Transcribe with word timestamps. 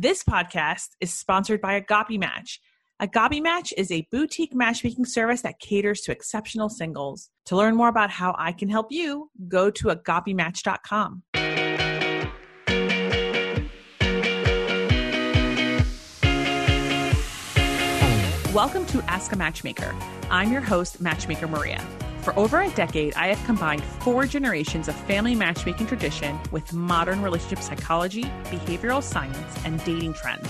This 0.00 0.22
podcast 0.22 0.90
is 1.00 1.12
sponsored 1.12 1.60
by 1.60 1.72
Agape 1.72 2.20
Match. 2.20 2.60
Agape 3.00 3.42
Match 3.42 3.74
is 3.76 3.90
a 3.90 4.06
boutique 4.12 4.54
matchmaking 4.54 5.06
service 5.06 5.42
that 5.42 5.58
caters 5.58 6.02
to 6.02 6.12
exceptional 6.12 6.68
singles. 6.68 7.30
To 7.46 7.56
learn 7.56 7.74
more 7.74 7.88
about 7.88 8.08
how 8.08 8.32
I 8.38 8.52
can 8.52 8.68
help 8.68 8.92
you, 8.92 9.28
go 9.48 9.72
to 9.72 9.88
agapematch.com. 9.88 11.24
Welcome 18.54 18.86
to 18.86 19.02
Ask 19.08 19.32
a 19.32 19.36
Matchmaker. 19.36 19.92
I'm 20.30 20.52
your 20.52 20.62
host, 20.62 21.00
Matchmaker 21.00 21.48
Maria. 21.48 21.84
For 22.28 22.38
over 22.38 22.60
a 22.60 22.68
decade, 22.72 23.14
I 23.14 23.28
have 23.28 23.42
combined 23.46 23.82
four 23.82 24.26
generations 24.26 24.86
of 24.86 24.94
family 24.94 25.34
matchmaking 25.34 25.86
tradition 25.86 26.38
with 26.50 26.74
modern 26.74 27.22
relationship 27.22 27.60
psychology, 27.60 28.24
behavioral 28.50 29.02
science, 29.02 29.64
and 29.64 29.82
dating 29.82 30.12
trends. 30.12 30.46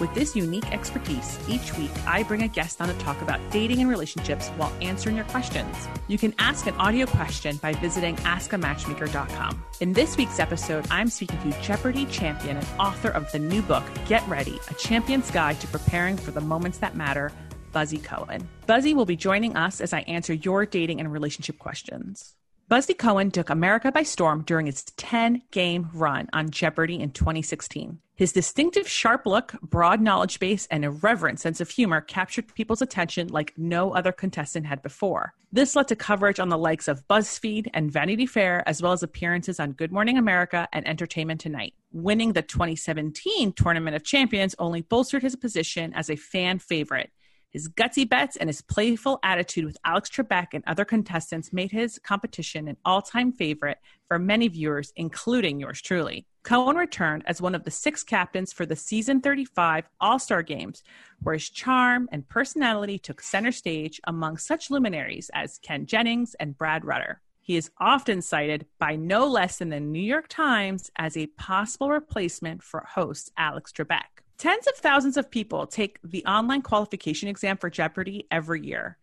With 0.00 0.14
this 0.14 0.34
unique 0.34 0.72
expertise, 0.72 1.38
each 1.50 1.76
week 1.76 1.90
I 2.06 2.22
bring 2.22 2.44
a 2.44 2.48
guest 2.48 2.80
on 2.80 2.88
to 2.88 2.94
talk 2.94 3.20
about 3.20 3.40
dating 3.50 3.80
and 3.80 3.90
relationships 3.90 4.48
while 4.56 4.72
answering 4.80 5.16
your 5.16 5.26
questions. 5.26 5.76
You 6.08 6.16
can 6.16 6.34
ask 6.38 6.66
an 6.66 6.74
audio 6.76 7.04
question 7.04 7.58
by 7.58 7.74
visiting 7.74 8.16
askamatchmaker.com. 8.16 9.62
In 9.80 9.92
this 9.92 10.16
week's 10.16 10.40
episode, 10.40 10.86
I'm 10.90 11.10
speaking 11.10 11.38
to 11.42 11.60
Jeopardy 11.60 12.06
champion 12.06 12.56
and 12.56 12.66
author 12.80 13.10
of 13.10 13.30
the 13.32 13.38
new 13.38 13.60
book, 13.60 13.84
Get 14.08 14.26
Ready 14.26 14.58
A 14.70 14.74
Champion's 14.74 15.30
Guide 15.30 15.60
to 15.60 15.66
Preparing 15.66 16.16
for 16.16 16.30
the 16.30 16.40
Moments 16.40 16.78
That 16.78 16.96
Matter, 16.96 17.32
Buzzy 17.72 17.98
Cohen. 17.98 18.48
Buzzy 18.66 18.94
will 18.94 19.06
be 19.06 19.16
joining 19.16 19.56
us 19.56 19.80
as 19.80 19.92
I 19.92 20.00
answer 20.00 20.34
your 20.34 20.66
dating 20.66 21.00
and 21.00 21.10
relationship 21.10 21.58
questions. 21.58 22.34
Buzzy 22.68 22.94
Cohen 22.94 23.30
took 23.30 23.50
America 23.50 23.92
by 23.92 24.02
storm 24.02 24.44
during 24.46 24.66
its 24.66 24.84
10 24.96 25.42
game 25.50 25.90
run 25.92 26.28
on 26.32 26.50
Jeopardy 26.50 27.00
in 27.00 27.10
2016. 27.10 27.98
His 28.14 28.32
distinctive 28.32 28.88
sharp 28.88 29.26
look, 29.26 29.54
broad 29.62 30.00
knowledge 30.00 30.38
base, 30.38 30.66
and 30.70 30.84
irreverent 30.84 31.40
sense 31.40 31.60
of 31.60 31.68
humor 31.68 32.00
captured 32.00 32.54
people's 32.54 32.80
attention 32.80 33.28
like 33.28 33.52
no 33.58 33.94
other 33.94 34.12
contestant 34.12 34.64
had 34.64 34.80
before. 34.80 35.34
This 35.52 35.76
led 35.76 35.88
to 35.88 35.96
coverage 35.96 36.40
on 36.40 36.48
the 36.48 36.56
likes 36.56 36.88
of 36.88 37.06
BuzzFeed 37.08 37.68
and 37.74 37.90
Vanity 37.92 38.24
Fair, 38.24 38.66
as 38.66 38.80
well 38.80 38.92
as 38.92 39.02
appearances 39.02 39.60
on 39.60 39.72
Good 39.72 39.92
Morning 39.92 40.16
America 40.16 40.66
and 40.72 40.86
Entertainment 40.88 41.40
Tonight. 41.40 41.74
Winning 41.92 42.32
the 42.32 42.42
2017 42.42 43.52
Tournament 43.52 43.96
of 43.96 44.04
Champions 44.04 44.54
only 44.58 44.80
bolstered 44.80 45.22
his 45.22 45.36
position 45.36 45.92
as 45.92 46.08
a 46.08 46.16
fan 46.16 46.58
favorite. 46.58 47.10
His 47.52 47.68
gutsy 47.68 48.08
bets 48.08 48.36
and 48.36 48.48
his 48.48 48.62
playful 48.62 49.18
attitude 49.22 49.66
with 49.66 49.76
Alex 49.84 50.08
Trebek 50.08 50.48
and 50.54 50.64
other 50.66 50.86
contestants 50.86 51.52
made 51.52 51.70
his 51.70 51.98
competition 51.98 52.66
an 52.66 52.78
all 52.82 53.02
time 53.02 53.30
favorite 53.30 53.76
for 54.08 54.18
many 54.18 54.48
viewers, 54.48 54.90
including 54.96 55.60
yours 55.60 55.82
truly. 55.82 56.26
Cohen 56.44 56.76
returned 56.76 57.24
as 57.26 57.42
one 57.42 57.54
of 57.54 57.64
the 57.64 57.70
six 57.70 58.02
captains 58.02 58.54
for 58.54 58.64
the 58.64 58.74
season 58.74 59.20
35 59.20 59.84
All 60.00 60.18
Star 60.18 60.42
Games, 60.42 60.82
where 61.20 61.34
his 61.34 61.50
charm 61.50 62.08
and 62.10 62.26
personality 62.26 62.98
took 62.98 63.20
center 63.20 63.52
stage 63.52 64.00
among 64.06 64.38
such 64.38 64.70
luminaries 64.70 65.30
as 65.34 65.58
Ken 65.58 65.84
Jennings 65.84 66.34
and 66.40 66.56
Brad 66.56 66.86
Rutter. 66.86 67.20
He 67.42 67.56
is 67.56 67.70
often 67.78 68.22
cited 68.22 68.66
by 68.78 68.96
no 68.96 69.26
less 69.26 69.58
than 69.58 69.68
the 69.68 69.80
New 69.80 70.00
York 70.00 70.28
Times 70.28 70.90
as 70.96 71.16
a 71.16 71.26
possible 71.26 71.90
replacement 71.90 72.62
for 72.62 72.86
host 72.94 73.30
Alex 73.36 73.72
Trebek. 73.72 74.21
Tens 74.42 74.66
of 74.66 74.74
thousands 74.74 75.16
of 75.16 75.30
people 75.30 75.68
take 75.68 76.00
the 76.02 76.24
online 76.24 76.62
qualification 76.62 77.28
exam 77.28 77.56
for 77.56 77.70
Jeopardy 77.70 78.26
every 78.28 78.66
year, 78.66 78.98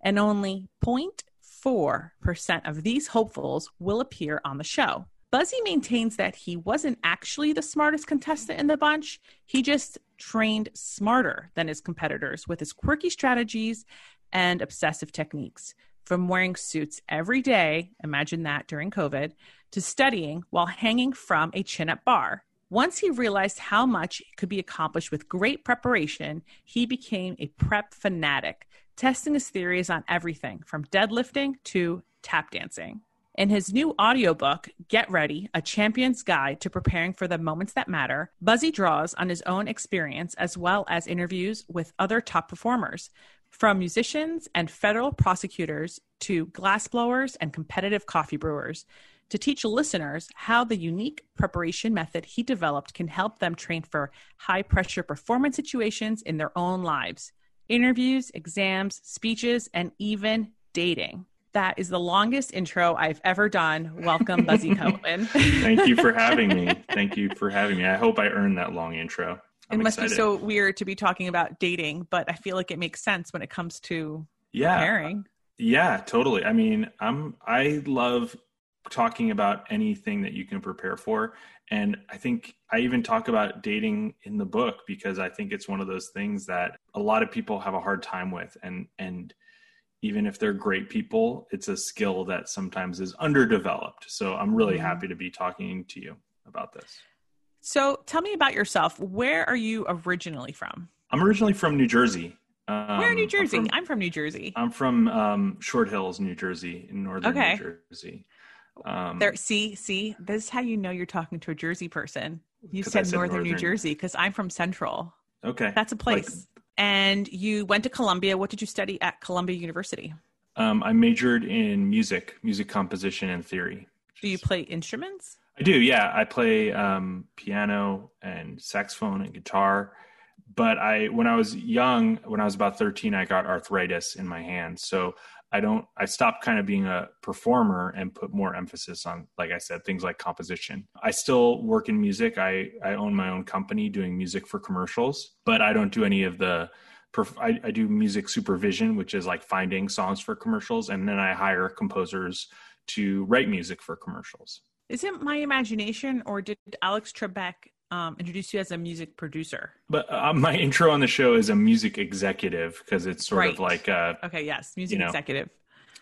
and 0.00 0.20
only 0.20 0.68
0.4% 0.84 2.68
of 2.68 2.84
these 2.84 3.08
hopefuls 3.08 3.72
will 3.80 4.00
appear 4.00 4.40
on 4.44 4.56
the 4.56 4.62
show. 4.62 5.06
Buzzy 5.32 5.56
maintains 5.64 6.14
that 6.14 6.36
he 6.36 6.56
wasn't 6.56 7.00
actually 7.02 7.52
the 7.52 7.60
smartest 7.60 8.06
contestant 8.06 8.60
in 8.60 8.68
the 8.68 8.76
bunch. 8.76 9.20
He 9.46 9.62
just 9.62 9.98
trained 10.16 10.68
smarter 10.74 11.50
than 11.56 11.66
his 11.66 11.80
competitors 11.80 12.46
with 12.46 12.60
his 12.60 12.72
quirky 12.72 13.10
strategies 13.10 13.84
and 14.30 14.62
obsessive 14.62 15.10
techniques. 15.10 15.74
From 16.04 16.28
wearing 16.28 16.54
suits 16.54 17.00
every 17.08 17.42
day, 17.42 17.90
imagine 18.04 18.44
that 18.44 18.68
during 18.68 18.92
COVID, 18.92 19.32
to 19.72 19.80
studying 19.80 20.44
while 20.50 20.66
hanging 20.66 21.12
from 21.12 21.50
a 21.52 21.64
chin 21.64 21.88
up 21.90 22.04
bar. 22.04 22.44
Once 22.70 22.98
he 22.98 23.10
realized 23.10 23.58
how 23.58 23.84
much 23.84 24.22
could 24.36 24.48
be 24.48 24.58
accomplished 24.58 25.10
with 25.10 25.28
great 25.28 25.64
preparation, 25.64 26.42
he 26.64 26.86
became 26.86 27.36
a 27.38 27.46
prep 27.46 27.94
fanatic, 27.94 28.66
testing 28.96 29.34
his 29.34 29.48
theories 29.48 29.90
on 29.90 30.04
everything 30.08 30.62
from 30.64 30.84
deadlifting 30.86 31.54
to 31.64 32.02
tap 32.22 32.50
dancing. 32.50 33.00
In 33.36 33.48
his 33.48 33.72
new 33.72 33.94
audiobook, 34.00 34.68
Get 34.88 35.10
Ready 35.10 35.48
A 35.54 35.60
Champion's 35.60 36.22
Guide 36.22 36.60
to 36.60 36.70
Preparing 36.70 37.12
for 37.12 37.26
the 37.26 37.36
Moments 37.36 37.72
That 37.72 37.88
Matter, 37.88 38.30
Buzzy 38.40 38.70
draws 38.70 39.12
on 39.14 39.28
his 39.28 39.42
own 39.42 39.66
experience 39.66 40.34
as 40.34 40.56
well 40.56 40.84
as 40.88 41.08
interviews 41.08 41.64
with 41.68 41.92
other 41.98 42.20
top 42.20 42.48
performers, 42.48 43.10
from 43.50 43.78
musicians 43.78 44.48
and 44.54 44.70
federal 44.70 45.12
prosecutors 45.12 46.00
to 46.20 46.46
glassblowers 46.46 47.36
and 47.40 47.52
competitive 47.52 48.06
coffee 48.06 48.36
brewers 48.36 48.86
to 49.30 49.38
teach 49.38 49.64
listeners 49.64 50.28
how 50.34 50.64
the 50.64 50.76
unique 50.76 51.24
preparation 51.36 51.94
method 51.94 52.24
he 52.24 52.42
developed 52.42 52.94
can 52.94 53.08
help 53.08 53.38
them 53.38 53.54
train 53.54 53.82
for 53.82 54.10
high 54.38 54.62
pressure 54.62 55.02
performance 55.02 55.56
situations 55.56 56.22
in 56.22 56.36
their 56.36 56.56
own 56.56 56.82
lives 56.82 57.32
interviews, 57.68 58.30
exams, 58.34 59.00
speeches, 59.04 59.70
and 59.72 59.90
even 59.98 60.52
dating. 60.74 61.24
That 61.54 61.78
is 61.78 61.88
the 61.88 62.00
longest 62.00 62.52
intro 62.52 62.94
I've 62.94 63.20
ever 63.24 63.48
done. 63.48 63.92
Welcome, 64.02 64.44
Buzzy 64.44 64.74
Cohen. 64.74 65.26
Thank 65.26 65.86
you 65.86 65.96
for 65.96 66.12
having 66.12 66.48
me. 66.48 66.74
Thank 66.90 67.16
you 67.16 67.30
for 67.36 67.48
having 67.48 67.78
me. 67.78 67.86
I 67.86 67.94
hope 67.94 68.18
I 68.18 68.26
earned 68.26 68.58
that 68.58 68.72
long 68.72 68.94
intro. 68.94 69.40
I'm 69.70 69.80
it 69.80 69.84
must 69.84 69.98
excited. 69.98 70.10
be 70.10 70.16
so 70.16 70.36
weird 70.36 70.76
to 70.78 70.84
be 70.84 70.94
talking 70.94 71.28
about 71.28 71.58
dating, 71.58 72.08
but 72.10 72.28
I 72.28 72.34
feel 72.34 72.56
like 72.56 72.70
it 72.70 72.78
makes 72.78 73.02
sense 73.02 73.32
when 73.32 73.40
it 73.40 73.50
comes 73.50 73.80
to 73.80 74.26
yeah. 74.52 74.76
preparing. 74.76 75.24
Yeah, 75.58 75.98
totally. 75.98 76.44
I 76.44 76.52
mean, 76.52 76.90
I'm 77.00 77.36
I 77.46 77.82
love 77.86 78.36
talking 78.90 79.30
about 79.30 79.64
anything 79.70 80.22
that 80.22 80.32
you 80.32 80.44
can 80.44 80.60
prepare 80.60 80.96
for. 80.96 81.34
And 81.70 81.96
I 82.10 82.16
think 82.16 82.54
I 82.70 82.78
even 82.80 83.02
talk 83.02 83.28
about 83.28 83.62
dating 83.62 84.14
in 84.24 84.36
the 84.36 84.44
book 84.44 84.82
because 84.86 85.18
I 85.18 85.28
think 85.28 85.52
it's 85.52 85.68
one 85.68 85.80
of 85.80 85.86
those 85.86 86.10
things 86.10 86.46
that 86.46 86.78
a 86.94 87.00
lot 87.00 87.22
of 87.22 87.30
people 87.30 87.58
have 87.60 87.74
a 87.74 87.80
hard 87.80 88.02
time 88.02 88.30
with. 88.30 88.56
And, 88.62 88.86
and 88.98 89.32
even 90.02 90.26
if 90.26 90.38
they're 90.38 90.52
great 90.52 90.90
people, 90.90 91.48
it's 91.50 91.68
a 91.68 91.76
skill 91.76 92.24
that 92.26 92.48
sometimes 92.48 93.00
is 93.00 93.14
underdeveloped. 93.14 94.04
So 94.08 94.34
I'm 94.34 94.54
really 94.54 94.74
mm-hmm. 94.74 94.84
happy 94.84 95.08
to 95.08 95.16
be 95.16 95.30
talking 95.30 95.84
to 95.88 96.00
you 96.00 96.16
about 96.46 96.72
this. 96.74 96.98
So 97.62 98.02
tell 98.04 98.20
me 98.20 98.34
about 98.34 98.52
yourself. 98.52 99.00
Where 99.00 99.48
are 99.48 99.56
you 99.56 99.86
originally 99.88 100.52
from? 100.52 100.90
I'm 101.10 101.22
originally 101.22 101.54
from 101.54 101.78
New 101.78 101.86
Jersey. 101.86 102.36
Um, 102.68 102.98
Where 102.98 103.10
in 103.10 103.16
New 103.16 103.26
Jersey? 103.26 103.58
I'm 103.58 103.64
from, 103.64 103.74
I'm 103.74 103.86
from 103.86 103.98
New 103.98 104.10
Jersey. 104.10 104.52
I'm 104.56 104.70
from 104.70 105.08
um, 105.08 105.56
Short 105.60 105.88
Hills, 105.88 106.18
New 106.20 106.34
Jersey, 106.34 106.86
in 106.90 107.02
northern 107.02 107.30
okay. 107.30 107.54
New 107.54 107.76
Jersey. 107.90 108.26
Um, 108.84 109.18
there, 109.18 109.34
see, 109.36 109.74
see, 109.74 110.16
this 110.18 110.44
is 110.44 110.50
how 110.50 110.60
you 110.60 110.76
know 110.76 110.90
you're 110.90 111.06
talking 111.06 111.40
to 111.40 111.50
a 111.50 111.54
Jersey 111.54 111.88
person. 111.88 112.40
You 112.70 112.82
said, 112.82 113.06
said 113.06 113.14
northern, 113.14 113.36
northern, 113.36 113.52
New 113.52 113.58
Jersey 113.58 113.90
because 113.90 114.14
I'm 114.18 114.32
from 114.32 114.50
Central. 114.50 115.14
Okay, 115.44 115.72
that's 115.74 115.92
a 115.92 115.96
place. 115.96 116.28
Like, 116.28 116.64
and 116.76 117.28
you 117.28 117.66
went 117.66 117.84
to 117.84 117.90
Columbia. 117.90 118.36
What 118.36 118.50
did 118.50 118.60
you 118.60 118.66
study 118.66 119.00
at 119.00 119.20
Columbia 119.20 119.56
University? 119.56 120.12
Um, 120.56 120.82
I 120.82 120.92
majored 120.92 121.44
in 121.44 121.88
music, 121.88 122.36
music 122.42 122.68
composition, 122.68 123.30
and 123.30 123.44
theory. 123.44 123.88
Do 124.22 124.28
you 124.28 124.38
play 124.38 124.60
instruments? 124.60 125.36
I 125.58 125.62
do. 125.62 125.72
Yeah, 125.72 126.10
I 126.14 126.24
play 126.24 126.72
um, 126.72 127.26
piano 127.36 128.10
and 128.22 128.60
saxophone 128.60 129.22
and 129.22 129.32
guitar. 129.32 129.92
But 130.56 130.78
I, 130.78 131.06
when 131.06 131.26
I 131.26 131.36
was 131.36 131.56
young, 131.56 132.16
when 132.24 132.40
I 132.40 132.44
was 132.44 132.54
about 132.54 132.78
13, 132.78 133.14
I 133.14 133.24
got 133.24 133.46
arthritis 133.46 134.14
in 134.14 134.26
my 134.26 134.42
hand. 134.42 134.78
So 134.78 135.14
I 135.54 135.60
don't 135.60 135.86
I 135.96 136.04
stopped 136.04 136.44
kind 136.44 136.58
of 136.58 136.66
being 136.66 136.84
a 136.86 137.08
performer 137.22 137.94
and 137.96 138.12
put 138.12 138.34
more 138.34 138.56
emphasis 138.56 139.06
on 139.06 139.28
like 139.38 139.52
I 139.52 139.58
said 139.58 139.84
things 139.84 140.02
like 140.02 140.18
composition. 140.18 140.88
I 141.00 141.12
still 141.12 141.62
work 141.62 141.88
in 141.88 142.00
music. 142.00 142.38
I 142.38 142.70
I 142.84 142.94
own 142.94 143.14
my 143.14 143.28
own 143.28 143.44
company 143.44 143.88
doing 143.88 144.18
music 144.18 144.48
for 144.48 144.58
commercials, 144.58 145.36
but 145.46 145.62
I 145.62 145.72
don't 145.72 145.92
do 145.92 146.04
any 146.04 146.24
of 146.24 146.38
the 146.38 146.68
I, 147.40 147.60
I 147.62 147.70
do 147.70 147.88
music 147.88 148.28
supervision, 148.28 148.96
which 148.96 149.14
is 149.14 149.26
like 149.26 149.44
finding 149.44 149.88
songs 149.88 150.18
for 150.18 150.34
commercials, 150.34 150.88
and 150.88 151.08
then 151.08 151.20
I 151.20 151.32
hire 151.32 151.68
composers 151.68 152.48
to 152.88 153.24
write 153.26 153.48
music 153.48 153.80
for 153.80 153.94
commercials. 153.94 154.62
Is 154.88 155.04
it 155.04 155.22
my 155.22 155.36
imagination, 155.36 156.24
or 156.26 156.42
did 156.42 156.58
Alex 156.82 157.12
Trebek 157.12 157.54
um, 157.90 158.16
introduce 158.18 158.52
you 158.52 158.60
as 158.60 158.70
a 158.70 158.78
music 158.78 159.16
producer? 159.16 159.72
But 159.88 160.12
uh, 160.12 160.32
my 160.32 160.56
intro 160.56 160.90
on 160.90 161.00
the 161.00 161.06
show 161.06 161.34
is 161.34 161.50
a 161.50 161.56
music 161.56 161.98
executive 161.98 162.80
because 162.84 163.06
it's 163.06 163.26
sort 163.26 163.38
right. 163.38 163.52
of 163.52 163.60
like 163.60 163.88
a 163.88 164.18
okay, 164.24 164.44
yes, 164.44 164.72
music 164.76 164.94
you 164.94 164.98
know, 165.00 165.06
executive. 165.06 165.50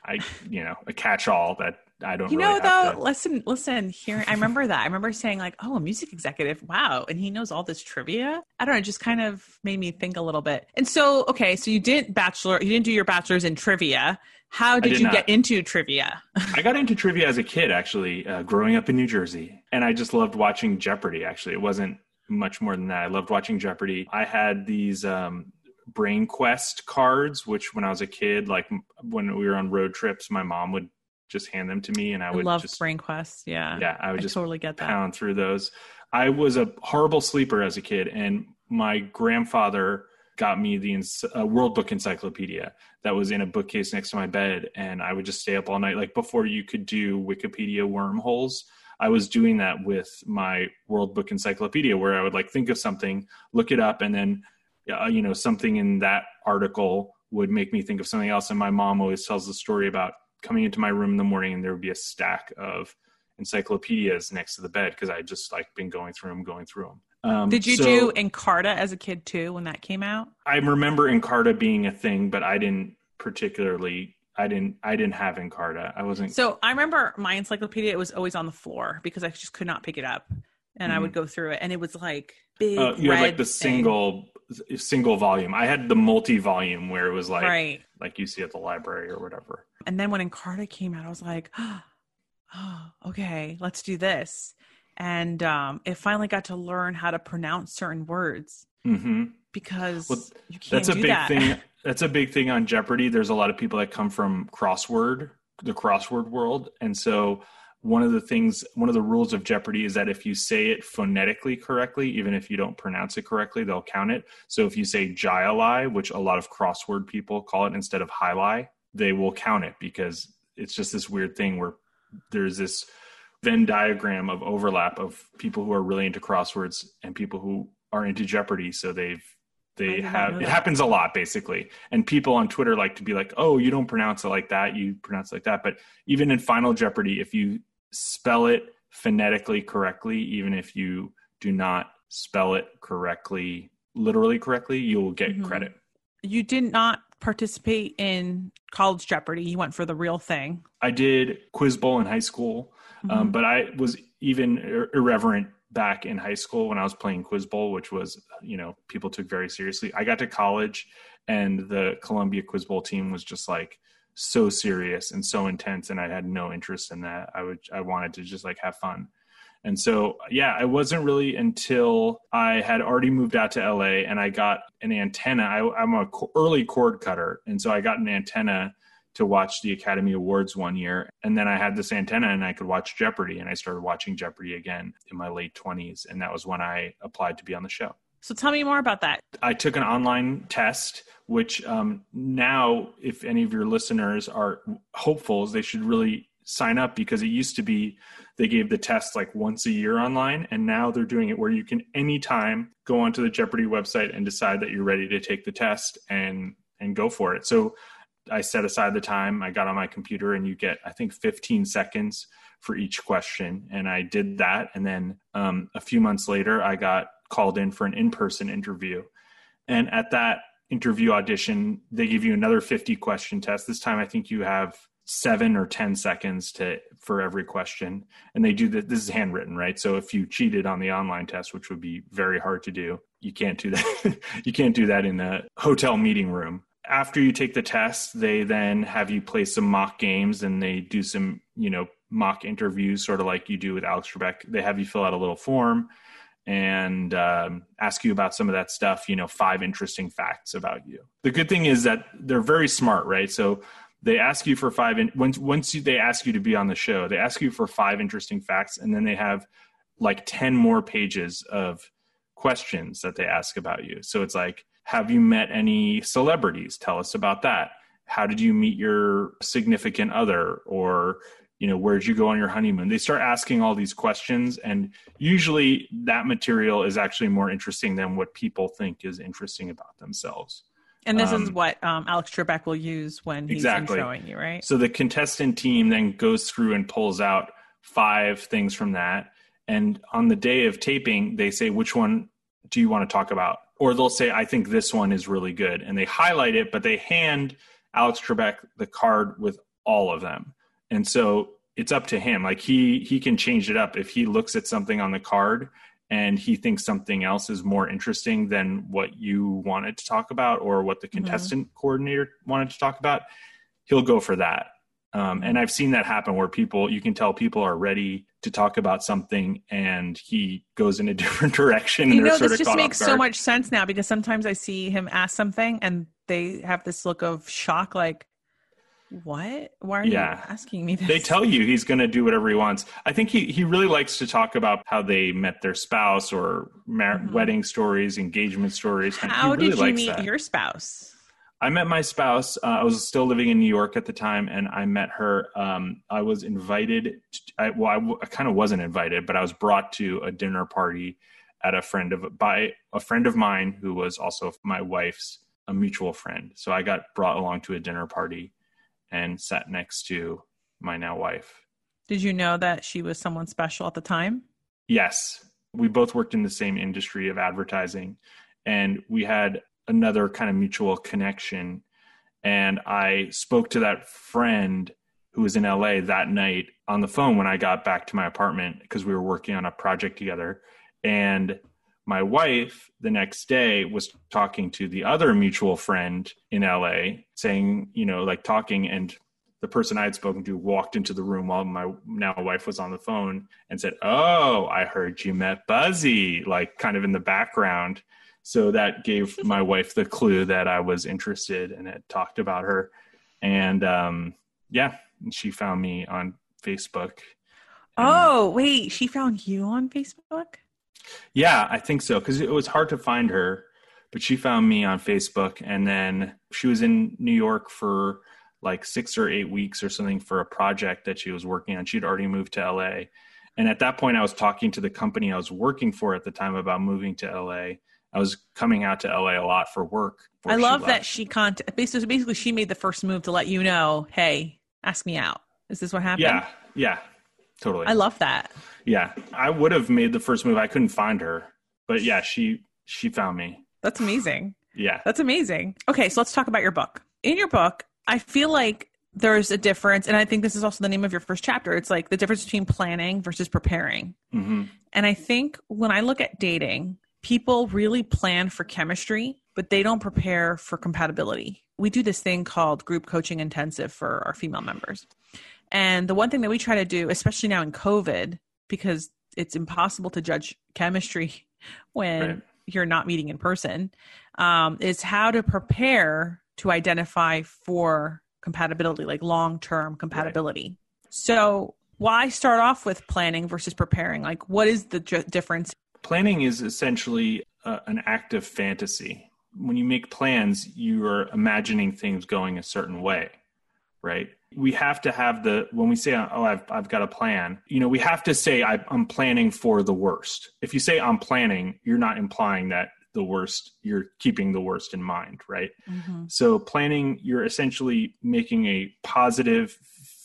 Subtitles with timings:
[0.04, 0.18] I
[0.48, 2.30] you know a catch-all that I don't.
[2.30, 3.02] You really know though, to...
[3.02, 3.90] listen, listen.
[3.90, 4.80] Here, I remember that.
[4.80, 8.42] I remember saying like, "Oh, a music executive, wow!" And he knows all this trivia.
[8.58, 8.78] I don't know.
[8.78, 10.66] It just kind of made me think a little bit.
[10.74, 14.18] And so, okay, so you didn't bachelor, you didn't do your bachelor's in trivia.
[14.48, 15.14] How did, did you not.
[15.14, 16.22] get into trivia?
[16.54, 19.82] I got into trivia as a kid, actually, uh, growing up in New Jersey, and
[19.82, 21.24] I just loved watching Jeopardy.
[21.24, 21.96] Actually, it wasn't
[22.28, 23.04] much more than that.
[23.04, 24.06] I loved watching Jeopardy.
[24.12, 25.52] I had these um,
[25.86, 28.66] Brain Quest cards, which when I was a kid, like
[29.02, 30.88] when we were on road trips, my mom would
[31.32, 33.44] just hand them to me, and I would love just Brain Quest.
[33.46, 34.86] Yeah, yeah, I would I just totally get that.
[34.86, 35.72] pound through those.
[36.12, 40.04] I was a horrible sleeper as a kid, and my grandfather
[40.36, 41.02] got me the
[41.36, 45.12] uh, World Book Encyclopedia that was in a bookcase next to my bed, and I
[45.12, 45.96] would just stay up all night.
[45.96, 48.64] Like before you could do Wikipedia wormholes,
[49.00, 52.78] I was doing that with my World Book Encyclopedia, where I would like think of
[52.78, 54.42] something, look it up, and then
[54.92, 58.50] uh, you know something in that article would make me think of something else.
[58.50, 61.54] And my mom always tells the story about coming into my room in the morning
[61.54, 62.94] and there would be a stack of
[63.38, 66.84] encyclopedias next to the bed because I just like been going through them, going through
[66.84, 67.00] them.
[67.24, 70.28] Um, Did you so do Encarta as a kid too when that came out?
[70.44, 74.16] I remember Encarta being a thing, but I didn't particularly.
[74.36, 74.76] I didn't.
[74.82, 75.92] I didn't have Encarta.
[75.96, 76.34] I wasn't.
[76.34, 77.92] So I remember my encyclopedia.
[77.92, 80.26] It was always on the floor because I just could not pick it up,
[80.76, 82.78] and I would go through it, and it was like big.
[82.78, 83.74] uh, you had like the thing.
[83.74, 84.28] single
[84.76, 85.54] single volume.
[85.54, 87.80] I had the multi volume where it was like right?
[88.00, 89.66] like you see at the library or whatever.
[89.86, 91.50] And then when Encarta came out, I was like,
[92.54, 94.54] oh, okay, let's do this.
[94.96, 100.18] And um, it finally got to learn how to pronounce certain words hmm because Well,
[100.48, 101.28] you can't That's a big that.
[101.28, 101.56] thing.
[101.84, 103.08] That's a big thing on Jeopardy.
[103.08, 105.30] There's a lot of people that come from crossword,
[105.64, 107.42] the crossword world, and so
[107.82, 110.66] one of the things, one of the rules of Jeopardy is that if you say
[110.66, 114.24] it phonetically correctly, even if you don't pronounce it correctly, they'll count it.
[114.46, 118.08] So if you say Jyali, which a lot of crossword people call it instead of
[118.08, 121.74] highlight, they will count it because it's just this weird thing where
[122.30, 122.86] there's this
[123.42, 128.06] Venn diagram of overlap of people who are really into crosswords and people who are
[128.06, 128.70] into Jeopardy.
[128.70, 129.24] So they've
[129.76, 133.32] they have it happens a lot basically and people on twitter like to be like
[133.38, 136.38] oh you don't pronounce it like that you pronounce it like that but even in
[136.38, 137.58] final jeopardy if you
[137.92, 145.12] spell it phonetically correctly even if you do not spell it correctly literally correctly you'll
[145.12, 145.44] get Mhm.
[145.44, 145.74] credit
[146.24, 149.42] You did not participate in College Jeopardy.
[149.42, 150.64] You went for the real thing.
[150.80, 152.72] i did quiz bowl in high school
[153.10, 153.32] um, Mhm.
[153.32, 157.46] but i was even ir- irreverent back in high school when i was playing quiz
[157.46, 160.86] bowl which was you know people took very seriously i got to college
[161.28, 163.78] and the columbia quiz bowl team was just like
[164.14, 167.80] so serious and so intense and i had no interest in that i would i
[167.80, 169.08] wanted to just like have fun
[169.64, 174.20] and so yeah it wasn't really until i had already moved out to la and
[174.20, 176.06] i got an antenna I, i'm a
[176.36, 178.74] early cord cutter and so i got an antenna
[179.14, 181.10] to watch the Academy Awards one year.
[181.22, 183.40] And then I had this antenna and I could watch Jeopardy.
[183.40, 186.06] And I started watching Jeopardy again in my late 20s.
[186.08, 187.94] And that was when I applied to be on the show.
[188.22, 189.20] So tell me more about that.
[189.42, 194.60] I took an online test, which um, now, if any of your listeners are
[194.94, 197.98] hopefuls, they should really sign up because it used to be
[198.38, 200.46] they gave the test like once a year online.
[200.50, 204.24] And now they're doing it where you can anytime go onto the Jeopardy website and
[204.24, 207.46] decide that you're ready to take the test and and go for it.
[207.46, 207.74] So
[208.30, 209.42] I set aside the time.
[209.42, 212.26] I got on my computer, and you get, I think, 15 seconds
[212.60, 213.68] for each question.
[213.72, 214.68] And I did that.
[214.74, 218.48] And then um, a few months later, I got called in for an in person
[218.48, 219.02] interview.
[219.66, 220.38] And at that
[220.70, 223.66] interview audition, they give you another 50 question test.
[223.66, 228.04] This time, I think you have seven or 10 seconds to for every question
[228.36, 231.26] and they do that this is handwritten right so if you cheated on the online
[231.26, 234.86] test which would be very hard to do you can't do that you can't do
[234.86, 239.22] that in a hotel meeting room after you take the test, they then have you
[239.22, 243.48] play some mock games and they do some, you know, mock interviews, sort of like
[243.48, 244.42] you do with Alex Trebek.
[244.48, 245.88] They have you fill out a little form
[246.46, 250.86] and um, ask you about some of that stuff, you know, five interesting facts about
[250.86, 251.00] you.
[251.22, 253.30] The good thing is that they're very smart, right?
[253.30, 253.62] So
[254.02, 256.66] they ask you for five, in, once, once you, they ask you to be on
[256.66, 259.46] the show, they ask you for five interesting facts and then they have
[260.00, 261.80] like 10 more pages of
[262.34, 264.02] questions that they ask about you.
[264.02, 266.76] So it's like, have you met any celebrities?
[266.76, 267.70] Tell us about that.
[268.06, 270.56] How did you meet your significant other?
[270.66, 271.18] Or,
[271.62, 272.88] you know, where'd you go on your honeymoon?
[272.88, 274.58] They start asking all these questions.
[274.58, 279.96] And usually that material is actually more interesting than what people think is interesting about
[280.00, 280.64] themselves.
[281.06, 284.00] And this is Um, what um, Alex Trebek will use when he's Exactly.
[284.00, 284.64] introing you, right?
[284.64, 289.30] So the contestant team then goes through and pulls out five things from that.
[289.68, 292.28] And on the day of taping, they say, which one
[292.70, 293.58] do you want to talk about?
[293.78, 295.80] Or they'll say, I think this one is really good.
[295.80, 297.56] And they highlight it, but they hand
[297.94, 300.54] Alex Trebek the card with all of them.
[300.92, 302.42] And so it's up to him.
[302.42, 305.68] Like he he can change it up if he looks at something on the card
[306.10, 310.60] and he thinks something else is more interesting than what you wanted to talk about
[310.60, 313.22] or what the contestant coordinator wanted to talk about,
[313.84, 314.66] he'll go for that.
[315.14, 318.50] Um, and I've seen that happen where people, you can tell people are ready to
[318.50, 322.12] talk about something and he goes in a different direction.
[322.12, 325.34] You know, this just makes so much sense now because sometimes I see him ask
[325.34, 328.26] something and they have this look of shock, like,
[329.24, 329.72] what?
[329.80, 330.36] Why are yeah.
[330.36, 331.06] you asking me this?
[331.06, 332.86] They tell you he's going to do whatever he wants.
[333.04, 336.70] I think he, he really likes to talk about how they met their spouse or
[336.86, 337.32] mar- mm-hmm.
[337.32, 339.16] wedding stories, engagement stories.
[339.16, 340.24] How really did you meet that.
[340.24, 341.14] your spouse?
[341.60, 342.56] I met my spouse.
[342.62, 345.46] Uh, I was still living in New York at the time, and I met her.
[345.54, 347.20] Um, I was invited.
[347.32, 350.20] To, I, well, I, w- I kind of wasn't invited, but I was brought to
[350.24, 351.18] a dinner party
[351.62, 355.38] at a friend of by a friend of mine who was also my wife's
[355.68, 356.50] a mutual friend.
[356.56, 358.52] So I got brought along to a dinner party
[359.12, 360.42] and sat next to
[360.80, 361.54] my now wife.
[362.08, 364.42] Did you know that she was someone special at the time?
[364.88, 365.44] Yes.
[365.72, 368.16] We both worked in the same industry of advertising
[368.66, 371.82] and we had another kind of mutual connection.
[372.44, 374.90] And I spoke to that friend
[375.32, 378.26] who was in LA that night on the phone when I got back to my
[378.26, 380.60] apartment because we were working on a project together.
[381.04, 381.58] And
[382.12, 387.88] my wife the next day was talking to the other mutual friend in LA saying,
[387.94, 389.16] you know, like talking and
[389.62, 392.78] the person I had spoken to walked into the room while my now wife was
[392.78, 397.12] on the phone and said, "Oh, I heard you met Buzzy," like kind of in
[397.12, 398.02] the background.
[398.42, 402.64] So that gave my wife the clue that I was interested and had talked about
[402.64, 402.90] her.
[403.40, 404.34] And um,
[404.68, 404.96] yeah,
[405.30, 407.20] she found me on Facebook.
[407.96, 410.56] Oh, wait, she found you on Facebook?
[411.34, 413.64] Yeah, I think so because it was hard to find her,
[414.10, 418.20] but she found me on Facebook, and then she was in New York for
[418.60, 421.84] like six or eight weeks or something for a project that she was working on.
[421.84, 423.04] She'd already moved to LA,
[423.56, 426.24] and at that point, I was talking to the company I was working for at
[426.24, 427.74] the time about moving to LA.
[428.14, 430.28] I was coming out to LA a lot for work.
[430.44, 433.62] I love that she contact basically basically she made the first move to let you
[433.62, 435.40] know, hey, ask me out.
[435.70, 436.24] Is this what happened?
[436.24, 436.98] Yeah, yeah,
[437.62, 437.86] totally.
[437.86, 438.52] I love that.
[438.84, 440.58] Yeah, I would have made the first move.
[440.58, 441.44] I couldn't find her,
[441.88, 443.64] but yeah, she she found me.
[443.82, 444.54] That's amazing.
[444.74, 445.76] Yeah, that's amazing.
[445.88, 447.02] Okay, so let's talk about your book.
[447.22, 450.82] In your book, I feel like there's a difference, and I think this is also
[450.82, 451.74] the name of your first chapter.
[451.74, 454.14] It's like the difference between planning versus preparing.
[454.34, 454.64] Mm-hmm.
[454.92, 459.82] And I think when I look at dating, people really plan for chemistry, but they
[459.82, 461.64] don't prepare for compatibility.
[461.78, 465.06] We do this thing called group coaching intensive for our female members.
[465.72, 468.38] And the one thing that we try to do, especially now in COVID,
[468.68, 471.46] because it's impossible to judge chemistry
[471.94, 472.40] when right.
[472.66, 473.90] you're not meeting in person,
[474.38, 480.68] um, is how to prepare to identify for compatibility, like long term compatibility.
[480.68, 480.76] Right.
[481.10, 484.22] So, why start off with planning versus preparing?
[484.22, 485.72] Like, what is the j- difference?
[486.02, 489.30] Planning is essentially uh, an act of fantasy.
[489.56, 493.30] When you make plans, you are imagining things going a certain way,
[494.02, 494.28] right?
[494.56, 497.80] we have to have the when we say oh I've I've got a plan you
[497.80, 501.18] know we have to say I, am planning for the worst if you say I'm
[501.18, 506.24] planning you're not implying that the worst you're keeping the worst in mind right mm-hmm.
[506.28, 509.76] so planning you're essentially making a positive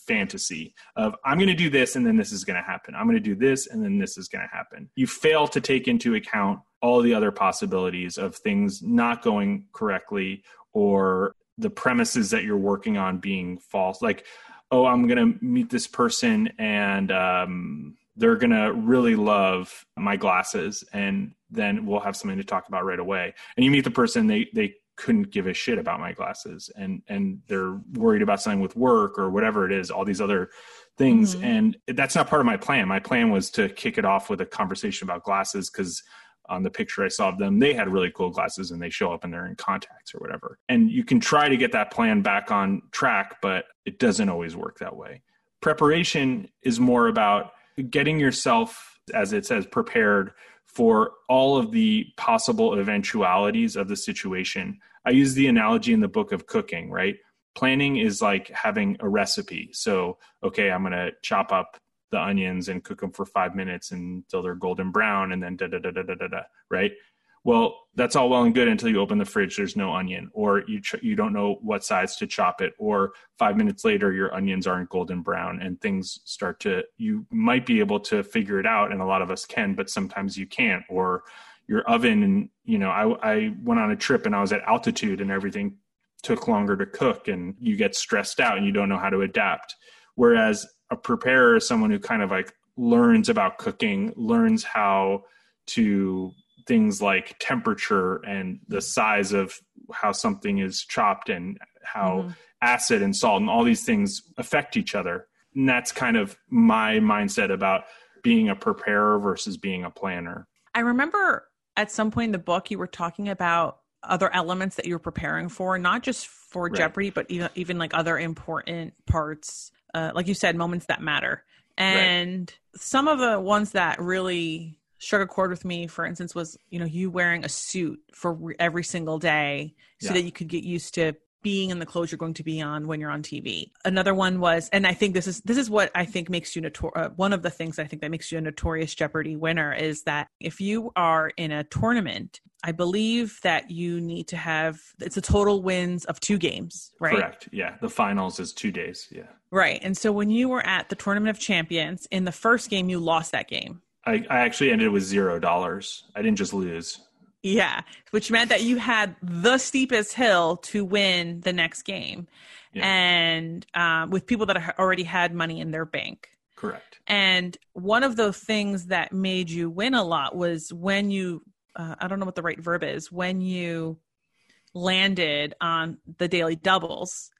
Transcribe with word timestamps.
fantasy 0.06 0.74
of 0.96 1.14
I'm 1.24 1.36
going 1.36 1.48
to 1.48 1.54
do 1.54 1.68
this 1.68 1.96
and 1.96 2.06
then 2.06 2.16
this 2.16 2.32
is 2.32 2.44
going 2.44 2.56
to 2.56 2.62
happen 2.62 2.94
I'm 2.94 3.06
going 3.06 3.16
to 3.16 3.20
do 3.22 3.34
this 3.34 3.66
and 3.66 3.84
then 3.84 3.98
this 3.98 4.16
is 4.16 4.28
going 4.28 4.46
to 4.46 4.56
happen 4.56 4.88
you 4.96 5.06
fail 5.06 5.46
to 5.48 5.60
take 5.60 5.86
into 5.86 6.14
account 6.14 6.60
all 6.80 7.02
the 7.02 7.12
other 7.12 7.30
possibilities 7.30 8.16
of 8.16 8.36
things 8.36 8.82
not 8.82 9.22
going 9.22 9.66
correctly 9.72 10.42
or 10.72 11.34
the 11.58 11.70
premises 11.70 12.30
that 12.30 12.44
you're 12.44 12.56
working 12.56 12.96
on 12.96 13.18
being 13.18 13.58
false. 13.58 14.00
Like 14.00 14.24
oh 14.70 14.84
i'm 14.84 15.06
going 15.06 15.32
to 15.32 15.44
meet 15.44 15.70
this 15.70 15.86
person 15.86 16.48
and 16.58 17.10
um, 17.10 17.96
they're 18.16 18.36
going 18.36 18.50
to 18.50 18.72
really 18.72 19.16
love 19.16 19.86
my 19.96 20.16
glasses 20.16 20.84
and 20.92 21.32
then 21.50 21.86
we'll 21.86 22.00
have 22.00 22.16
something 22.16 22.36
to 22.36 22.44
talk 22.44 22.68
about 22.68 22.84
right 22.84 22.98
away. 22.98 23.32
And 23.56 23.64
you 23.64 23.70
meet 23.70 23.84
the 23.84 23.90
person 23.90 24.26
they 24.26 24.48
they 24.52 24.74
couldn't 24.96 25.30
give 25.30 25.46
a 25.46 25.54
shit 25.54 25.78
about 25.78 26.00
my 26.00 26.12
glasses 26.12 26.70
and 26.76 27.02
and 27.08 27.40
they're 27.46 27.80
worried 27.94 28.20
about 28.20 28.42
something 28.42 28.60
with 28.60 28.76
work 28.76 29.18
or 29.18 29.30
whatever 29.30 29.64
it 29.64 29.72
is 29.72 29.90
all 29.90 30.04
these 30.04 30.20
other 30.20 30.50
things. 30.98 31.36
Mm-hmm. 31.36 31.44
and 31.44 31.76
that's 31.94 32.16
not 32.16 32.28
part 32.28 32.40
of 32.40 32.46
my 32.46 32.56
plan. 32.56 32.88
My 32.88 32.98
plan 32.98 33.30
was 33.30 33.50
to 33.52 33.68
kick 33.68 33.96
it 33.96 34.04
off 34.04 34.28
with 34.28 34.40
a 34.40 34.46
conversation 34.46 35.06
about 35.06 35.22
glasses 35.22 35.70
because 35.70 36.02
on 36.48 36.62
the 36.62 36.70
picture 36.70 37.04
I 37.04 37.08
saw 37.08 37.28
of 37.28 37.38
them, 37.38 37.58
they 37.58 37.74
had 37.74 37.88
really 37.92 38.10
cool 38.10 38.30
glasses 38.30 38.70
and 38.70 38.80
they 38.80 38.90
show 38.90 39.12
up 39.12 39.24
and 39.24 39.32
they're 39.32 39.46
in 39.46 39.56
contacts 39.56 40.14
or 40.14 40.18
whatever. 40.18 40.58
And 40.68 40.90
you 40.90 41.04
can 41.04 41.20
try 41.20 41.48
to 41.48 41.56
get 41.56 41.72
that 41.72 41.90
plan 41.90 42.22
back 42.22 42.50
on 42.50 42.82
track, 42.90 43.36
but 43.42 43.66
it 43.84 43.98
doesn't 43.98 44.28
always 44.28 44.56
work 44.56 44.78
that 44.78 44.96
way. 44.96 45.22
Preparation 45.60 46.48
is 46.62 46.80
more 46.80 47.08
about 47.08 47.52
getting 47.90 48.18
yourself, 48.18 48.98
as 49.12 49.32
it 49.32 49.46
says, 49.46 49.66
prepared 49.66 50.32
for 50.64 51.12
all 51.28 51.56
of 51.56 51.72
the 51.72 52.06
possible 52.16 52.78
eventualities 52.78 53.76
of 53.76 53.88
the 53.88 53.96
situation. 53.96 54.78
I 55.04 55.10
use 55.10 55.34
the 55.34 55.48
analogy 55.48 55.92
in 55.92 56.00
the 56.00 56.08
book 56.08 56.32
of 56.32 56.46
cooking, 56.46 56.90
right? 56.90 57.16
Planning 57.54 57.96
is 57.96 58.22
like 58.22 58.48
having 58.50 58.96
a 59.00 59.08
recipe. 59.08 59.70
So, 59.72 60.18
okay, 60.44 60.70
I'm 60.70 60.82
going 60.82 60.92
to 60.92 61.10
chop 61.22 61.50
up 61.50 61.78
the 62.10 62.20
onions 62.20 62.68
and 62.68 62.84
cook 62.84 63.00
them 63.00 63.12
for 63.12 63.26
five 63.26 63.54
minutes 63.54 63.90
until 63.90 64.42
they're 64.42 64.54
golden 64.54 64.90
brown 64.90 65.32
and 65.32 65.42
then 65.42 65.56
da 65.56 65.66
da 65.66 65.78
da 65.78 65.90
da 65.90 66.02
da 66.02 66.14
da 66.14 66.28
da 66.28 66.42
right? 66.70 66.92
Well 67.44 67.78
that's 67.94 68.16
all 68.16 68.28
well 68.28 68.42
and 68.42 68.54
good 68.54 68.68
until 68.68 68.90
you 68.90 69.00
open 69.00 69.18
the 69.18 69.24
fridge 69.24 69.56
there's 69.56 69.76
no 69.76 69.94
onion 69.94 70.30
or 70.32 70.64
you 70.66 70.80
ch- 70.80 71.02
you 71.02 71.16
don't 71.16 71.32
know 71.32 71.58
what 71.62 71.84
size 71.84 72.16
to 72.16 72.26
chop 72.26 72.60
it 72.60 72.74
or 72.78 73.12
5 73.38 73.56
minutes 73.56 73.84
later 73.84 74.12
your 74.12 74.34
onions 74.34 74.66
aren't 74.66 74.90
golden 74.90 75.22
brown 75.22 75.60
and 75.62 75.80
things 75.80 76.20
start 76.24 76.60
to 76.60 76.82
you 76.96 77.26
might 77.30 77.64
be 77.64 77.80
able 77.80 78.00
to 78.00 78.22
figure 78.22 78.58
it 78.58 78.66
out 78.66 78.92
and 78.92 79.00
a 79.00 79.06
lot 79.06 79.22
of 79.22 79.30
us 79.30 79.46
can 79.46 79.74
but 79.74 79.88
sometimes 79.88 80.36
you 80.36 80.46
can't 80.46 80.82
or 80.88 81.22
your 81.68 81.82
oven 81.82 82.22
and 82.22 82.48
you 82.64 82.78
know 82.78 82.90
I 82.90 83.34
I 83.34 83.54
went 83.62 83.80
on 83.80 83.92
a 83.92 83.96
trip 83.96 84.26
and 84.26 84.34
I 84.34 84.40
was 84.40 84.52
at 84.52 84.62
altitude 84.62 85.20
and 85.20 85.30
everything 85.30 85.76
took 86.22 86.48
longer 86.48 86.76
to 86.76 86.86
cook 86.86 87.28
and 87.28 87.54
you 87.60 87.76
get 87.76 87.94
stressed 87.94 88.40
out 88.40 88.56
and 88.56 88.66
you 88.66 88.72
don't 88.72 88.88
know 88.88 88.98
how 88.98 89.10
to 89.10 89.20
adapt. 89.20 89.76
Whereas 90.16 90.66
a 90.90 90.96
preparer 90.96 91.56
is 91.56 91.66
someone 91.66 91.90
who 91.90 91.98
kind 91.98 92.22
of 92.22 92.30
like 92.30 92.54
learns 92.76 93.28
about 93.28 93.58
cooking, 93.58 94.12
learns 94.16 94.64
how 94.64 95.24
to 95.66 96.32
things 96.66 97.00
like 97.00 97.36
temperature 97.38 98.16
and 98.16 98.60
the 98.68 98.80
size 98.80 99.32
of 99.32 99.58
how 99.92 100.12
something 100.12 100.58
is 100.58 100.84
chopped 100.84 101.28
and 101.30 101.58
how 101.82 102.20
mm-hmm. 102.22 102.30
acid 102.62 103.02
and 103.02 103.16
salt 103.16 103.40
and 103.40 103.50
all 103.50 103.64
these 103.64 103.84
things 103.84 104.22
affect 104.36 104.76
each 104.76 104.94
other. 104.94 105.26
And 105.54 105.68
that's 105.68 105.90
kind 105.92 106.16
of 106.16 106.36
my 106.50 106.98
mindset 106.98 107.52
about 107.52 107.84
being 108.22 108.48
a 108.48 108.54
preparer 108.54 109.18
versus 109.18 109.56
being 109.56 109.84
a 109.84 109.90
planner. 109.90 110.46
I 110.74 110.80
remember 110.80 111.48
at 111.76 111.90
some 111.90 112.10
point 112.10 112.26
in 112.26 112.32
the 112.32 112.38
book 112.38 112.70
you 112.70 112.78
were 112.78 112.86
talking 112.86 113.28
about 113.28 113.78
other 114.02 114.32
elements 114.34 114.76
that 114.76 114.86
you 114.86 114.94
were 114.94 115.00
preparing 115.00 115.48
for, 115.48 115.78
not 115.78 116.02
just 116.02 116.26
for 116.26 116.64
right. 116.64 116.74
Jeopardy, 116.74 117.10
but 117.10 117.26
even 117.30 117.48
even 117.54 117.78
like 117.78 117.94
other 117.94 118.18
important 118.18 118.94
parts, 119.06 119.72
uh, 119.94 120.12
like 120.14 120.28
you 120.28 120.34
said, 120.34 120.56
moments 120.56 120.86
that 120.86 121.02
matter. 121.02 121.44
And 121.76 122.40
right. 122.40 122.80
some 122.80 123.08
of 123.08 123.18
the 123.18 123.38
ones 123.40 123.72
that 123.72 124.00
really 124.00 124.78
struck 124.98 125.22
a 125.22 125.26
chord 125.26 125.50
with 125.50 125.64
me, 125.64 125.86
for 125.86 126.04
instance, 126.04 126.34
was 126.34 126.58
you 126.70 126.78
know 126.78 126.86
you 126.86 127.10
wearing 127.10 127.44
a 127.44 127.48
suit 127.48 128.00
for 128.12 128.54
every 128.58 128.84
single 128.84 129.18
day 129.18 129.74
so 130.00 130.08
yeah. 130.08 130.14
that 130.14 130.22
you 130.22 130.32
could 130.32 130.48
get 130.48 130.64
used 130.64 130.94
to 130.94 131.14
being 131.42 131.70
in 131.70 131.78
the 131.78 131.86
clothes 131.86 132.10
you're 132.10 132.18
going 132.18 132.34
to 132.34 132.42
be 132.42 132.60
on 132.60 132.86
when 132.86 133.00
you're 133.00 133.10
on 133.10 133.22
TV. 133.22 133.70
Another 133.84 134.14
one 134.14 134.40
was, 134.40 134.68
and 134.72 134.86
I 134.86 134.94
think 134.94 135.14
this 135.14 135.26
is 135.26 135.40
this 135.42 135.56
is 135.56 135.70
what 135.70 135.90
I 135.94 136.04
think 136.04 136.28
makes 136.28 136.56
you 136.56 136.62
notor- 136.62 136.96
uh, 136.96 137.10
one 137.16 137.32
of 137.32 137.42
the 137.42 137.50
things 137.50 137.78
I 137.78 137.84
think 137.84 138.02
that 138.02 138.10
makes 138.10 138.30
you 138.32 138.38
a 138.38 138.40
notorious 138.40 138.94
Jeopardy 138.94 139.36
winner 139.36 139.72
is 139.72 140.02
that 140.04 140.28
if 140.40 140.60
you 140.60 140.92
are 140.96 141.30
in 141.36 141.52
a 141.52 141.64
tournament, 141.64 142.40
I 142.64 142.72
believe 142.72 143.38
that 143.42 143.70
you 143.70 144.00
need 144.00 144.28
to 144.28 144.36
have 144.36 144.80
it's 145.00 145.16
a 145.16 145.20
total 145.20 145.62
wins 145.62 146.04
of 146.06 146.20
two 146.20 146.38
games, 146.38 146.92
right? 147.00 147.16
Correct. 147.16 147.48
Yeah, 147.52 147.76
the 147.80 147.88
finals 147.88 148.40
is 148.40 148.52
two 148.52 148.72
days. 148.72 149.08
Yeah. 149.10 149.28
Right, 149.50 149.80
and 149.82 149.96
so 149.96 150.12
when 150.12 150.30
you 150.30 150.48
were 150.48 150.66
at 150.66 150.88
the 150.88 150.96
tournament 150.96 151.36
of 151.36 151.40
champions 151.40 152.06
in 152.10 152.24
the 152.24 152.32
first 152.32 152.68
game, 152.68 152.88
you 152.88 152.98
lost 152.98 153.32
that 153.32 153.48
game. 153.48 153.80
I, 154.04 154.24
I 154.30 154.38
actually 154.40 154.72
ended 154.72 154.90
with 154.90 155.02
zero 155.02 155.38
dollars. 155.38 156.04
I 156.14 156.22
didn't 156.22 156.38
just 156.38 156.54
lose. 156.54 157.00
Yeah, 157.54 157.80
which 158.10 158.30
meant 158.30 158.50
that 158.50 158.62
you 158.62 158.76
had 158.76 159.16
the 159.22 159.58
steepest 159.58 160.12
hill 160.14 160.56
to 160.58 160.84
win 160.84 161.40
the 161.40 161.52
next 161.52 161.82
game, 161.82 162.28
yeah. 162.72 162.86
and 162.86 163.66
um, 163.74 164.10
with 164.10 164.26
people 164.26 164.46
that 164.46 164.78
already 164.78 165.04
had 165.04 165.34
money 165.34 165.60
in 165.60 165.70
their 165.70 165.84
bank. 165.84 166.28
Correct. 166.56 166.98
And 167.06 167.56
one 167.72 168.02
of 168.02 168.16
the 168.16 168.32
things 168.32 168.86
that 168.86 169.12
made 169.12 169.48
you 169.48 169.70
win 169.70 169.94
a 169.94 170.04
lot 170.04 170.36
was 170.36 170.72
when 170.72 171.10
you, 171.10 171.42
uh, 171.76 171.94
I 171.98 172.08
don't 172.08 172.18
know 172.18 172.26
what 172.26 172.34
the 172.34 172.42
right 172.42 172.60
verb 172.60 172.82
is, 172.82 173.10
when 173.10 173.40
you 173.40 173.98
landed 174.74 175.54
on 175.60 175.98
the 176.18 176.28
daily 176.28 176.56
doubles, 176.56 177.30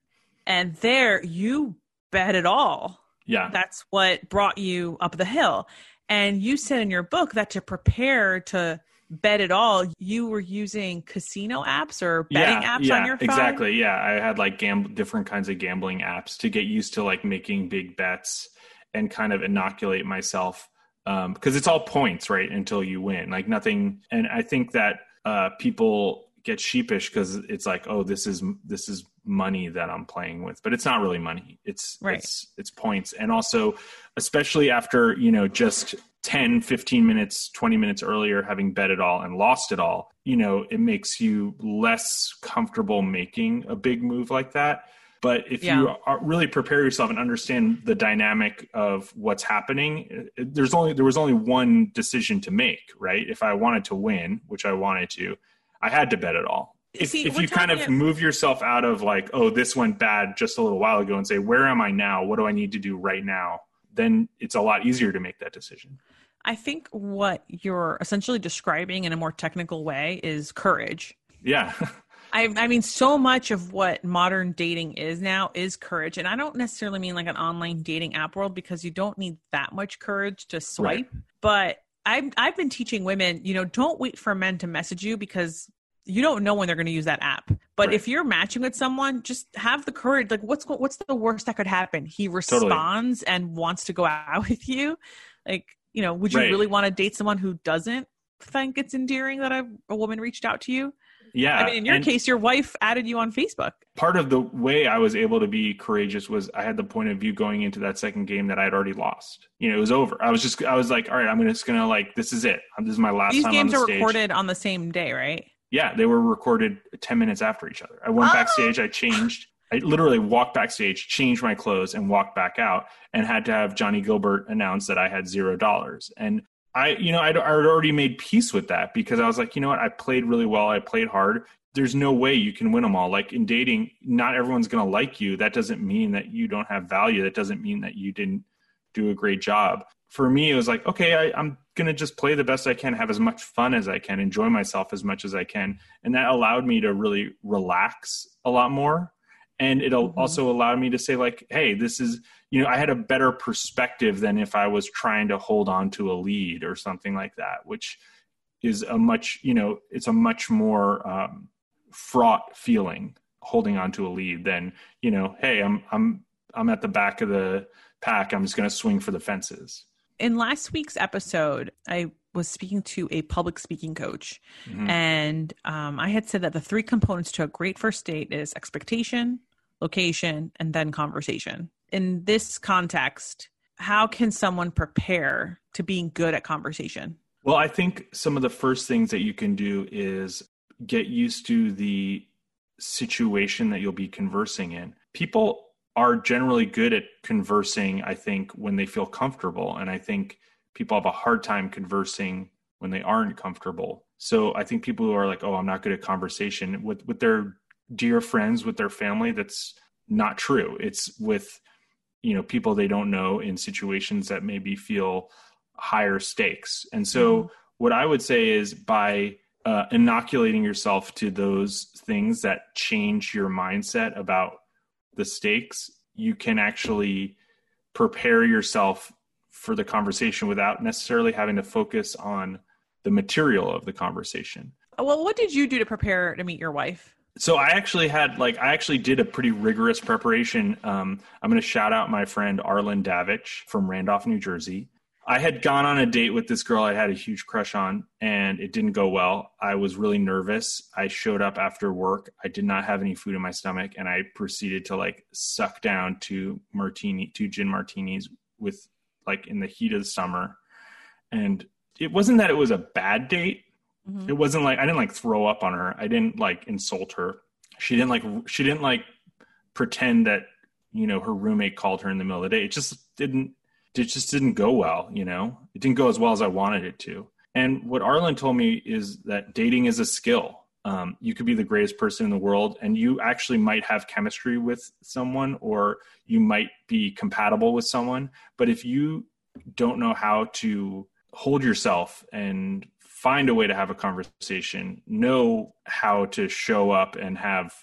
and 0.46 0.74
there 0.76 1.22
you 1.24 1.76
bet 2.10 2.34
it 2.34 2.46
all. 2.46 3.00
Yeah. 3.26 3.50
That's 3.52 3.84
what 3.90 4.28
brought 4.30 4.56
you 4.56 4.96
up 5.00 5.16
the 5.16 5.24
hill. 5.26 5.68
And 6.08 6.40
you 6.40 6.56
said 6.56 6.80
in 6.80 6.90
your 6.90 7.02
book 7.02 7.32
that 7.32 7.50
to 7.50 7.60
prepare 7.60 8.40
to 8.40 8.80
bet 9.10 9.40
at 9.40 9.50
all, 9.50 9.84
you 9.98 10.26
were 10.26 10.40
using 10.40 11.02
casino 11.02 11.62
apps 11.62 12.02
or 12.02 12.24
betting 12.24 12.62
yeah, 12.62 12.78
apps 12.78 12.84
yeah, 12.84 12.98
on 12.98 13.06
your 13.06 13.16
phone. 13.16 13.28
Exactly. 13.28 13.74
Yeah. 13.74 13.96
I 13.96 14.12
had 14.12 14.38
like 14.38 14.58
gam- 14.58 14.94
different 14.94 15.26
kinds 15.26 15.48
of 15.48 15.58
gambling 15.58 16.00
apps 16.00 16.36
to 16.38 16.50
get 16.50 16.64
used 16.64 16.94
to 16.94 17.02
like 17.02 17.24
making 17.24 17.68
big 17.68 17.96
bets 17.96 18.48
and 18.94 19.10
kind 19.10 19.32
of 19.32 19.42
inoculate 19.42 20.06
myself. 20.06 20.68
Um, 21.06 21.32
because 21.32 21.56
it's 21.56 21.66
all 21.66 21.80
points, 21.80 22.28
right? 22.28 22.50
Until 22.50 22.84
you 22.84 23.00
win. 23.00 23.30
Like 23.30 23.48
nothing. 23.48 24.02
And 24.10 24.26
I 24.28 24.42
think 24.42 24.72
that 24.72 25.00
uh, 25.24 25.50
people 25.58 26.28
get 26.44 26.60
sheepish 26.60 27.08
because 27.08 27.36
it's 27.36 27.66
like, 27.66 27.86
oh, 27.88 28.02
this 28.02 28.26
is 28.26 28.42
this 28.64 28.88
is 28.88 29.04
money 29.24 29.68
that 29.68 29.90
I'm 29.90 30.06
playing 30.06 30.42
with, 30.42 30.62
but 30.62 30.72
it's 30.72 30.84
not 30.84 31.00
really 31.00 31.18
money. 31.18 31.58
It's 31.64 31.98
right. 32.00 32.18
it's 32.18 32.48
it's 32.56 32.70
points, 32.70 33.12
and 33.12 33.30
also, 33.30 33.74
especially 34.16 34.70
after 34.70 35.12
you 35.18 35.30
know 35.30 35.46
just 35.46 35.94
10, 36.22 36.60
15 36.60 37.06
minutes, 37.06 37.50
20 37.50 37.76
minutes 37.76 38.02
earlier, 38.02 38.42
having 38.42 38.72
bet 38.72 38.90
it 38.90 39.00
all 39.00 39.22
and 39.22 39.36
lost 39.36 39.72
it 39.72 39.80
all, 39.80 40.10
you 40.24 40.36
know, 40.36 40.66
it 40.70 40.80
makes 40.80 41.20
you 41.20 41.54
less 41.60 42.34
comfortable 42.42 43.02
making 43.02 43.64
a 43.68 43.76
big 43.76 44.02
move 44.02 44.30
like 44.30 44.52
that. 44.52 44.84
But 45.20 45.50
if 45.50 45.64
yeah. 45.64 45.80
you 45.80 45.96
really 46.22 46.46
prepare 46.46 46.82
yourself 46.82 47.10
and 47.10 47.18
understand 47.18 47.82
the 47.84 47.94
dynamic 47.94 48.68
of 48.72 49.10
what's 49.16 49.42
happening, 49.42 50.28
there's 50.36 50.74
only 50.74 50.92
there 50.92 51.04
was 51.04 51.16
only 51.16 51.32
one 51.32 51.90
decision 51.92 52.40
to 52.42 52.50
make, 52.50 52.92
right? 52.98 53.28
If 53.28 53.42
I 53.42 53.54
wanted 53.54 53.84
to 53.86 53.96
win, 53.96 54.42
which 54.46 54.64
I 54.64 54.72
wanted 54.74 55.10
to, 55.10 55.36
I 55.82 55.88
had 55.88 56.10
to 56.10 56.16
bet 56.16 56.36
it 56.36 56.44
all. 56.44 56.76
If, 56.94 57.10
See, 57.10 57.26
if 57.26 57.38
you 57.38 57.48
kind 57.48 57.70
of 57.70 57.88
move 57.88 58.20
yourself 58.20 58.62
out 58.62 58.84
of 58.84 59.02
like, 59.02 59.30
oh, 59.32 59.50
this 59.50 59.76
went 59.76 59.98
bad 59.98 60.36
just 60.36 60.58
a 60.58 60.62
little 60.62 60.78
while 60.78 61.00
ago 61.00 61.16
and 61.16 61.26
say, 61.26 61.38
where 61.38 61.66
am 61.66 61.80
I 61.80 61.90
now? 61.90 62.24
What 62.24 62.36
do 62.36 62.46
I 62.46 62.52
need 62.52 62.72
to 62.72 62.78
do 62.78 62.96
right 62.96 63.24
now? 63.24 63.60
Then 63.92 64.28
it's 64.38 64.54
a 64.54 64.60
lot 64.60 64.86
easier 64.86 65.12
to 65.12 65.20
make 65.20 65.38
that 65.40 65.52
decision. 65.52 65.98
I 66.44 66.54
think 66.54 66.88
what 66.90 67.44
you're 67.48 67.98
essentially 68.00 68.38
describing 68.38 69.04
in 69.04 69.12
a 69.12 69.16
more 69.16 69.32
technical 69.32 69.84
way 69.84 70.20
is 70.22 70.52
courage. 70.52 71.16
Yeah. 71.42 71.72
I, 72.32 72.52
I, 72.56 72.68
mean, 72.68 72.82
so 72.82 73.16
much 73.16 73.50
of 73.50 73.72
what 73.72 74.04
modern 74.04 74.52
dating 74.52 74.94
is 74.94 75.22
now 75.22 75.50
is 75.54 75.76
courage. 75.76 76.18
And 76.18 76.28
I 76.28 76.36
don't 76.36 76.56
necessarily 76.56 76.98
mean 76.98 77.14
like 77.14 77.26
an 77.26 77.36
online 77.36 77.82
dating 77.82 78.14
app 78.14 78.36
world 78.36 78.54
because 78.54 78.84
you 78.84 78.90
don't 78.90 79.16
need 79.16 79.38
that 79.52 79.72
much 79.72 79.98
courage 79.98 80.46
to 80.48 80.60
swipe. 80.60 81.08
Right. 81.12 81.22
But 81.40 81.78
I've 82.04 82.32
I've 82.36 82.56
been 82.56 82.68
teaching 82.68 83.04
women, 83.04 83.40
you 83.44 83.54
know, 83.54 83.64
don't 83.64 83.98
wait 83.98 84.18
for 84.18 84.34
men 84.34 84.58
to 84.58 84.66
message 84.66 85.02
you 85.02 85.16
because 85.16 85.70
you 86.04 86.22
don't 86.22 86.42
know 86.42 86.54
when 86.54 86.66
they're 86.66 86.76
going 86.76 86.86
to 86.86 86.92
use 86.92 87.04
that 87.04 87.22
app. 87.22 87.50
But 87.76 87.88
right. 87.88 87.94
if 87.94 88.08
you're 88.08 88.24
matching 88.24 88.62
with 88.62 88.74
someone, 88.74 89.22
just 89.22 89.46
have 89.54 89.84
the 89.84 89.92
courage. 89.92 90.30
Like, 90.30 90.40
what's 90.40 90.64
what's 90.66 90.96
the 90.96 91.14
worst 91.14 91.46
that 91.46 91.56
could 91.56 91.66
happen? 91.66 92.06
He 92.06 92.28
responds 92.28 93.20
totally. 93.20 93.36
and 93.36 93.54
wants 93.56 93.84
to 93.84 93.92
go 93.92 94.06
out 94.06 94.48
with 94.48 94.68
you. 94.68 94.98
Like, 95.46 95.66
you 95.98 96.02
know, 96.02 96.14
would 96.14 96.32
you 96.32 96.38
right. 96.38 96.48
really 96.48 96.68
want 96.68 96.84
to 96.84 96.92
date 96.92 97.16
someone 97.16 97.38
who 97.38 97.54
doesn't 97.64 98.06
think 98.38 98.78
it's 98.78 98.94
endearing 98.94 99.40
that 99.40 99.50
a, 99.50 99.66
a 99.88 99.96
woman 99.96 100.20
reached 100.20 100.44
out 100.44 100.60
to 100.60 100.72
you? 100.72 100.94
Yeah. 101.34 101.58
I 101.58 101.66
mean, 101.66 101.74
in 101.78 101.84
your 101.84 102.00
case, 102.00 102.24
your 102.24 102.36
wife 102.36 102.76
added 102.80 103.04
you 103.04 103.18
on 103.18 103.32
Facebook. 103.32 103.72
Part 103.96 104.16
of 104.16 104.30
the 104.30 104.38
way 104.38 104.86
I 104.86 104.98
was 104.98 105.16
able 105.16 105.40
to 105.40 105.48
be 105.48 105.74
courageous 105.74 106.30
was 106.30 106.48
I 106.54 106.62
had 106.62 106.76
the 106.76 106.84
point 106.84 107.08
of 107.08 107.18
view 107.18 107.32
going 107.32 107.62
into 107.62 107.80
that 107.80 107.98
second 107.98 108.26
game 108.26 108.46
that 108.46 108.60
I 108.60 108.62
had 108.62 108.74
already 108.74 108.92
lost. 108.92 109.48
You 109.58 109.72
know, 109.72 109.76
it 109.76 109.80
was 109.80 109.90
over. 109.90 110.16
I 110.22 110.30
was 110.30 110.40
just, 110.40 110.62
I 110.62 110.76
was 110.76 110.88
like, 110.88 111.10
all 111.10 111.16
right, 111.16 111.26
I'm 111.26 111.42
just 111.48 111.66
going 111.66 111.80
to 111.80 111.86
like, 111.88 112.14
this 112.14 112.32
is 112.32 112.44
it. 112.44 112.60
This 112.78 112.92
is 112.92 112.98
my 113.00 113.10
last 113.10 113.32
These 113.32 113.48
games 113.48 113.72
the 113.72 113.78
are 113.78 113.82
stage. 113.82 113.96
recorded 113.96 114.30
on 114.30 114.46
the 114.46 114.54
same 114.54 114.92
day, 114.92 115.10
right? 115.10 115.44
Yeah. 115.72 115.96
They 115.96 116.06
were 116.06 116.20
recorded 116.20 116.78
10 117.00 117.18
minutes 117.18 117.42
after 117.42 117.68
each 117.68 117.82
other. 117.82 118.00
I 118.06 118.10
went 118.10 118.30
oh. 118.30 118.34
backstage, 118.34 118.78
I 118.78 118.86
changed. 118.86 119.48
I 119.72 119.76
literally 119.78 120.18
walked 120.18 120.54
backstage, 120.54 121.08
changed 121.08 121.42
my 121.42 121.54
clothes, 121.54 121.94
and 121.94 122.08
walked 122.08 122.34
back 122.34 122.58
out, 122.58 122.86
and 123.12 123.26
had 123.26 123.44
to 123.46 123.52
have 123.52 123.74
Johnny 123.74 124.00
Gilbert 124.00 124.46
announce 124.48 124.86
that 124.86 124.98
I 124.98 125.08
had 125.08 125.28
zero 125.28 125.56
dollars. 125.56 126.10
And 126.16 126.42
I, 126.74 126.90
you 126.90 127.12
know, 127.12 127.20
I'd, 127.20 127.36
I'd 127.36 127.66
already 127.66 127.92
made 127.92 128.18
peace 128.18 128.52
with 128.52 128.68
that 128.68 128.94
because 128.94 129.20
I 129.20 129.26
was 129.26 129.38
like, 129.38 129.56
you 129.56 129.62
know 129.62 129.68
what, 129.68 129.78
I 129.78 129.88
played 129.88 130.24
really 130.24 130.46
well, 130.46 130.68
I 130.68 130.80
played 130.80 131.08
hard 131.08 131.44
there's 131.74 131.94
no 131.94 132.12
way 132.12 132.34
you 132.34 132.52
can 132.52 132.72
win 132.72 132.82
them 132.82 132.96
all. 132.96 133.08
Like 133.08 133.32
in 133.32 133.46
dating, 133.46 133.90
not 134.02 134.34
everyone's 134.34 134.68
going 134.68 134.84
to 134.84 134.90
like 134.90 135.20
you. 135.20 135.36
That 135.36 135.52
doesn't 135.52 135.80
mean 135.80 136.12
that 136.12 136.26
you 136.26 136.48
don't 136.48 136.66
have 136.66 136.88
value. 136.88 137.22
That 137.22 137.34
doesn't 137.34 137.62
mean 137.62 137.82
that 137.82 137.94
you 137.94 138.10
didn't 138.10 138.42
do 138.94 139.10
a 139.10 139.14
great 139.14 139.40
job. 139.40 139.84
For 140.08 140.28
me, 140.30 140.50
it 140.50 140.54
was 140.54 140.66
like, 140.66 140.86
okay, 140.86 141.14
I, 141.14 141.38
I'm 141.38 141.58
going 141.76 141.86
to 141.86 141.92
just 141.92 142.16
play 142.16 142.34
the 142.34 142.42
best 142.42 142.66
I 142.66 142.74
can, 142.74 142.94
have 142.94 143.10
as 143.10 143.20
much 143.20 143.42
fun 143.42 143.74
as 143.74 143.86
I 143.86 144.00
can, 144.00 144.18
enjoy 144.18 144.48
myself 144.48 144.92
as 144.92 145.04
much 145.04 145.24
as 145.24 145.34
I 145.34 145.44
can. 145.44 145.78
And 146.02 146.14
that 146.14 146.28
allowed 146.28 146.64
me 146.64 146.80
to 146.80 146.92
really 146.92 147.34
relax 147.44 148.26
a 148.44 148.50
lot 148.50 148.72
more. 148.72 149.12
And 149.60 149.82
it 149.82 149.92
mm-hmm. 149.92 150.18
also 150.18 150.50
allow 150.50 150.76
me 150.76 150.90
to 150.90 150.98
say, 150.98 151.16
like, 151.16 151.46
hey, 151.50 151.74
this 151.74 152.00
is, 152.00 152.20
you 152.50 152.62
know, 152.62 152.68
I 152.68 152.76
had 152.76 152.90
a 152.90 152.94
better 152.94 153.32
perspective 153.32 154.20
than 154.20 154.38
if 154.38 154.54
I 154.54 154.66
was 154.66 154.88
trying 154.90 155.28
to 155.28 155.38
hold 155.38 155.68
on 155.68 155.90
to 155.92 156.12
a 156.12 156.14
lead 156.14 156.64
or 156.64 156.76
something 156.76 157.14
like 157.14 157.34
that, 157.36 157.64
which 157.64 157.98
is 158.62 158.82
a 158.82 158.96
much, 158.96 159.40
you 159.42 159.54
know, 159.54 159.78
it's 159.90 160.06
a 160.06 160.12
much 160.12 160.48
more, 160.48 161.06
um, 161.08 161.48
fraught 161.92 162.56
feeling 162.56 163.16
holding 163.42 163.76
on 163.76 163.92
to 163.92 164.06
a 164.06 164.10
lead 164.10 164.44
than 164.44 164.72
you 165.02 165.10
know 165.10 165.34
hey 165.40 165.62
i'm 165.62 165.82
i'm 165.90 166.24
i'm 166.54 166.68
at 166.68 166.82
the 166.82 166.88
back 166.88 167.20
of 167.20 167.28
the 167.28 167.66
pack 168.00 168.32
i'm 168.32 168.42
just 168.42 168.56
going 168.56 168.68
to 168.68 168.74
swing 168.74 169.00
for 169.00 169.10
the 169.10 169.20
fences 169.20 169.84
in 170.18 170.36
last 170.36 170.72
week's 170.72 170.96
episode 170.96 171.70
i 171.88 172.10
was 172.34 172.48
speaking 172.48 172.82
to 172.82 173.08
a 173.10 173.22
public 173.22 173.58
speaking 173.58 173.94
coach 173.94 174.40
mm-hmm. 174.66 174.88
and 174.90 175.54
um, 175.64 175.98
i 175.98 176.08
had 176.08 176.28
said 176.28 176.42
that 176.42 176.52
the 176.52 176.60
three 176.60 176.82
components 176.82 177.32
to 177.32 177.42
a 177.42 177.48
great 177.48 177.78
first 177.78 178.04
date 178.04 178.32
is 178.32 178.52
expectation 178.54 179.40
location 179.80 180.50
and 180.56 180.72
then 180.72 180.90
conversation 180.90 181.70
in 181.90 182.24
this 182.24 182.58
context 182.58 183.48
how 183.76 184.06
can 184.06 184.30
someone 184.30 184.70
prepare 184.70 185.60
to 185.74 185.82
being 185.82 186.10
good 186.14 186.34
at 186.34 186.44
conversation 186.44 187.16
well 187.44 187.56
i 187.56 187.68
think 187.68 188.06
some 188.12 188.36
of 188.36 188.42
the 188.42 188.50
first 188.50 188.88
things 188.88 189.10
that 189.10 189.20
you 189.20 189.32
can 189.32 189.54
do 189.54 189.86
is 189.90 190.42
get 190.86 191.06
used 191.06 191.46
to 191.46 191.72
the 191.72 192.24
situation 192.78 193.70
that 193.70 193.80
you'll 193.80 193.92
be 193.92 194.08
conversing 194.08 194.72
in. 194.72 194.94
People 195.12 195.66
are 195.96 196.16
generally 196.16 196.66
good 196.66 196.92
at 196.92 197.04
conversing, 197.22 198.02
I 198.02 198.14
think, 198.14 198.52
when 198.52 198.76
they 198.76 198.86
feel 198.86 199.06
comfortable. 199.06 199.76
And 199.76 199.90
I 199.90 199.98
think 199.98 200.38
people 200.74 200.96
have 200.96 201.06
a 201.06 201.10
hard 201.10 201.42
time 201.42 201.68
conversing 201.68 202.50
when 202.78 202.90
they 202.90 203.02
aren't 203.02 203.36
comfortable. 203.36 204.04
So 204.18 204.54
I 204.54 204.62
think 204.62 204.84
people 204.84 205.06
who 205.06 205.12
are 205.12 205.26
like, 205.26 205.42
oh, 205.42 205.54
I'm 205.54 205.66
not 205.66 205.82
good 205.82 205.92
at 205.92 206.00
conversation 206.00 206.82
with, 206.82 207.04
with 207.06 207.18
their 207.18 207.56
dear 207.94 208.20
friends, 208.20 208.64
with 208.64 208.76
their 208.76 208.90
family, 208.90 209.32
that's 209.32 209.74
not 210.08 210.38
true. 210.38 210.76
It's 210.80 211.18
with, 211.18 211.60
you 212.22 212.34
know, 212.34 212.42
people 212.42 212.74
they 212.74 212.88
don't 212.88 213.10
know 213.10 213.40
in 213.40 213.56
situations 213.56 214.28
that 214.28 214.42
maybe 214.42 214.76
feel 214.76 215.30
higher 215.74 216.18
stakes. 216.18 216.86
And 216.92 217.06
so 217.06 217.36
mm-hmm. 217.36 217.48
what 217.78 217.92
I 217.92 218.04
would 218.04 218.22
say 218.22 218.48
is 218.48 218.74
by 218.74 219.36
uh, 219.64 219.84
inoculating 219.92 220.64
yourself 220.64 221.14
to 221.16 221.30
those 221.30 221.88
things 222.06 222.42
that 222.42 222.74
change 222.74 223.34
your 223.34 223.48
mindset 223.48 224.18
about 224.18 224.52
the 225.14 225.24
stakes, 225.24 225.90
you 226.14 226.34
can 226.34 226.58
actually 226.58 227.36
prepare 227.92 228.44
yourself 228.44 229.12
for 229.50 229.74
the 229.74 229.84
conversation 229.84 230.48
without 230.48 230.82
necessarily 230.82 231.32
having 231.32 231.56
to 231.56 231.62
focus 231.62 232.14
on 232.16 232.58
the 233.02 233.10
material 233.10 233.70
of 233.70 233.84
the 233.84 233.92
conversation. 233.92 234.72
Well, 234.98 235.22
what 235.22 235.36
did 235.36 235.52
you 235.52 235.66
do 235.66 235.78
to 235.78 235.86
prepare 235.86 236.34
to 236.34 236.44
meet 236.44 236.60
your 236.60 236.72
wife? 236.72 237.14
So 237.38 237.56
I 237.56 237.68
actually 237.68 238.08
had 238.08 238.38
like 238.38 238.58
I 238.58 238.72
actually 238.72 238.98
did 238.98 239.20
a 239.20 239.24
pretty 239.24 239.52
rigorous 239.52 240.00
preparation. 240.00 240.76
Um, 240.82 241.20
I'm 241.40 241.50
going 241.50 241.60
to 241.60 241.66
shout 241.66 241.92
out 241.92 242.10
my 242.10 242.24
friend 242.24 242.60
Arlen 242.62 243.02
Davich 243.02 243.64
from 243.66 243.88
Randolph, 243.88 244.26
New 244.26 244.40
Jersey. 244.40 244.88
I 245.24 245.38
had 245.38 245.60
gone 245.60 245.84
on 245.84 245.98
a 245.98 246.06
date 246.06 246.30
with 246.30 246.48
this 246.48 246.62
girl 246.62 246.82
I 246.82 246.94
had 246.94 247.10
a 247.10 247.14
huge 247.14 247.44
crush 247.44 247.74
on, 247.74 248.04
and 248.20 248.60
it 248.60 248.72
didn't 248.72 248.92
go 248.92 249.08
well. 249.08 249.52
I 249.60 249.74
was 249.74 249.96
really 249.96 250.16
nervous. 250.16 250.88
I 250.96 251.08
showed 251.08 251.42
up 251.42 251.58
after 251.58 251.92
work. 251.92 252.30
I 252.42 252.48
did 252.48 252.64
not 252.64 252.86
have 252.86 253.02
any 253.02 253.14
food 253.14 253.34
in 253.34 253.42
my 253.42 253.50
stomach, 253.50 253.92
and 253.98 254.08
I 254.08 254.22
proceeded 254.34 254.86
to 254.86 254.96
like 254.96 255.26
suck 255.32 255.82
down 255.82 256.16
two 256.20 256.60
martini, 256.72 257.30
two 257.34 257.46
gin 257.46 257.68
martinis 257.68 258.28
with 258.58 258.88
like 259.26 259.46
in 259.46 259.60
the 259.60 259.66
heat 259.66 259.92
of 259.92 260.00
the 260.00 260.06
summer. 260.06 260.56
And 261.30 261.64
it 262.00 262.10
wasn't 262.10 262.38
that 262.38 262.50
it 262.50 262.54
was 262.54 262.70
a 262.70 262.78
bad 262.78 263.28
date. 263.28 263.64
Mm-hmm. 264.10 264.28
It 264.28 264.36
wasn't 264.36 264.64
like 264.64 264.78
I 264.78 264.82
didn't 264.82 264.96
like 264.96 265.12
throw 265.12 265.46
up 265.46 265.62
on 265.62 265.72
her. 265.74 265.94
I 265.98 266.08
didn't 266.08 266.38
like 266.38 266.64
insult 266.66 267.12
her. 267.12 267.38
She 267.78 267.96
didn't 267.96 268.10
like 268.10 268.22
she 268.48 268.64
didn't 268.64 268.82
like 268.82 269.04
pretend 269.74 270.26
that 270.26 270.46
you 270.92 271.06
know 271.06 271.20
her 271.20 271.34
roommate 271.34 271.76
called 271.76 272.02
her 272.02 272.10
in 272.10 272.18
the 272.18 272.24
middle 272.24 272.42
of 272.44 272.50
the 272.50 272.56
day. 272.56 272.64
It 272.64 272.72
just 272.72 273.14
didn't 273.16 273.52
it 273.94 274.04
just 274.04 274.30
didn't 274.30 274.54
go 274.54 274.72
well, 274.72 275.08
you 275.12 275.24
know. 275.24 275.58
It 275.74 275.80
didn't 275.80 275.96
go 275.96 276.08
as 276.08 276.18
well 276.18 276.32
as 276.32 276.42
I 276.42 276.46
wanted 276.46 276.84
it 276.84 276.98
to. 277.00 277.26
And 277.54 277.84
what 277.84 278.02
Arlen 278.02 278.36
told 278.36 278.56
me 278.56 278.74
is 278.74 279.18
that 279.22 279.54
dating 279.54 279.86
is 279.86 279.98
a 279.98 280.04
skill. 280.04 280.60
Um, 280.84 281.16
you 281.20 281.34
could 281.34 281.46
be 281.46 281.54
the 281.54 281.64
greatest 281.64 281.98
person 281.98 282.24
in 282.24 282.30
the 282.30 282.38
world, 282.38 282.78
and 282.80 282.96
you 282.96 283.20
actually 283.20 283.58
might 283.58 283.84
have 283.84 284.06
chemistry 284.06 284.58
with 284.58 284.90
someone, 285.02 285.58
or 285.60 285.98
you 286.26 286.38
might 286.40 286.68
be 286.86 287.10
compatible 287.10 287.74
with 287.74 287.84
someone. 287.84 288.30
But 288.56 288.68
if 288.68 288.84
you 288.84 289.26
don't 289.74 289.98
know 289.98 290.14
how 290.14 290.46
to 290.54 291.06
hold 291.32 291.62
yourself 291.62 292.24
and 292.32 292.86
find 293.18 293.48
a 293.48 293.54
way 293.54 293.66
to 293.66 293.74
have 293.74 293.90
a 293.90 293.94
conversation, 293.94 295.02
know 295.08 295.74
how 295.84 296.26
to 296.26 296.48
show 296.48 296.92
up 296.92 297.16
and 297.16 297.36
have 297.36 297.74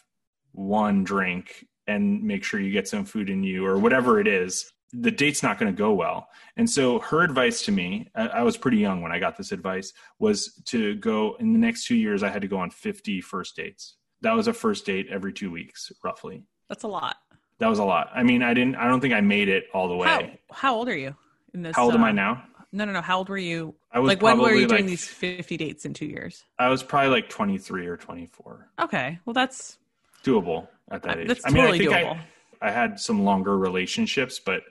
one 0.53 1.03
drink 1.03 1.65
and 1.87 2.23
make 2.23 2.41
sure 2.41 2.61
you 2.61 2.71
get 2.71 2.87
some 2.87 3.03
food 3.03 3.29
in 3.29 3.43
you 3.43 3.65
or 3.65 3.77
whatever 3.77 4.21
it 4.21 4.27
is, 4.27 4.71
the 4.93 5.11
date's 5.11 5.43
not 5.43 5.59
going 5.59 5.71
to 5.71 5.77
go 5.77 5.91
well. 5.91 6.29
And 6.55 6.69
so 6.69 6.99
her 6.99 7.21
advice 7.21 7.65
to 7.65 7.73
me, 7.73 8.07
I, 8.15 8.43
was 8.43 8.55
pretty 8.55 8.77
young 8.77 9.01
when 9.01 9.11
I 9.11 9.19
got 9.19 9.35
this 9.35 9.51
advice, 9.51 9.91
was 10.19 10.53
to 10.67 10.95
go 10.95 11.35
in 11.41 11.51
the 11.51 11.59
next 11.59 11.85
two 11.85 11.95
years, 11.95 12.23
I 12.23 12.29
had 12.29 12.41
to 12.43 12.47
go 12.47 12.57
on 12.57 12.69
50 12.69 13.19
first 13.19 13.57
dates. 13.57 13.97
That 14.21 14.33
was 14.33 14.47
a 14.47 14.53
first 14.53 14.85
date 14.85 15.07
every 15.11 15.33
two 15.33 15.51
weeks, 15.51 15.91
roughly. 16.01 16.43
That's 16.69 16.83
a 16.83 16.87
lot. 16.87 17.17
That 17.59 17.67
was 17.67 17.79
a 17.79 17.83
lot. 17.83 18.09
I 18.15 18.23
mean, 18.23 18.41
I 18.41 18.53
didn't, 18.53 18.77
I 18.77 18.87
don't 18.87 19.01
think 19.01 19.13
I 19.13 19.19
made 19.19 19.49
it 19.49 19.65
all 19.73 19.89
the 19.89 19.97
way. 19.97 20.07
How, 20.07 20.55
how 20.55 20.75
old 20.75 20.87
are 20.87 20.97
you 20.97 21.13
in 21.53 21.61
this? 21.61 21.75
How 21.75 21.83
old 21.83 21.93
uh, 21.93 21.97
am 21.97 22.05
I 22.05 22.09
uh, 22.09 22.13
now? 22.13 22.43
No, 22.75 22.83
no, 22.83 22.91
no. 22.91 23.01
How 23.01 23.19
old 23.19 23.29
were 23.29 23.38
you? 23.38 23.73
I 23.89 23.99
was 23.99 24.09
like, 24.09 24.21
when 24.21 24.38
were 24.38 24.53
you 24.53 24.67
doing 24.67 24.85
these 24.85 25.07
50 25.07 25.55
dates 25.55 25.85
in 25.85 25.93
two 25.93 26.05
years? 26.05 26.43
I 26.59 26.67
was 26.67 26.83
probably 26.83 27.09
like 27.09 27.29
23 27.29 27.88
or 27.88 27.95
24. 27.95 28.69
Okay. 28.81 29.17
Well, 29.25 29.33
that's 29.33 29.77
doable 30.25 30.67
at 30.91 31.01
that 31.03 31.17
uh, 31.17 31.21
age. 31.21 31.27
That's 31.29 31.45
I 31.45 31.51
mean, 31.51 31.63
totally 31.63 31.88
I 31.88 31.91
think 31.91 32.07
doable. 32.07 32.19
I, 32.61 32.67
I 32.67 32.71
had 32.71 32.99
some 32.99 33.23
longer 33.23 33.57
relationships, 33.57 34.41
but 34.45 34.63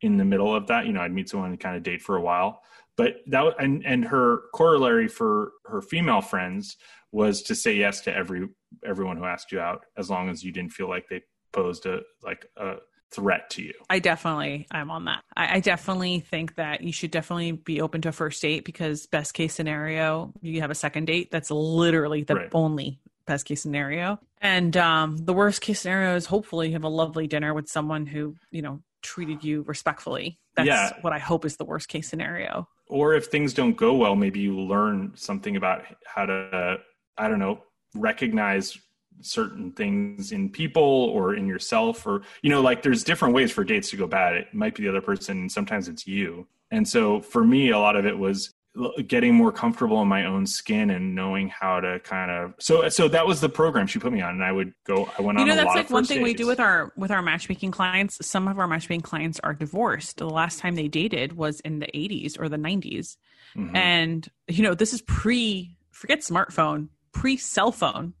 in 0.00 0.16
the 0.16 0.24
middle 0.24 0.52
of 0.52 0.66
that, 0.66 0.86
you 0.86 0.92
know, 0.92 1.00
I'd 1.00 1.12
meet 1.12 1.28
someone 1.28 1.50
and 1.50 1.60
kind 1.60 1.76
of 1.76 1.84
date 1.84 2.02
for 2.02 2.16
a 2.16 2.20
while. 2.20 2.62
But 2.96 3.18
that 3.28 3.54
and 3.60 3.86
and 3.86 4.04
her 4.06 4.42
corollary 4.52 5.06
for 5.06 5.52
her 5.66 5.80
female 5.80 6.20
friends 6.20 6.76
was 7.12 7.42
to 7.42 7.54
say 7.54 7.74
yes 7.74 8.00
to 8.02 8.14
every 8.14 8.48
everyone 8.84 9.16
who 9.16 9.24
asked 9.24 9.52
you 9.52 9.60
out, 9.60 9.86
as 9.96 10.10
long 10.10 10.28
as 10.28 10.42
you 10.42 10.50
didn't 10.50 10.72
feel 10.72 10.88
like 10.88 11.08
they 11.08 11.22
posed 11.52 11.86
a 11.86 12.00
like 12.22 12.44
a 12.56 12.76
threat 13.14 13.50
to 13.50 13.62
you. 13.62 13.74
I 13.90 13.98
definitely 13.98 14.66
I'm 14.70 14.90
on 14.90 15.04
that. 15.06 15.22
I, 15.36 15.56
I, 15.56 15.60
definitely 15.60 16.20
think 16.20 16.54
that 16.56 16.82
you 16.82 16.92
should 16.92 17.10
definitely 17.10 17.52
be 17.52 17.80
open 17.80 18.00
to 18.02 18.08
a 18.08 18.12
first 18.12 18.40
date 18.40 18.64
because 18.64 19.06
best 19.06 19.34
case 19.34 19.54
scenario, 19.54 20.32
you 20.40 20.60
have 20.60 20.70
a 20.70 20.74
second 20.74 21.06
date. 21.06 21.30
That's 21.30 21.50
literally 21.50 22.22
the 22.22 22.36
right. 22.36 22.50
only 22.52 23.00
best 23.26 23.46
case 23.46 23.62
scenario. 23.62 24.18
And 24.40 24.76
um, 24.76 25.16
the 25.18 25.32
worst 25.32 25.60
case 25.60 25.80
scenario 25.80 26.16
is 26.16 26.26
hopefully 26.26 26.68
you 26.68 26.72
have 26.74 26.84
a 26.84 26.88
lovely 26.88 27.26
dinner 27.26 27.54
with 27.54 27.68
someone 27.68 28.06
who, 28.06 28.36
you 28.50 28.62
know, 28.62 28.82
treated 29.02 29.44
you 29.44 29.62
respectfully. 29.62 30.38
That's 30.56 30.66
yeah. 30.66 30.92
what 31.00 31.12
I 31.12 31.18
hope 31.18 31.44
is 31.44 31.56
the 31.56 31.64
worst 31.64 31.88
case 31.88 32.08
scenario. 32.08 32.68
Or 32.88 33.14
if 33.14 33.26
things 33.26 33.54
don't 33.54 33.76
go 33.76 33.94
well, 33.94 34.16
maybe 34.16 34.40
you 34.40 34.58
learn 34.58 35.12
something 35.14 35.56
about 35.56 35.84
how 36.04 36.26
to, 36.26 36.78
I 37.16 37.28
don't 37.28 37.38
know, 37.38 37.62
recognize 37.94 38.78
certain 39.20 39.72
things 39.72 40.32
in 40.32 40.48
people 40.48 40.82
or 40.82 41.34
in 41.34 41.46
yourself 41.46 42.06
or 42.06 42.22
you 42.42 42.50
know 42.50 42.60
like 42.60 42.82
there's 42.82 43.04
different 43.04 43.34
ways 43.34 43.52
for 43.52 43.62
dates 43.64 43.90
to 43.90 43.96
go 43.96 44.06
bad 44.06 44.34
it 44.34 44.52
might 44.52 44.74
be 44.74 44.82
the 44.82 44.88
other 44.88 45.00
person 45.00 45.48
sometimes 45.48 45.88
it's 45.88 46.06
you 46.06 46.46
and 46.70 46.88
so 46.88 47.20
for 47.20 47.44
me 47.44 47.70
a 47.70 47.78
lot 47.78 47.96
of 47.96 48.04
it 48.04 48.18
was 48.18 48.52
getting 49.06 49.34
more 49.34 49.52
comfortable 49.52 50.00
in 50.00 50.08
my 50.08 50.24
own 50.24 50.46
skin 50.46 50.88
and 50.88 51.14
knowing 51.14 51.48
how 51.48 51.78
to 51.78 52.00
kind 52.00 52.30
of 52.30 52.54
so 52.58 52.88
so 52.88 53.06
that 53.06 53.26
was 53.26 53.40
the 53.40 53.48
program 53.48 53.86
she 53.86 53.98
put 53.98 54.10
me 54.10 54.22
on 54.22 54.30
and 54.30 54.42
i 54.42 54.50
would 54.50 54.72
go 54.84 55.10
i 55.18 55.22
went 55.22 55.38
on. 55.38 55.46
you 55.46 55.52
on 55.52 55.56
know 55.58 55.62
that's 55.62 55.76
like 55.76 55.90
one 55.90 56.06
thing 56.06 56.18
dates. 56.18 56.24
we 56.24 56.34
do 56.34 56.46
with 56.46 56.58
our 56.58 56.90
with 56.96 57.10
our 57.10 57.20
matchmaking 57.20 57.70
clients 57.70 58.24
some 58.26 58.48
of 58.48 58.58
our 58.58 58.66
matchmaking 58.66 59.02
clients 59.02 59.38
are 59.40 59.52
divorced 59.52 60.16
the 60.16 60.28
last 60.28 60.58
time 60.58 60.74
they 60.74 60.88
dated 60.88 61.36
was 61.36 61.60
in 61.60 61.80
the 61.80 61.88
80s 61.94 62.40
or 62.40 62.48
the 62.48 62.56
90s 62.56 63.16
mm-hmm. 63.54 63.76
and 63.76 64.28
you 64.48 64.62
know 64.62 64.74
this 64.74 64.94
is 64.94 65.02
pre 65.02 65.76
forget 65.90 66.20
smartphone 66.20 66.88
pre 67.12 67.36
cell 67.36 67.72
phone 67.72 68.14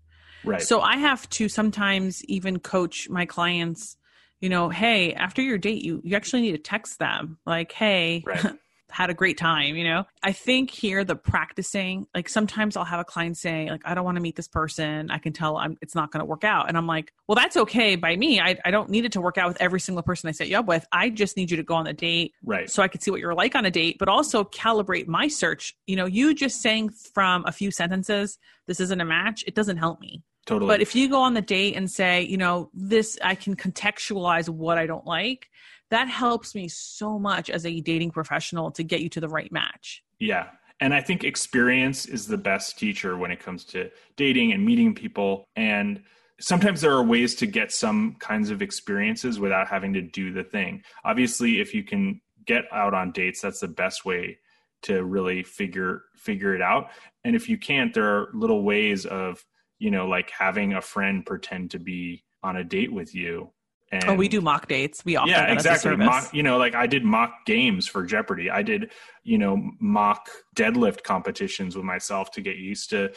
right 0.44 0.62
so 0.62 0.80
i 0.80 0.96
have 0.96 1.28
to 1.30 1.48
sometimes 1.48 2.24
even 2.26 2.58
coach 2.58 3.08
my 3.08 3.26
clients 3.26 3.96
you 4.40 4.48
know 4.48 4.68
hey 4.68 5.14
after 5.14 5.42
your 5.42 5.58
date 5.58 5.82
you 5.82 6.00
you 6.04 6.16
actually 6.16 6.42
need 6.42 6.52
to 6.52 6.58
text 6.58 6.98
them 6.98 7.38
like 7.46 7.72
hey 7.72 8.22
right. 8.26 8.54
had 8.92 9.08
a 9.10 9.14
great 9.14 9.38
time, 9.38 9.74
you 9.74 9.84
know? 9.84 10.04
I 10.22 10.32
think 10.32 10.70
here 10.70 11.02
the 11.02 11.16
practicing, 11.16 12.06
like 12.14 12.28
sometimes 12.28 12.76
I'll 12.76 12.84
have 12.84 13.00
a 13.00 13.04
client 13.04 13.38
say, 13.38 13.68
like, 13.70 13.80
I 13.84 13.94
don't 13.94 14.04
want 14.04 14.16
to 14.16 14.20
meet 14.20 14.36
this 14.36 14.48
person. 14.48 15.10
I 15.10 15.18
can 15.18 15.32
tell 15.32 15.56
I'm 15.56 15.78
it's 15.80 15.94
not 15.94 16.12
going 16.12 16.20
to 16.20 16.26
work 16.26 16.44
out. 16.44 16.68
And 16.68 16.76
I'm 16.76 16.86
like, 16.86 17.12
well, 17.26 17.34
that's 17.34 17.56
okay 17.56 17.96
by 17.96 18.14
me. 18.14 18.38
I, 18.38 18.58
I 18.64 18.70
don't 18.70 18.90
need 18.90 19.04
it 19.04 19.12
to 19.12 19.20
work 19.20 19.38
out 19.38 19.48
with 19.48 19.60
every 19.60 19.80
single 19.80 20.02
person 20.02 20.28
I 20.28 20.32
set 20.32 20.48
you 20.48 20.58
up 20.58 20.66
with. 20.66 20.86
I 20.92 21.08
just 21.08 21.36
need 21.36 21.50
you 21.50 21.56
to 21.56 21.62
go 21.62 21.74
on 21.74 21.84
the 21.84 21.94
date. 21.94 22.34
Right. 22.44 22.70
So 22.70 22.82
I 22.82 22.88
could 22.88 23.02
see 23.02 23.10
what 23.10 23.20
you're 23.20 23.34
like 23.34 23.54
on 23.54 23.64
a 23.64 23.70
date, 23.70 23.96
but 23.98 24.08
also 24.08 24.44
calibrate 24.44 25.06
my 25.06 25.26
search. 25.26 25.74
You 25.86 25.96
know, 25.96 26.06
you 26.06 26.34
just 26.34 26.60
saying 26.60 26.90
from 26.90 27.44
a 27.46 27.52
few 27.52 27.70
sentences, 27.70 28.38
this 28.66 28.78
isn't 28.78 29.00
a 29.00 29.06
match, 29.06 29.42
it 29.46 29.54
doesn't 29.54 29.78
help 29.78 30.00
me. 30.00 30.22
Totally. 30.46 30.68
But 30.68 30.80
if 30.80 30.94
you 30.94 31.08
go 31.08 31.20
on 31.20 31.34
the 31.34 31.42
date 31.42 31.76
and 31.76 31.90
say, 31.90 32.22
you 32.22 32.36
know, 32.36 32.70
this, 32.74 33.18
I 33.22 33.34
can 33.34 33.54
contextualize 33.54 34.48
what 34.48 34.76
I 34.76 34.86
don't 34.86 35.06
like, 35.06 35.48
that 35.90 36.08
helps 36.08 36.54
me 36.54 36.68
so 36.68 37.18
much 37.18 37.48
as 37.48 37.64
a 37.64 37.80
dating 37.80 38.10
professional 38.10 38.70
to 38.72 38.82
get 38.82 39.00
you 39.00 39.08
to 39.10 39.20
the 39.20 39.28
right 39.28 39.52
match. 39.52 40.02
Yeah. 40.18 40.48
And 40.80 40.92
I 40.92 41.00
think 41.00 41.22
experience 41.22 42.06
is 42.06 42.26
the 42.26 42.38
best 42.38 42.76
teacher 42.76 43.16
when 43.16 43.30
it 43.30 43.38
comes 43.38 43.64
to 43.66 43.90
dating 44.16 44.52
and 44.52 44.64
meeting 44.64 44.94
people. 44.94 45.46
And 45.54 46.02
sometimes 46.40 46.80
there 46.80 46.92
are 46.92 47.04
ways 47.04 47.36
to 47.36 47.46
get 47.46 47.70
some 47.70 48.16
kinds 48.18 48.50
of 48.50 48.62
experiences 48.62 49.38
without 49.38 49.68
having 49.68 49.92
to 49.92 50.02
do 50.02 50.32
the 50.32 50.42
thing. 50.42 50.82
Obviously, 51.04 51.60
if 51.60 51.72
you 51.72 51.84
can 51.84 52.20
get 52.44 52.64
out 52.72 52.94
on 52.94 53.12
dates, 53.12 53.40
that's 53.40 53.60
the 53.60 53.68
best 53.68 54.04
way 54.04 54.38
to 54.82 55.04
really 55.04 55.44
figure 55.44 56.02
figure 56.16 56.54
it 56.54 56.62
out. 56.62 56.88
And 57.22 57.36
if 57.36 57.48
you 57.48 57.58
can't, 57.58 57.94
there 57.94 58.08
are 58.08 58.30
little 58.34 58.64
ways 58.64 59.06
of, 59.06 59.44
you 59.82 59.90
know, 59.90 60.06
like 60.06 60.30
having 60.30 60.74
a 60.74 60.80
friend 60.80 61.26
pretend 61.26 61.72
to 61.72 61.78
be 61.78 62.24
on 62.42 62.56
a 62.56 62.64
date 62.64 62.92
with 62.92 63.14
you 63.14 63.50
and 63.92 64.04
oh, 64.08 64.14
we 64.14 64.26
do 64.26 64.40
mock 64.40 64.68
dates. 64.68 65.04
We 65.04 65.16
offer 65.16 65.30
yeah, 65.30 65.52
exactly. 65.52 65.94
Mock, 65.96 66.32
you 66.32 66.42
know, 66.42 66.56
like 66.56 66.74
I 66.74 66.86
did 66.86 67.04
mock 67.04 67.44
games 67.44 67.86
for 67.86 68.02
Jeopardy. 68.04 68.50
I 68.50 68.62
did, 68.62 68.90
you 69.22 69.36
know, 69.36 69.70
mock 69.80 70.30
deadlift 70.56 71.02
competitions 71.02 71.76
with 71.76 71.84
myself 71.84 72.30
to 72.32 72.40
get 72.40 72.56
used 72.56 72.88
to 72.90 73.12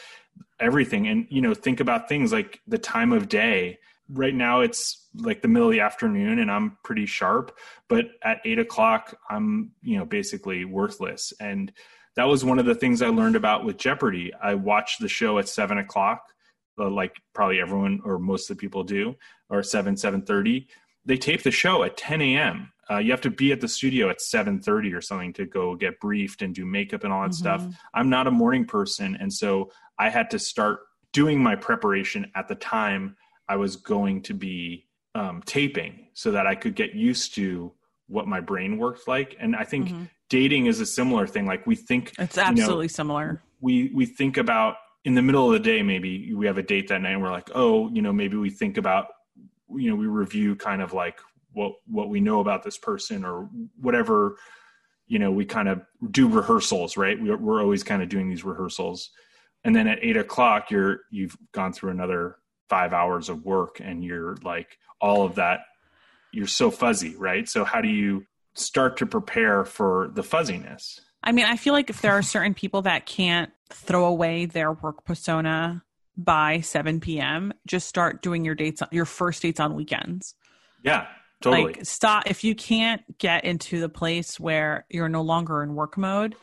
everything. 0.60 1.08
And 1.08 1.26
you 1.30 1.40
know, 1.40 1.54
think 1.54 1.80
about 1.80 2.10
things 2.10 2.30
like 2.30 2.60
the 2.68 2.76
time 2.76 3.12
of 3.12 3.28
day. 3.28 3.78
Right 4.10 4.34
now, 4.34 4.60
it's 4.60 5.08
like 5.14 5.40
the 5.40 5.48
middle 5.48 5.68
of 5.68 5.72
the 5.72 5.80
afternoon, 5.80 6.40
and 6.40 6.50
I'm 6.50 6.76
pretty 6.84 7.06
sharp. 7.06 7.56
But 7.88 8.08
at 8.22 8.40
eight 8.44 8.58
o'clock, 8.58 9.16
I'm 9.30 9.72
you 9.82 9.96
know 9.96 10.04
basically 10.04 10.66
worthless. 10.66 11.32
And 11.40 11.72
that 12.16 12.24
was 12.24 12.44
one 12.44 12.58
of 12.58 12.66
the 12.66 12.74
things 12.74 13.00
I 13.00 13.08
learned 13.08 13.34
about 13.34 13.64
with 13.64 13.78
Jeopardy. 13.78 14.30
I 14.34 14.54
watched 14.54 15.00
the 15.00 15.08
show 15.08 15.38
at 15.38 15.48
seven 15.48 15.78
o'clock 15.78 16.34
like 16.78 17.16
probably 17.34 17.60
everyone 17.60 18.00
or 18.04 18.18
most 18.18 18.50
of 18.50 18.56
the 18.56 18.60
people 18.60 18.84
do, 18.84 19.14
or 19.50 19.62
7, 19.62 19.94
7.30. 19.94 20.66
They 21.04 21.16
tape 21.16 21.42
the 21.42 21.50
show 21.50 21.82
at 21.84 21.96
10 21.96 22.20
a.m. 22.20 22.72
Uh, 22.90 22.98
you 22.98 23.10
have 23.10 23.20
to 23.22 23.30
be 23.30 23.52
at 23.52 23.60
the 23.60 23.68
studio 23.68 24.10
at 24.10 24.18
7.30 24.18 24.94
or 24.96 25.00
something 25.00 25.32
to 25.34 25.46
go 25.46 25.74
get 25.74 25.98
briefed 26.00 26.42
and 26.42 26.54
do 26.54 26.64
makeup 26.64 27.04
and 27.04 27.12
all 27.12 27.22
that 27.22 27.30
mm-hmm. 27.30 27.34
stuff. 27.38 27.66
I'm 27.94 28.10
not 28.10 28.26
a 28.26 28.30
morning 28.30 28.64
person. 28.64 29.16
And 29.20 29.32
so 29.32 29.70
I 29.98 30.08
had 30.08 30.30
to 30.30 30.38
start 30.38 30.80
doing 31.12 31.42
my 31.42 31.56
preparation 31.56 32.30
at 32.34 32.48
the 32.48 32.54
time 32.54 33.16
I 33.48 33.56
was 33.56 33.76
going 33.76 34.22
to 34.22 34.34
be 34.34 34.86
um, 35.14 35.42
taping 35.46 36.08
so 36.12 36.30
that 36.32 36.46
I 36.46 36.54
could 36.54 36.74
get 36.74 36.94
used 36.94 37.34
to 37.36 37.72
what 38.08 38.28
my 38.28 38.40
brain 38.40 38.78
worked 38.78 39.08
like. 39.08 39.36
And 39.40 39.56
I 39.56 39.64
think 39.64 39.88
mm-hmm. 39.88 40.04
dating 40.28 40.66
is 40.66 40.80
a 40.80 40.86
similar 40.86 41.26
thing. 41.26 41.46
Like 41.46 41.66
we 41.66 41.74
think 41.74 42.12
it's 42.18 42.38
absolutely 42.38 42.84
you 42.84 42.88
know, 42.88 42.88
similar. 42.88 43.42
We 43.60 43.90
we 43.94 44.06
think 44.06 44.36
about 44.36 44.76
in 45.06 45.14
the 45.14 45.22
middle 45.22 45.46
of 45.46 45.52
the 45.54 45.58
day, 45.58 45.82
maybe 45.82 46.34
we 46.34 46.46
have 46.46 46.58
a 46.58 46.62
date 46.62 46.88
that 46.88 47.00
night 47.00 47.12
and 47.12 47.22
we're 47.22 47.30
like, 47.30 47.50
oh, 47.54 47.88
you 47.90 48.02
know, 48.02 48.12
maybe 48.12 48.36
we 48.36 48.50
think 48.50 48.76
about, 48.76 49.06
you 49.74 49.88
know, 49.88 49.96
we 49.96 50.06
review 50.06 50.54
kind 50.54 50.82
of 50.82 50.92
like 50.92 51.18
what, 51.52 51.72
what 51.86 52.10
we 52.10 52.20
know 52.20 52.40
about 52.40 52.62
this 52.62 52.76
person 52.76 53.24
or 53.24 53.48
whatever 53.80 54.36
you 55.06 55.18
know, 55.18 55.30
we 55.30 55.44
kind 55.44 55.68
of 55.68 55.82
do 56.10 56.28
rehearsals, 56.28 56.96
right? 56.96 57.20
We're, 57.20 57.36
we're 57.36 57.62
always 57.62 57.82
kind 57.82 58.02
of 58.02 58.08
doing 58.08 58.28
these 58.28 58.44
rehearsals. 58.44 59.10
And 59.64 59.74
then 59.74 59.86
at 59.86 59.98
eight 60.02 60.16
o'clock, 60.16 60.70
you're, 60.70 61.00
you've 61.10 61.36
gone 61.52 61.72
through 61.72 61.90
another 61.90 62.36
five 62.68 62.92
hours 62.92 63.28
of 63.28 63.44
work 63.44 63.80
and 63.80 64.04
you're 64.04 64.36
like, 64.42 64.78
all 65.00 65.24
of 65.24 65.36
that, 65.36 65.60
you're 66.32 66.46
so 66.46 66.70
fuzzy, 66.70 67.16
right? 67.16 67.48
So 67.48 67.64
how 67.64 67.80
do 67.80 67.88
you 67.88 68.26
start 68.54 68.96
to 68.98 69.06
prepare 69.06 69.64
for 69.64 70.10
the 70.14 70.22
fuzziness? 70.22 71.00
I 71.26 71.32
mean, 71.32 71.44
I 71.44 71.56
feel 71.56 71.72
like 71.72 71.90
if 71.90 72.00
there 72.00 72.12
are 72.12 72.22
certain 72.22 72.54
people 72.54 72.82
that 72.82 73.04
can't 73.04 73.50
throw 73.70 74.04
away 74.04 74.46
their 74.46 74.72
work 74.72 75.04
persona 75.04 75.82
by 76.16 76.60
7 76.60 77.00
p.m., 77.00 77.52
just 77.66 77.88
start 77.88 78.22
doing 78.22 78.44
your 78.44 78.54
dates, 78.54 78.80
your 78.92 79.04
first 79.04 79.42
dates 79.42 79.58
on 79.58 79.74
weekends. 79.74 80.36
Yeah, 80.84 81.08
totally. 81.42 81.64
Like, 81.64 81.84
stop. 81.84 82.30
If 82.30 82.44
you 82.44 82.54
can't 82.54 83.02
get 83.18 83.44
into 83.44 83.80
the 83.80 83.88
place 83.88 84.38
where 84.38 84.86
you're 84.88 85.08
no 85.08 85.22
longer 85.22 85.64
in 85.64 85.74
work 85.74 85.98
mode, 85.98 86.36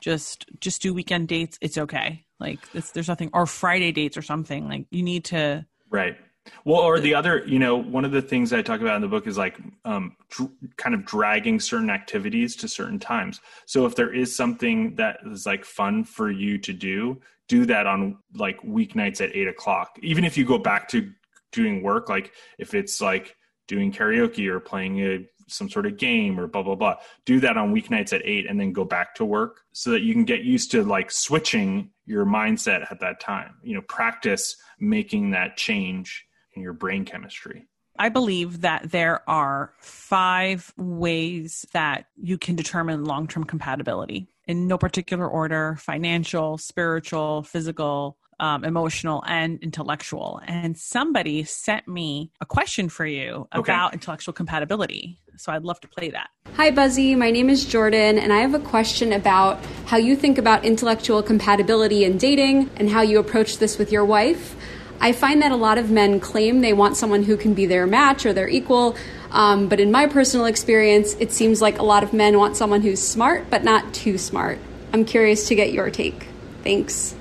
just 0.00 0.46
just 0.58 0.80
do 0.80 0.94
weekend 0.94 1.28
dates. 1.28 1.58
It's 1.60 1.76
okay. 1.76 2.24
Like, 2.40 2.60
there's 2.72 3.08
nothing, 3.08 3.30
or 3.34 3.44
Friday 3.46 3.92
dates 3.92 4.16
or 4.16 4.22
something. 4.22 4.68
Like, 4.68 4.86
you 4.90 5.02
need 5.02 5.26
to. 5.26 5.66
Right. 5.90 6.16
Well, 6.64 6.80
or 6.80 7.00
the 7.00 7.14
other, 7.14 7.44
you 7.46 7.58
know, 7.58 7.76
one 7.76 8.04
of 8.04 8.12
the 8.12 8.22
things 8.22 8.52
I 8.52 8.62
talk 8.62 8.80
about 8.80 8.96
in 8.96 9.02
the 9.02 9.08
book 9.08 9.26
is 9.26 9.38
like 9.38 9.58
um, 9.84 10.16
dr- 10.30 10.50
kind 10.76 10.94
of 10.94 11.04
dragging 11.04 11.58
certain 11.58 11.90
activities 11.90 12.56
to 12.56 12.68
certain 12.68 12.98
times. 12.98 13.40
So 13.66 13.86
if 13.86 13.96
there 13.96 14.12
is 14.12 14.34
something 14.34 14.94
that 14.96 15.20
is 15.26 15.46
like 15.46 15.64
fun 15.64 16.04
for 16.04 16.30
you 16.30 16.58
to 16.58 16.72
do, 16.72 17.20
do 17.48 17.66
that 17.66 17.86
on 17.86 18.18
like 18.34 18.60
weeknights 18.62 19.20
at 19.20 19.34
eight 19.34 19.48
o'clock. 19.48 19.98
Even 20.02 20.24
if 20.24 20.36
you 20.36 20.44
go 20.44 20.58
back 20.58 20.88
to 20.88 21.10
doing 21.52 21.82
work, 21.82 22.08
like 22.08 22.32
if 22.58 22.74
it's 22.74 23.00
like 23.00 23.36
doing 23.68 23.92
karaoke 23.92 24.48
or 24.48 24.60
playing 24.60 25.00
a 25.00 25.26
some 25.48 25.68
sort 25.68 25.86
of 25.86 25.98
game 25.98 26.40
or 26.40 26.46
blah 26.46 26.62
blah 26.62 26.74
blah 26.74 26.96
do 27.26 27.40
that 27.40 27.56
on 27.56 27.74
weeknights 27.74 28.12
at 28.12 28.22
8 28.24 28.46
and 28.48 28.58
then 28.58 28.72
go 28.72 28.84
back 28.84 29.14
to 29.14 29.24
work 29.24 29.60
so 29.72 29.90
that 29.90 30.02
you 30.02 30.14
can 30.14 30.24
get 30.24 30.42
used 30.42 30.70
to 30.70 30.82
like 30.82 31.10
switching 31.10 31.90
your 32.06 32.24
mindset 32.24 32.90
at 32.90 33.00
that 33.00 33.20
time 33.20 33.56
you 33.62 33.74
know 33.74 33.82
practice 33.82 34.56
making 34.80 35.30
that 35.30 35.56
change 35.56 36.23
in 36.54 36.62
your 36.62 36.72
brain 36.72 37.04
chemistry? 37.04 37.66
I 37.96 38.08
believe 38.08 38.62
that 38.62 38.90
there 38.90 39.28
are 39.30 39.72
five 39.78 40.72
ways 40.76 41.64
that 41.72 42.06
you 42.16 42.38
can 42.38 42.56
determine 42.56 43.04
long 43.04 43.28
term 43.28 43.44
compatibility 43.44 44.28
in 44.46 44.66
no 44.66 44.78
particular 44.78 45.28
order 45.28 45.76
financial, 45.78 46.58
spiritual, 46.58 47.44
physical, 47.44 48.18
um, 48.40 48.64
emotional, 48.64 49.22
and 49.28 49.60
intellectual. 49.62 50.40
And 50.46 50.76
somebody 50.76 51.44
sent 51.44 51.86
me 51.86 52.32
a 52.40 52.46
question 52.46 52.88
for 52.88 53.06
you 53.06 53.46
Okay. 53.54 53.72
about 53.72 53.92
intellectual 53.92 54.34
compatibility. 54.34 55.20
So 55.36 55.52
I'd 55.52 55.62
love 55.62 55.78
to 55.80 55.88
play 55.88 56.10
that. 56.10 56.30
Hi, 56.54 56.72
Buzzy. 56.72 57.14
My 57.14 57.30
name 57.30 57.48
is 57.48 57.64
Jordan, 57.64 58.18
and 58.18 58.32
I 58.32 58.38
have 58.38 58.54
a 58.54 58.58
question 58.58 59.12
about 59.12 59.64
how 59.86 59.98
you 59.98 60.16
think 60.16 60.36
about 60.36 60.64
intellectual 60.64 61.22
compatibility 61.22 62.04
in 62.04 62.18
dating 62.18 62.70
and 62.76 62.90
how 62.90 63.02
you 63.02 63.20
approach 63.20 63.58
this 63.58 63.78
with 63.78 63.92
your 63.92 64.04
wife. 64.04 64.56
I 65.04 65.12
find 65.12 65.42
that 65.42 65.52
a 65.52 65.56
lot 65.56 65.76
of 65.76 65.90
men 65.90 66.18
claim 66.18 66.62
they 66.62 66.72
want 66.72 66.96
someone 66.96 67.24
who 67.24 67.36
can 67.36 67.52
be 67.52 67.66
their 67.66 67.86
match 67.86 68.24
or 68.24 68.32
their 68.32 68.48
equal, 68.48 68.96
um, 69.32 69.68
but 69.68 69.78
in 69.78 69.92
my 69.92 70.06
personal 70.06 70.46
experience, 70.46 71.14
it 71.20 71.30
seems 71.30 71.60
like 71.60 71.78
a 71.78 71.82
lot 71.82 72.02
of 72.02 72.14
men 72.14 72.38
want 72.38 72.56
someone 72.56 72.80
who's 72.80 73.06
smart 73.06 73.50
but 73.50 73.62
not 73.62 73.92
too 73.92 74.16
smart. 74.16 74.58
I'm 74.94 75.04
curious 75.04 75.46
to 75.48 75.54
get 75.54 75.74
your 75.74 75.90
take. 75.90 76.28
Thanks. 76.62 77.14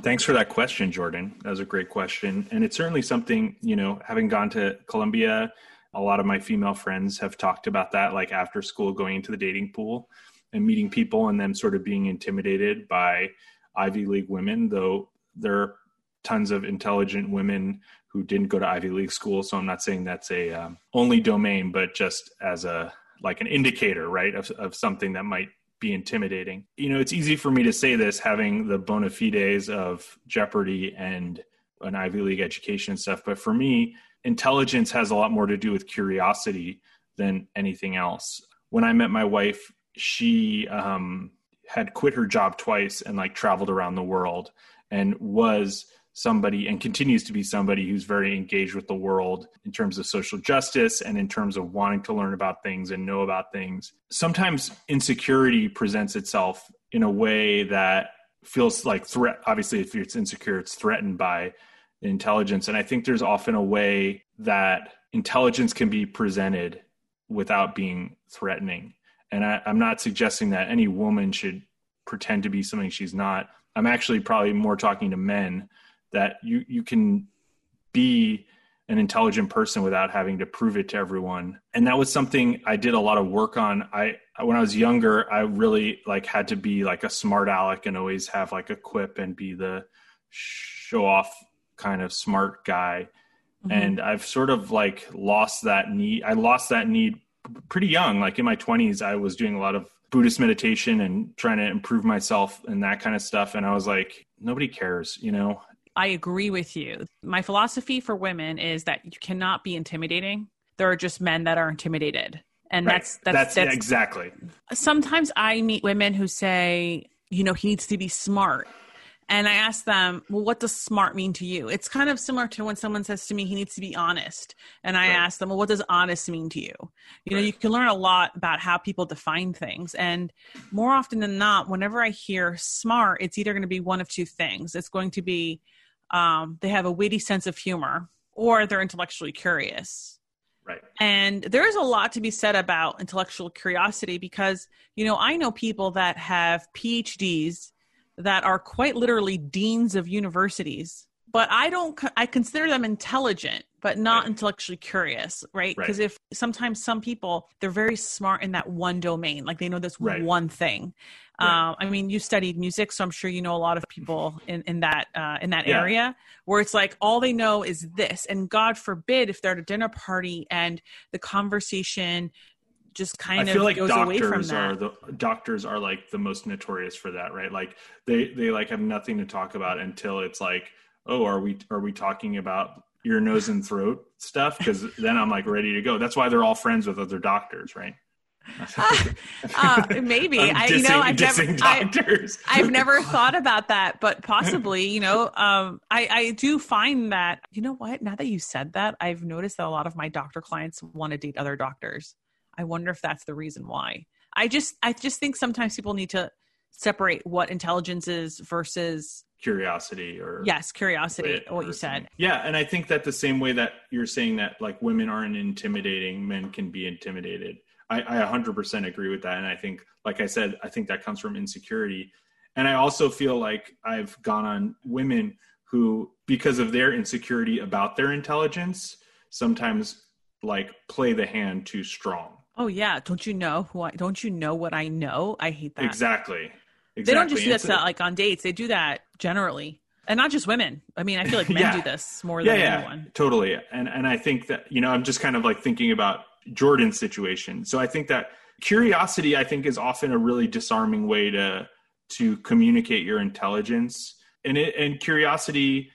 Thanks 0.00 0.24
for 0.24 0.32
that 0.32 0.48
question, 0.48 0.90
Jordan. 0.90 1.34
That 1.42 1.50
was 1.50 1.60
a 1.60 1.66
great 1.66 1.90
question. 1.90 2.48
And 2.52 2.64
it's 2.64 2.74
certainly 2.74 3.02
something, 3.02 3.56
you 3.60 3.76
know, 3.76 4.00
having 4.02 4.28
gone 4.28 4.48
to 4.50 4.78
Columbia, 4.86 5.52
a 5.92 6.00
lot 6.00 6.20
of 6.20 6.24
my 6.24 6.38
female 6.38 6.72
friends 6.72 7.18
have 7.18 7.36
talked 7.36 7.66
about 7.66 7.92
that, 7.92 8.14
like 8.14 8.32
after 8.32 8.62
school, 8.62 8.92
going 8.92 9.14
into 9.14 9.30
the 9.30 9.36
dating 9.36 9.72
pool 9.74 10.08
and 10.54 10.64
meeting 10.64 10.88
people 10.88 11.28
and 11.28 11.38
then 11.38 11.54
sort 11.54 11.74
of 11.74 11.84
being 11.84 12.06
intimidated 12.06 12.88
by 12.88 13.28
Ivy 13.76 14.06
League 14.06 14.30
women, 14.30 14.70
though 14.70 15.10
there 15.34 15.60
are 15.60 15.74
tons 16.26 16.50
of 16.50 16.64
intelligent 16.64 17.30
women 17.30 17.80
who 18.08 18.22
didn't 18.22 18.48
go 18.48 18.58
to 18.58 18.66
Ivy 18.66 18.90
League 18.90 19.12
school. 19.12 19.42
So 19.42 19.56
I'm 19.56 19.66
not 19.66 19.82
saying 19.82 20.04
that's 20.04 20.30
a 20.30 20.50
um, 20.50 20.78
only 20.92 21.20
domain, 21.20 21.70
but 21.70 21.94
just 21.94 22.30
as 22.40 22.64
a 22.64 22.92
like 23.22 23.40
an 23.40 23.46
indicator, 23.46 24.08
right, 24.08 24.34
of, 24.34 24.50
of 24.52 24.74
something 24.74 25.12
that 25.14 25.24
might 25.24 25.48
be 25.80 25.94
intimidating. 25.94 26.64
You 26.76 26.88
know, 26.90 27.00
it's 27.00 27.12
easy 27.12 27.36
for 27.36 27.50
me 27.50 27.62
to 27.62 27.72
say 27.72 27.96
this 27.96 28.18
having 28.18 28.66
the 28.66 28.78
bona 28.78 29.10
fides 29.10 29.68
of 29.68 30.18
Jeopardy 30.26 30.94
and 30.96 31.42
an 31.80 31.94
Ivy 31.94 32.20
League 32.20 32.40
education 32.40 32.92
and 32.92 33.00
stuff, 33.00 33.22
but 33.24 33.38
for 33.38 33.54
me, 33.54 33.94
intelligence 34.24 34.90
has 34.90 35.10
a 35.10 35.14
lot 35.14 35.30
more 35.30 35.46
to 35.46 35.56
do 35.56 35.70
with 35.70 35.86
curiosity 35.86 36.80
than 37.16 37.48
anything 37.54 37.96
else. 37.96 38.40
When 38.70 38.84
I 38.84 38.92
met 38.92 39.10
my 39.10 39.24
wife, 39.24 39.72
she 39.96 40.66
um, 40.68 41.30
had 41.66 41.94
quit 41.94 42.14
her 42.14 42.26
job 42.26 42.58
twice 42.58 43.02
and 43.02 43.16
like 43.16 43.34
traveled 43.34 43.70
around 43.70 43.94
the 43.94 44.02
world 44.02 44.50
and 44.90 45.14
was 45.20 45.86
somebody 46.16 46.66
and 46.66 46.80
continues 46.80 47.22
to 47.22 47.30
be 47.30 47.42
somebody 47.42 47.86
who's 47.86 48.04
very 48.04 48.34
engaged 48.34 48.74
with 48.74 48.88
the 48.88 48.94
world 48.94 49.48
in 49.66 49.70
terms 49.70 49.98
of 49.98 50.06
social 50.06 50.38
justice 50.38 51.02
and 51.02 51.18
in 51.18 51.28
terms 51.28 51.58
of 51.58 51.74
wanting 51.74 52.00
to 52.00 52.14
learn 52.14 52.32
about 52.32 52.62
things 52.62 52.90
and 52.90 53.04
know 53.04 53.20
about 53.20 53.52
things. 53.52 53.92
Sometimes 54.10 54.70
insecurity 54.88 55.68
presents 55.68 56.16
itself 56.16 56.72
in 56.92 57.02
a 57.02 57.10
way 57.10 57.64
that 57.64 58.12
feels 58.44 58.86
like 58.86 59.04
threat. 59.04 59.40
Obviously, 59.44 59.80
if 59.80 59.94
it's 59.94 60.16
insecure, 60.16 60.58
it's 60.58 60.74
threatened 60.74 61.18
by 61.18 61.52
intelligence. 62.00 62.68
And 62.68 62.78
I 62.78 62.82
think 62.82 63.04
there's 63.04 63.20
often 63.20 63.54
a 63.54 63.62
way 63.62 64.24
that 64.38 64.94
intelligence 65.12 65.74
can 65.74 65.90
be 65.90 66.06
presented 66.06 66.80
without 67.28 67.74
being 67.74 68.16
threatening. 68.30 68.94
And 69.32 69.44
I, 69.44 69.60
I'm 69.66 69.78
not 69.78 70.00
suggesting 70.00 70.48
that 70.50 70.70
any 70.70 70.88
woman 70.88 71.30
should 71.30 71.60
pretend 72.06 72.44
to 72.44 72.48
be 72.48 72.62
something 72.62 72.88
she's 72.88 73.12
not. 73.12 73.50
I'm 73.74 73.86
actually 73.86 74.20
probably 74.20 74.54
more 74.54 74.76
talking 74.76 75.10
to 75.10 75.18
men 75.18 75.68
that 76.16 76.38
you 76.42 76.64
you 76.66 76.82
can 76.82 77.28
be 77.92 78.46
an 78.88 78.98
intelligent 78.98 79.50
person 79.50 79.82
without 79.82 80.10
having 80.10 80.38
to 80.38 80.46
prove 80.46 80.76
it 80.76 80.88
to 80.90 80.96
everyone. 80.96 81.60
And 81.74 81.86
that 81.86 81.98
was 81.98 82.10
something 82.10 82.60
i 82.64 82.76
did 82.76 82.94
a 82.94 83.00
lot 83.00 83.18
of 83.18 83.26
work 83.28 83.56
on. 83.56 83.88
I 83.92 84.16
when 84.42 84.56
i 84.56 84.60
was 84.60 84.76
younger 84.76 85.30
i 85.32 85.40
really 85.40 86.00
like 86.06 86.26
had 86.26 86.48
to 86.48 86.56
be 86.56 86.84
like 86.84 87.04
a 87.04 87.10
smart 87.10 87.48
aleck 87.48 87.86
and 87.86 87.96
always 87.96 88.28
have 88.28 88.52
like 88.52 88.70
a 88.70 88.76
quip 88.76 89.18
and 89.18 89.36
be 89.36 89.54
the 89.54 89.84
show 90.30 91.04
off 91.04 91.30
kind 91.76 92.00
of 92.02 92.12
smart 92.12 92.64
guy. 92.64 93.08
Mm-hmm. 93.64 93.72
and 93.72 94.00
i've 94.00 94.24
sort 94.24 94.50
of 94.50 94.70
like 94.70 95.08
lost 95.14 95.64
that 95.64 95.90
need 95.90 96.22
i 96.24 96.32
lost 96.32 96.68
that 96.70 96.88
need 96.88 97.20
pretty 97.68 97.86
young. 97.86 98.18
Like 98.20 98.38
in 98.38 98.44
my 98.44 98.56
20s 98.56 99.02
i 99.02 99.16
was 99.16 99.36
doing 99.36 99.54
a 99.54 99.60
lot 99.60 99.74
of 99.74 99.86
buddhist 100.10 100.38
meditation 100.40 101.00
and 101.00 101.36
trying 101.36 101.58
to 101.58 101.66
improve 101.66 102.04
myself 102.04 102.62
and 102.68 102.82
that 102.82 103.00
kind 103.00 103.14
of 103.16 103.22
stuff. 103.22 103.54
And 103.54 103.66
i 103.66 103.74
was 103.74 103.86
like 103.86 104.26
nobody 104.40 104.68
cares 104.68 105.18
you 105.20 105.32
know 105.32 105.60
I 105.96 106.08
agree 106.08 106.50
with 106.50 106.76
you. 106.76 107.06
My 107.22 107.42
philosophy 107.42 108.00
for 108.00 108.14
women 108.14 108.58
is 108.58 108.84
that 108.84 109.04
you 109.04 109.12
cannot 109.20 109.64
be 109.64 109.74
intimidating. 109.74 110.48
There 110.76 110.90
are 110.90 110.96
just 110.96 111.20
men 111.20 111.44
that 111.44 111.56
are 111.56 111.70
intimidated. 111.70 112.42
And 112.70 112.86
right. 112.86 112.94
that's, 112.94 113.18
that's, 113.24 113.34
that's, 113.34 113.54
that's 113.54 113.74
exactly. 113.74 114.32
Sometimes 114.72 115.32
I 115.36 115.62
meet 115.62 115.82
women 115.82 116.12
who 116.14 116.26
say, 116.26 117.06
you 117.30 117.44
know, 117.44 117.54
he 117.54 117.68
needs 117.68 117.86
to 117.86 117.96
be 117.96 118.08
smart. 118.08 118.68
And 119.28 119.48
I 119.48 119.54
ask 119.54 119.84
them, 119.84 120.22
well, 120.30 120.44
what 120.44 120.60
does 120.60 120.72
smart 120.72 121.16
mean 121.16 121.32
to 121.34 121.44
you? 121.44 121.68
It's 121.68 121.88
kind 121.88 122.08
of 122.08 122.20
similar 122.20 122.46
to 122.48 122.64
when 122.64 122.76
someone 122.76 123.02
says 123.02 123.26
to 123.26 123.34
me, 123.34 123.44
he 123.44 123.56
needs 123.56 123.74
to 123.74 123.80
be 123.80 123.96
honest. 123.96 124.54
And 124.84 124.96
I 124.96 125.08
right. 125.08 125.16
ask 125.16 125.40
them, 125.40 125.48
well, 125.48 125.58
what 125.58 125.68
does 125.68 125.82
honest 125.88 126.28
mean 126.28 126.48
to 126.50 126.60
you? 126.60 126.74
You 127.24 127.36
know, 127.36 127.42
you 127.42 127.52
can 127.52 127.72
learn 127.72 127.88
a 127.88 127.94
lot 127.94 128.36
about 128.36 128.60
how 128.60 128.78
people 128.78 129.04
define 129.04 129.52
things. 129.52 129.94
And 129.94 130.32
more 130.70 130.92
often 130.92 131.18
than 131.18 131.38
not, 131.38 131.68
whenever 131.68 132.00
I 132.00 132.10
hear 132.10 132.56
smart, 132.56 133.20
it's 133.20 133.36
either 133.36 133.52
going 133.52 133.62
to 133.62 133.68
be 133.68 133.80
one 133.80 134.00
of 134.00 134.08
two 134.08 134.26
things. 134.26 134.76
It's 134.76 134.88
going 134.88 135.10
to 135.12 135.22
be 135.22 135.60
um, 136.10 136.58
they 136.60 136.68
have 136.68 136.86
a 136.86 136.92
witty 136.92 137.18
sense 137.18 137.46
of 137.46 137.56
humor, 137.56 138.08
or 138.32 138.66
they're 138.66 138.82
intellectually 138.82 139.32
curious. 139.32 140.18
Right. 140.66 140.82
And 141.00 141.44
there 141.44 141.66
is 141.66 141.76
a 141.76 141.80
lot 141.80 142.12
to 142.12 142.20
be 142.20 142.30
said 142.30 142.56
about 142.56 143.00
intellectual 143.00 143.50
curiosity 143.50 144.18
because, 144.18 144.66
you 144.96 145.04
know, 145.04 145.16
I 145.16 145.36
know 145.36 145.52
people 145.52 145.92
that 145.92 146.16
have 146.16 146.66
PhDs 146.76 147.70
that 148.18 148.44
are 148.44 148.58
quite 148.58 148.96
literally 148.96 149.38
deans 149.38 149.94
of 149.94 150.08
universities, 150.08 151.06
but 151.36 151.48
I 151.50 151.68
don't, 151.68 152.00
I 152.16 152.24
consider 152.24 152.66
them 152.66 152.82
intelligent, 152.82 153.62
but 153.82 153.98
not 153.98 154.20
right. 154.20 154.30
intellectually 154.30 154.78
curious, 154.78 155.44
right? 155.52 155.76
Because 155.76 155.98
right. 155.98 156.06
if 156.06 156.18
sometimes 156.32 156.82
some 156.82 157.02
people, 157.02 157.50
they're 157.60 157.68
very 157.68 157.94
smart 157.96 158.42
in 158.42 158.52
that 158.52 158.66
one 158.66 159.00
domain, 159.00 159.44
like 159.44 159.58
they 159.58 159.68
know 159.68 159.78
this 159.78 160.00
right. 160.00 160.22
one 160.22 160.48
thing. 160.48 160.94
Uh, 161.38 161.74
I 161.78 161.84
mean, 161.90 162.08
you 162.08 162.18
studied 162.18 162.56
music, 162.56 162.90
so 162.90 163.04
I'm 163.04 163.10
sure 163.10 163.28
you 163.28 163.42
know 163.42 163.54
a 163.54 163.58
lot 163.58 163.76
of 163.76 163.84
people 163.90 164.40
in 164.46 164.62
in 164.62 164.80
that 164.80 165.08
uh, 165.14 165.36
in 165.42 165.50
that 165.50 165.66
yeah. 165.66 165.78
area 165.78 166.16
where 166.46 166.62
it's 166.62 166.72
like 166.72 166.96
all 166.98 167.20
they 167.20 167.34
know 167.34 167.62
is 167.62 167.86
this, 167.94 168.24
and 168.24 168.48
God 168.48 168.78
forbid 168.78 169.28
if 169.28 169.42
they're 169.42 169.52
at 169.52 169.58
a 169.58 169.62
dinner 169.62 169.90
party 169.90 170.46
and 170.50 170.80
the 171.12 171.18
conversation 171.18 172.30
just 172.94 173.18
kind 173.18 173.50
I 173.50 173.52
feel 173.52 173.60
of 173.60 173.66
like 173.66 173.76
goes 173.76 173.90
away 173.90 174.18
from 174.18 174.42
that. 174.44 174.54
Are 174.54 174.76
the 174.76 174.90
doctors 175.18 175.66
are 175.66 175.78
like 175.78 176.10
the 176.10 176.18
most 176.18 176.46
notorious 176.46 176.96
for 176.96 177.10
that, 177.10 177.34
right? 177.34 177.52
Like 177.52 177.76
they 178.06 178.32
they 178.32 178.50
like 178.50 178.70
have 178.70 178.80
nothing 178.80 179.18
to 179.18 179.26
talk 179.26 179.54
about 179.54 179.78
until 179.78 180.20
it's 180.20 180.40
like, 180.40 180.72
oh, 181.06 181.24
are 181.24 181.40
we 181.40 181.58
are 181.70 181.80
we 181.80 181.92
talking 181.92 182.36
about 182.36 182.82
ear, 183.04 183.20
nose, 183.20 183.48
and 183.48 183.66
throat 183.66 184.04
stuff? 184.18 184.58
Because 184.58 184.84
then 184.96 185.16
I'm 185.16 185.30
like 185.30 185.46
ready 185.46 185.74
to 185.74 185.82
go. 185.82 185.98
That's 185.98 186.16
why 186.16 186.28
they're 186.28 186.44
all 186.44 186.54
friends 186.54 186.86
with 186.86 186.98
other 186.98 187.18
doctors, 187.18 187.76
right? 187.76 187.94
uh, 189.56 189.82
maybe 190.02 190.38
I, 190.40 190.66
you 190.66 190.82
know, 190.82 191.00
I've 191.00 191.18
never, 191.18 191.42
I, 191.62 191.90
I've 192.48 192.70
never 192.70 193.02
thought 193.02 193.34
about 193.34 193.68
that, 193.68 194.00
but 194.00 194.22
possibly, 194.22 194.86
you 194.88 195.00
know, 195.00 195.30
um, 195.34 195.80
I, 195.90 196.08
I 196.10 196.30
do 196.32 196.58
find 196.58 197.12
that, 197.12 197.40
you 197.50 197.62
know 197.62 197.74
what, 197.74 198.02
now 198.02 198.14
that 198.14 198.26
you 198.26 198.38
said 198.38 198.74
that, 198.74 198.96
I've 199.00 199.22
noticed 199.22 199.56
that 199.56 199.66
a 199.66 199.70
lot 199.70 199.86
of 199.86 199.96
my 199.96 200.08
doctor 200.08 200.40
clients 200.40 200.82
want 200.82 201.10
to 201.10 201.18
date 201.18 201.36
other 201.36 201.56
doctors. 201.56 202.14
I 202.56 202.64
wonder 202.64 202.90
if 202.90 203.00
that's 203.00 203.24
the 203.24 203.34
reason 203.34 203.66
why. 203.66 204.06
I 204.34 204.48
just, 204.48 204.74
I 204.82 204.92
just 204.92 205.18
think 205.18 205.36
sometimes 205.36 205.76
people 205.76 205.94
need 205.94 206.10
to 206.10 206.30
separate 206.70 207.26
what 207.26 207.50
intelligence 207.50 208.06
is 208.06 208.38
versus 208.38 209.24
curiosity 209.42 210.20
or 210.20 210.42
yes 210.44 210.72
curiosity 210.72 211.42
what 211.48 211.66
you 211.66 211.72
said. 211.72 212.08
yeah 212.16 212.42
and 212.46 212.56
i 212.56 212.64
think 212.64 212.86
that 212.88 213.04
the 213.04 213.12
same 213.12 213.38
way 213.38 213.52
that 213.52 213.72
you're 213.90 214.06
saying 214.06 214.36
that 214.36 214.56
like 214.60 214.80
women 214.80 215.08
aren't 215.08 215.36
intimidating 215.36 216.26
men 216.26 216.50
can 216.50 216.70
be 216.70 216.86
intimidated. 216.86 217.56
I, 217.88 218.00
I 218.00 218.38
100% 218.38 218.86
agree 218.86 219.08
with 219.08 219.22
that 219.22 219.38
and 219.38 219.46
i 219.46 219.54
think 219.54 219.84
like 220.04 220.20
i 220.20 220.26
said 220.26 220.56
i 220.62 220.68
think 220.68 220.88
that 220.88 221.04
comes 221.04 221.20
from 221.20 221.36
insecurity. 221.36 222.12
And 222.56 222.66
i 222.66 222.74
also 222.74 223.08
feel 223.10 223.38
like 223.38 223.72
i've 223.84 224.20
gone 224.22 224.44
on 224.44 224.74
women 224.84 225.36
who 225.70 226.10
because 226.26 226.58
of 226.58 226.72
their 226.72 226.92
insecurity 226.92 227.58
about 227.58 227.96
their 227.96 228.12
intelligence 228.12 228.96
sometimes 229.30 230.06
like 230.42 230.70
play 230.88 231.12
the 231.12 231.26
hand 231.26 231.66
too 231.66 231.82
strong. 231.82 232.36
Oh 232.56 232.68
yeah. 232.68 233.00
Don't 233.04 233.26
you 233.26 233.34
know 233.34 233.64
who 233.64 233.82
i 233.82 233.90
don't 233.90 234.22
you 234.22 234.30
know 234.30 234.54
what 234.54 234.72
i 234.72 234.88
know? 234.88 235.36
I 235.38 235.50
hate 235.50 235.74
that. 235.76 235.84
Exactly. 235.84 236.50
Exactly. 236.98 237.02
They 237.04 237.12
don't 237.12 237.28
just 237.28 237.44
do 237.44 237.50
that 237.50 237.60
so, 237.60 237.74
like 237.74 238.00
on 238.00 238.14
dates. 238.14 238.42
They 238.42 238.52
do 238.52 238.68
that 238.68 239.02
generally, 239.18 239.80
and 240.08 240.18
not 240.18 240.30
just 240.30 240.46
women. 240.46 240.82
I 240.96 241.02
mean, 241.02 241.18
I 241.18 241.24
feel 241.24 241.38
like 241.38 241.48
men 241.50 241.62
yeah. 241.62 241.76
do 241.76 241.82
this 241.82 242.22
more 242.24 242.42
than 242.42 242.58
yeah, 242.58 242.78
anyone. 242.78 243.10
Totally. 243.14 243.56
And 243.72 243.88
and 243.88 244.06
I 244.06 244.16
think 244.16 244.46
that 244.48 244.70
you 244.70 244.80
know, 244.80 244.90
I'm 244.90 245.04
just 245.04 245.20
kind 245.20 245.36
of 245.36 245.44
like 245.44 245.60
thinking 245.60 245.92
about 245.92 246.20
Jordan's 246.52 246.98
situation. 246.98 247.64
So 247.64 247.78
I 247.78 247.86
think 247.86 248.08
that 248.08 248.30
curiosity, 248.60 249.36
I 249.36 249.44
think, 249.44 249.66
is 249.66 249.78
often 249.78 250.12
a 250.12 250.18
really 250.18 250.46
disarming 250.46 251.06
way 251.06 251.30
to 251.30 251.68
to 252.08 252.36
communicate 252.38 253.04
your 253.04 253.20
intelligence, 253.20 254.14
and 254.44 254.56
it 254.56 254.74
and 254.76 255.00
curiosity 255.00 255.90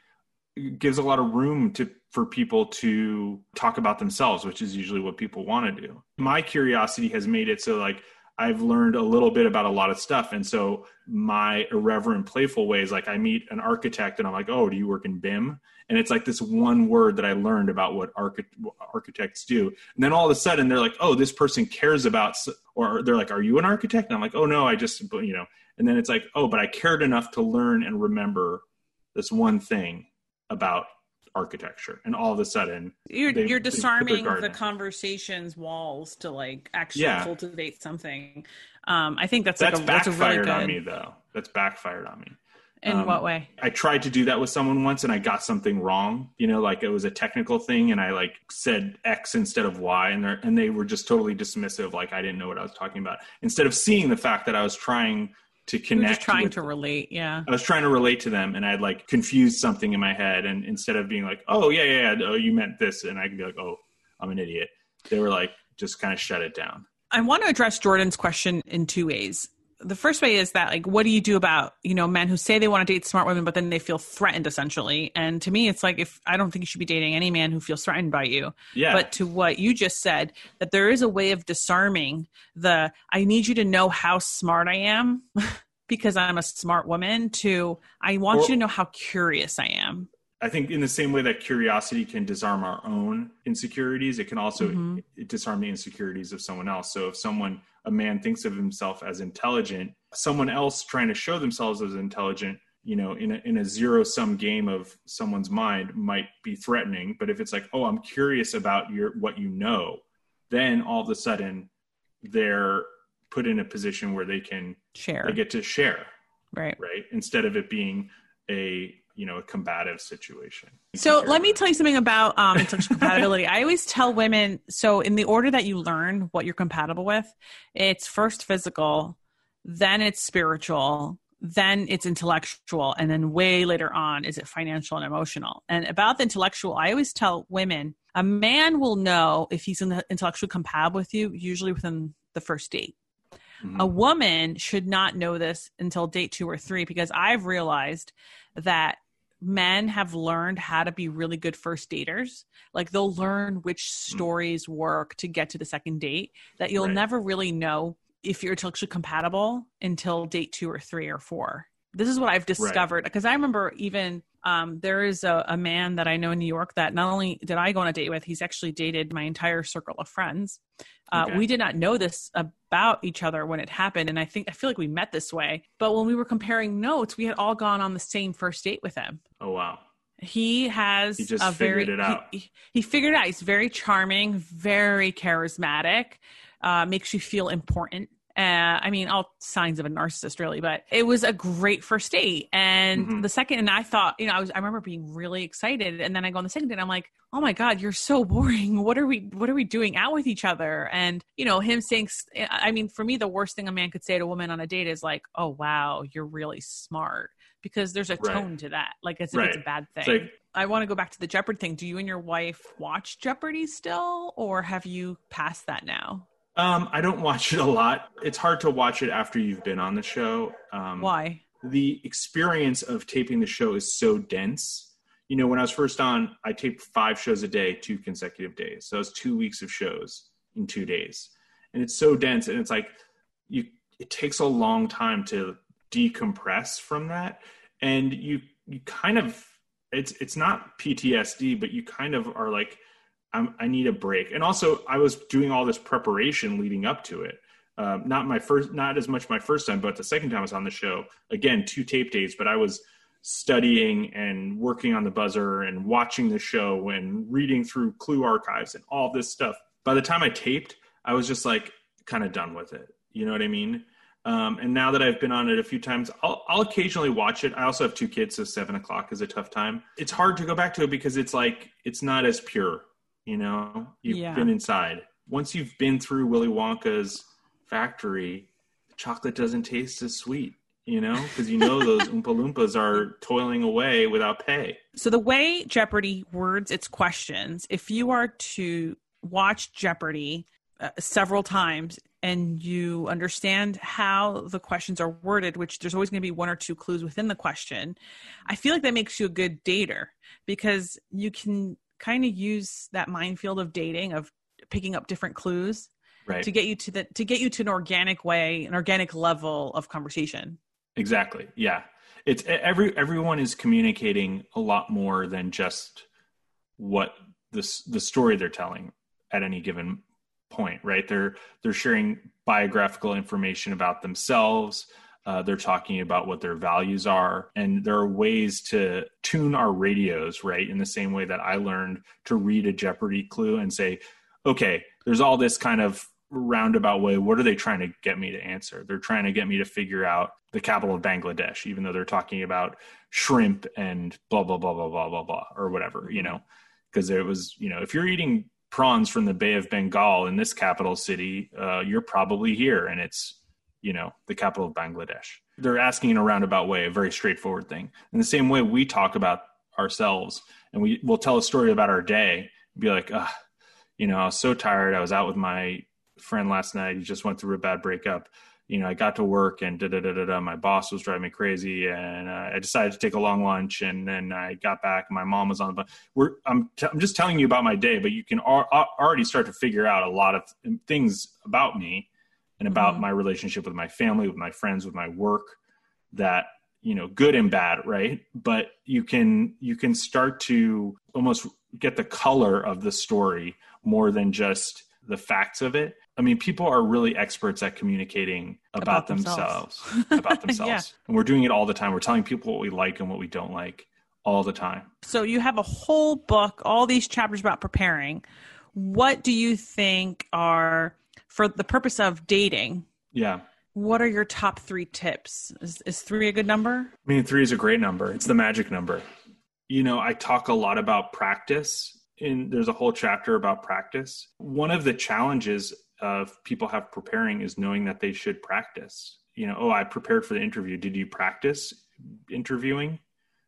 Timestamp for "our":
92.63-92.81, 329.53-329.71, 361.89-362.01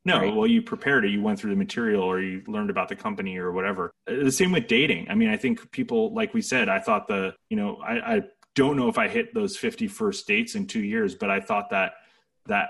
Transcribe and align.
No, 0.06 0.20
right. 0.20 0.36
well, 0.36 0.48
you 0.48 0.62
prepared 0.62 1.06
it. 1.06 1.12
You 1.12 1.22
went 1.22 1.40
through 1.40 1.52
the 1.52 1.56
material 1.56 2.04
or 2.04 2.20
you 2.20 2.44
learned 2.48 2.70
about 2.70 2.90
the 2.90 2.96
company 2.96 3.38
or 3.38 3.52
whatever. 3.52 3.92
Uh, 4.08 4.24
the 4.24 4.32
same 4.32 4.52
with 4.52 4.68
dating. 4.68 5.10
I 5.10 5.16
mean, 5.16 5.30
I 5.30 5.38
think 5.38 5.72
people, 5.72 6.14
like 6.14 6.34
we 6.34 6.42
said, 6.42 6.68
I 6.68 6.80
thought 6.80 7.08
the, 7.08 7.36
you 7.50 7.56
know, 7.56 7.78
I, 7.78 8.16
I 8.16 8.22
don't 8.56 8.76
know 8.76 8.90
if 8.90 8.98
I 8.98 9.08
hit 9.08 9.34
those 9.34 9.56
50 9.56 9.88
first 9.88 10.28
dates 10.28 10.56
in 10.56 10.68
two 10.68 10.84
years, 10.84 11.16
but 11.16 11.30
I 11.30 11.40
thought 11.40 11.70
that 11.70 11.94
that 12.48 12.70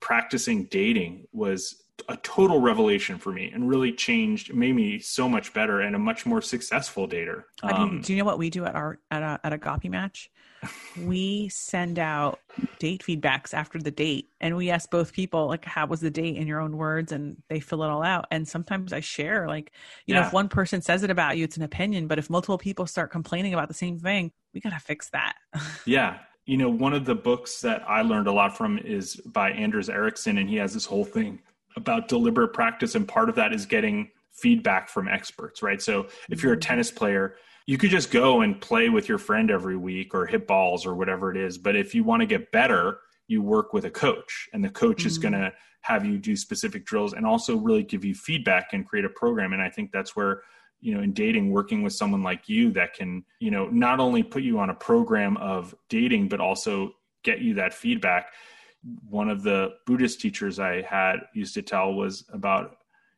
practicing 0.00 0.64
dating 0.64 1.28
was 1.32 1.82
a 2.08 2.16
total 2.18 2.60
revelation 2.60 3.18
for 3.18 3.32
me 3.32 3.50
and 3.52 3.68
really 3.68 3.92
changed, 3.92 4.54
made 4.54 4.74
me 4.74 4.98
so 4.98 5.28
much 5.28 5.52
better 5.52 5.80
and 5.80 5.96
a 5.96 5.98
much 5.98 6.26
more 6.26 6.40
successful 6.40 7.08
dater. 7.08 7.44
Um, 7.62 7.74
I 7.74 7.78
mean, 7.78 8.00
do 8.00 8.12
you 8.12 8.18
know 8.18 8.24
what 8.24 8.38
we 8.38 8.50
do 8.50 8.64
at 8.64 8.74
our 8.74 8.98
at 9.10 9.22
a 9.22 9.40
at 9.44 9.52
Agape 9.52 9.90
Match? 9.90 10.30
we 11.04 11.48
send 11.48 11.98
out 11.98 12.40
date 12.78 13.04
feedbacks 13.06 13.54
after 13.54 13.78
the 13.78 13.90
date, 13.90 14.30
and 14.40 14.56
we 14.56 14.70
ask 14.70 14.90
both 14.90 15.12
people 15.12 15.46
like, 15.46 15.64
"How 15.64 15.86
was 15.86 16.00
the 16.00 16.10
date?" 16.10 16.36
in 16.36 16.46
your 16.46 16.60
own 16.60 16.76
words, 16.76 17.12
and 17.12 17.36
they 17.48 17.60
fill 17.60 17.82
it 17.82 17.88
all 17.88 18.02
out. 18.02 18.26
And 18.30 18.46
sometimes 18.46 18.92
I 18.92 19.00
share, 19.00 19.46
like, 19.46 19.72
you 20.06 20.14
yeah. 20.14 20.20
know, 20.20 20.26
if 20.26 20.32
one 20.32 20.48
person 20.48 20.80
says 20.80 21.02
it 21.02 21.10
about 21.10 21.36
you, 21.36 21.44
it's 21.44 21.56
an 21.56 21.62
opinion, 21.62 22.06
but 22.06 22.18
if 22.18 22.30
multiple 22.30 22.58
people 22.58 22.86
start 22.86 23.10
complaining 23.10 23.54
about 23.54 23.68
the 23.68 23.74
same 23.74 23.98
thing, 23.98 24.32
we 24.54 24.60
gotta 24.60 24.80
fix 24.80 25.10
that. 25.10 25.34
yeah, 25.86 26.18
you 26.46 26.56
know, 26.56 26.70
one 26.70 26.94
of 26.94 27.04
the 27.04 27.14
books 27.14 27.60
that 27.60 27.82
I 27.86 28.02
learned 28.02 28.26
a 28.26 28.32
lot 28.32 28.56
from 28.56 28.78
is 28.78 29.16
by 29.16 29.50
Anders 29.50 29.90
Ericsson, 29.90 30.38
and 30.38 30.48
he 30.48 30.56
has 30.56 30.74
this 30.74 30.86
whole 30.86 31.04
thing 31.04 31.40
about 31.78 32.08
deliberate 32.08 32.52
practice 32.52 32.94
and 32.94 33.08
part 33.08 33.28
of 33.28 33.34
that 33.34 33.52
is 33.52 33.64
getting 33.64 34.10
feedback 34.32 34.88
from 34.88 35.08
experts 35.08 35.62
right 35.62 35.80
so 35.80 36.06
if 36.28 36.42
you're 36.42 36.52
a 36.52 36.56
mm-hmm. 36.56 36.68
tennis 36.68 36.90
player 36.90 37.36
you 37.66 37.76
could 37.76 37.90
just 37.90 38.10
go 38.10 38.40
and 38.40 38.60
play 38.60 38.88
with 38.88 39.08
your 39.08 39.18
friend 39.18 39.50
every 39.50 39.76
week 39.76 40.14
or 40.14 40.26
hit 40.26 40.46
balls 40.46 40.84
or 40.84 40.94
whatever 40.94 41.30
it 41.30 41.36
is 41.36 41.56
but 41.56 41.74
if 41.74 41.94
you 41.94 42.04
want 42.04 42.20
to 42.20 42.26
get 42.26 42.50
better 42.52 42.98
you 43.26 43.42
work 43.42 43.72
with 43.72 43.84
a 43.84 43.90
coach 43.90 44.48
and 44.52 44.64
the 44.64 44.70
coach 44.70 44.98
mm-hmm. 44.98 45.08
is 45.08 45.18
going 45.18 45.34
to 45.34 45.52
have 45.82 46.04
you 46.04 46.18
do 46.18 46.36
specific 46.36 46.84
drills 46.84 47.12
and 47.14 47.24
also 47.24 47.56
really 47.56 47.82
give 47.82 48.04
you 48.04 48.14
feedback 48.14 48.68
and 48.72 48.86
create 48.86 49.04
a 49.04 49.10
program 49.10 49.52
and 49.52 49.62
i 49.62 49.70
think 49.70 49.90
that's 49.92 50.14
where 50.14 50.42
you 50.80 50.94
know 50.94 51.00
in 51.00 51.12
dating 51.12 51.50
working 51.50 51.82
with 51.82 51.92
someone 51.92 52.22
like 52.22 52.48
you 52.48 52.70
that 52.70 52.94
can 52.94 53.24
you 53.40 53.50
know 53.50 53.68
not 53.68 54.00
only 54.00 54.22
put 54.22 54.42
you 54.42 54.58
on 54.58 54.70
a 54.70 54.74
program 54.74 55.36
of 55.38 55.74
dating 55.88 56.28
but 56.28 56.40
also 56.40 56.92
get 57.22 57.40
you 57.40 57.54
that 57.54 57.74
feedback 57.74 58.32
one 59.08 59.28
of 59.28 59.42
the 59.42 59.74
Buddhist 59.86 60.20
teachers 60.20 60.58
I 60.58 60.82
had 60.82 61.16
used 61.34 61.54
to 61.54 61.62
tell 61.62 61.94
was 61.94 62.24
about, 62.32 62.76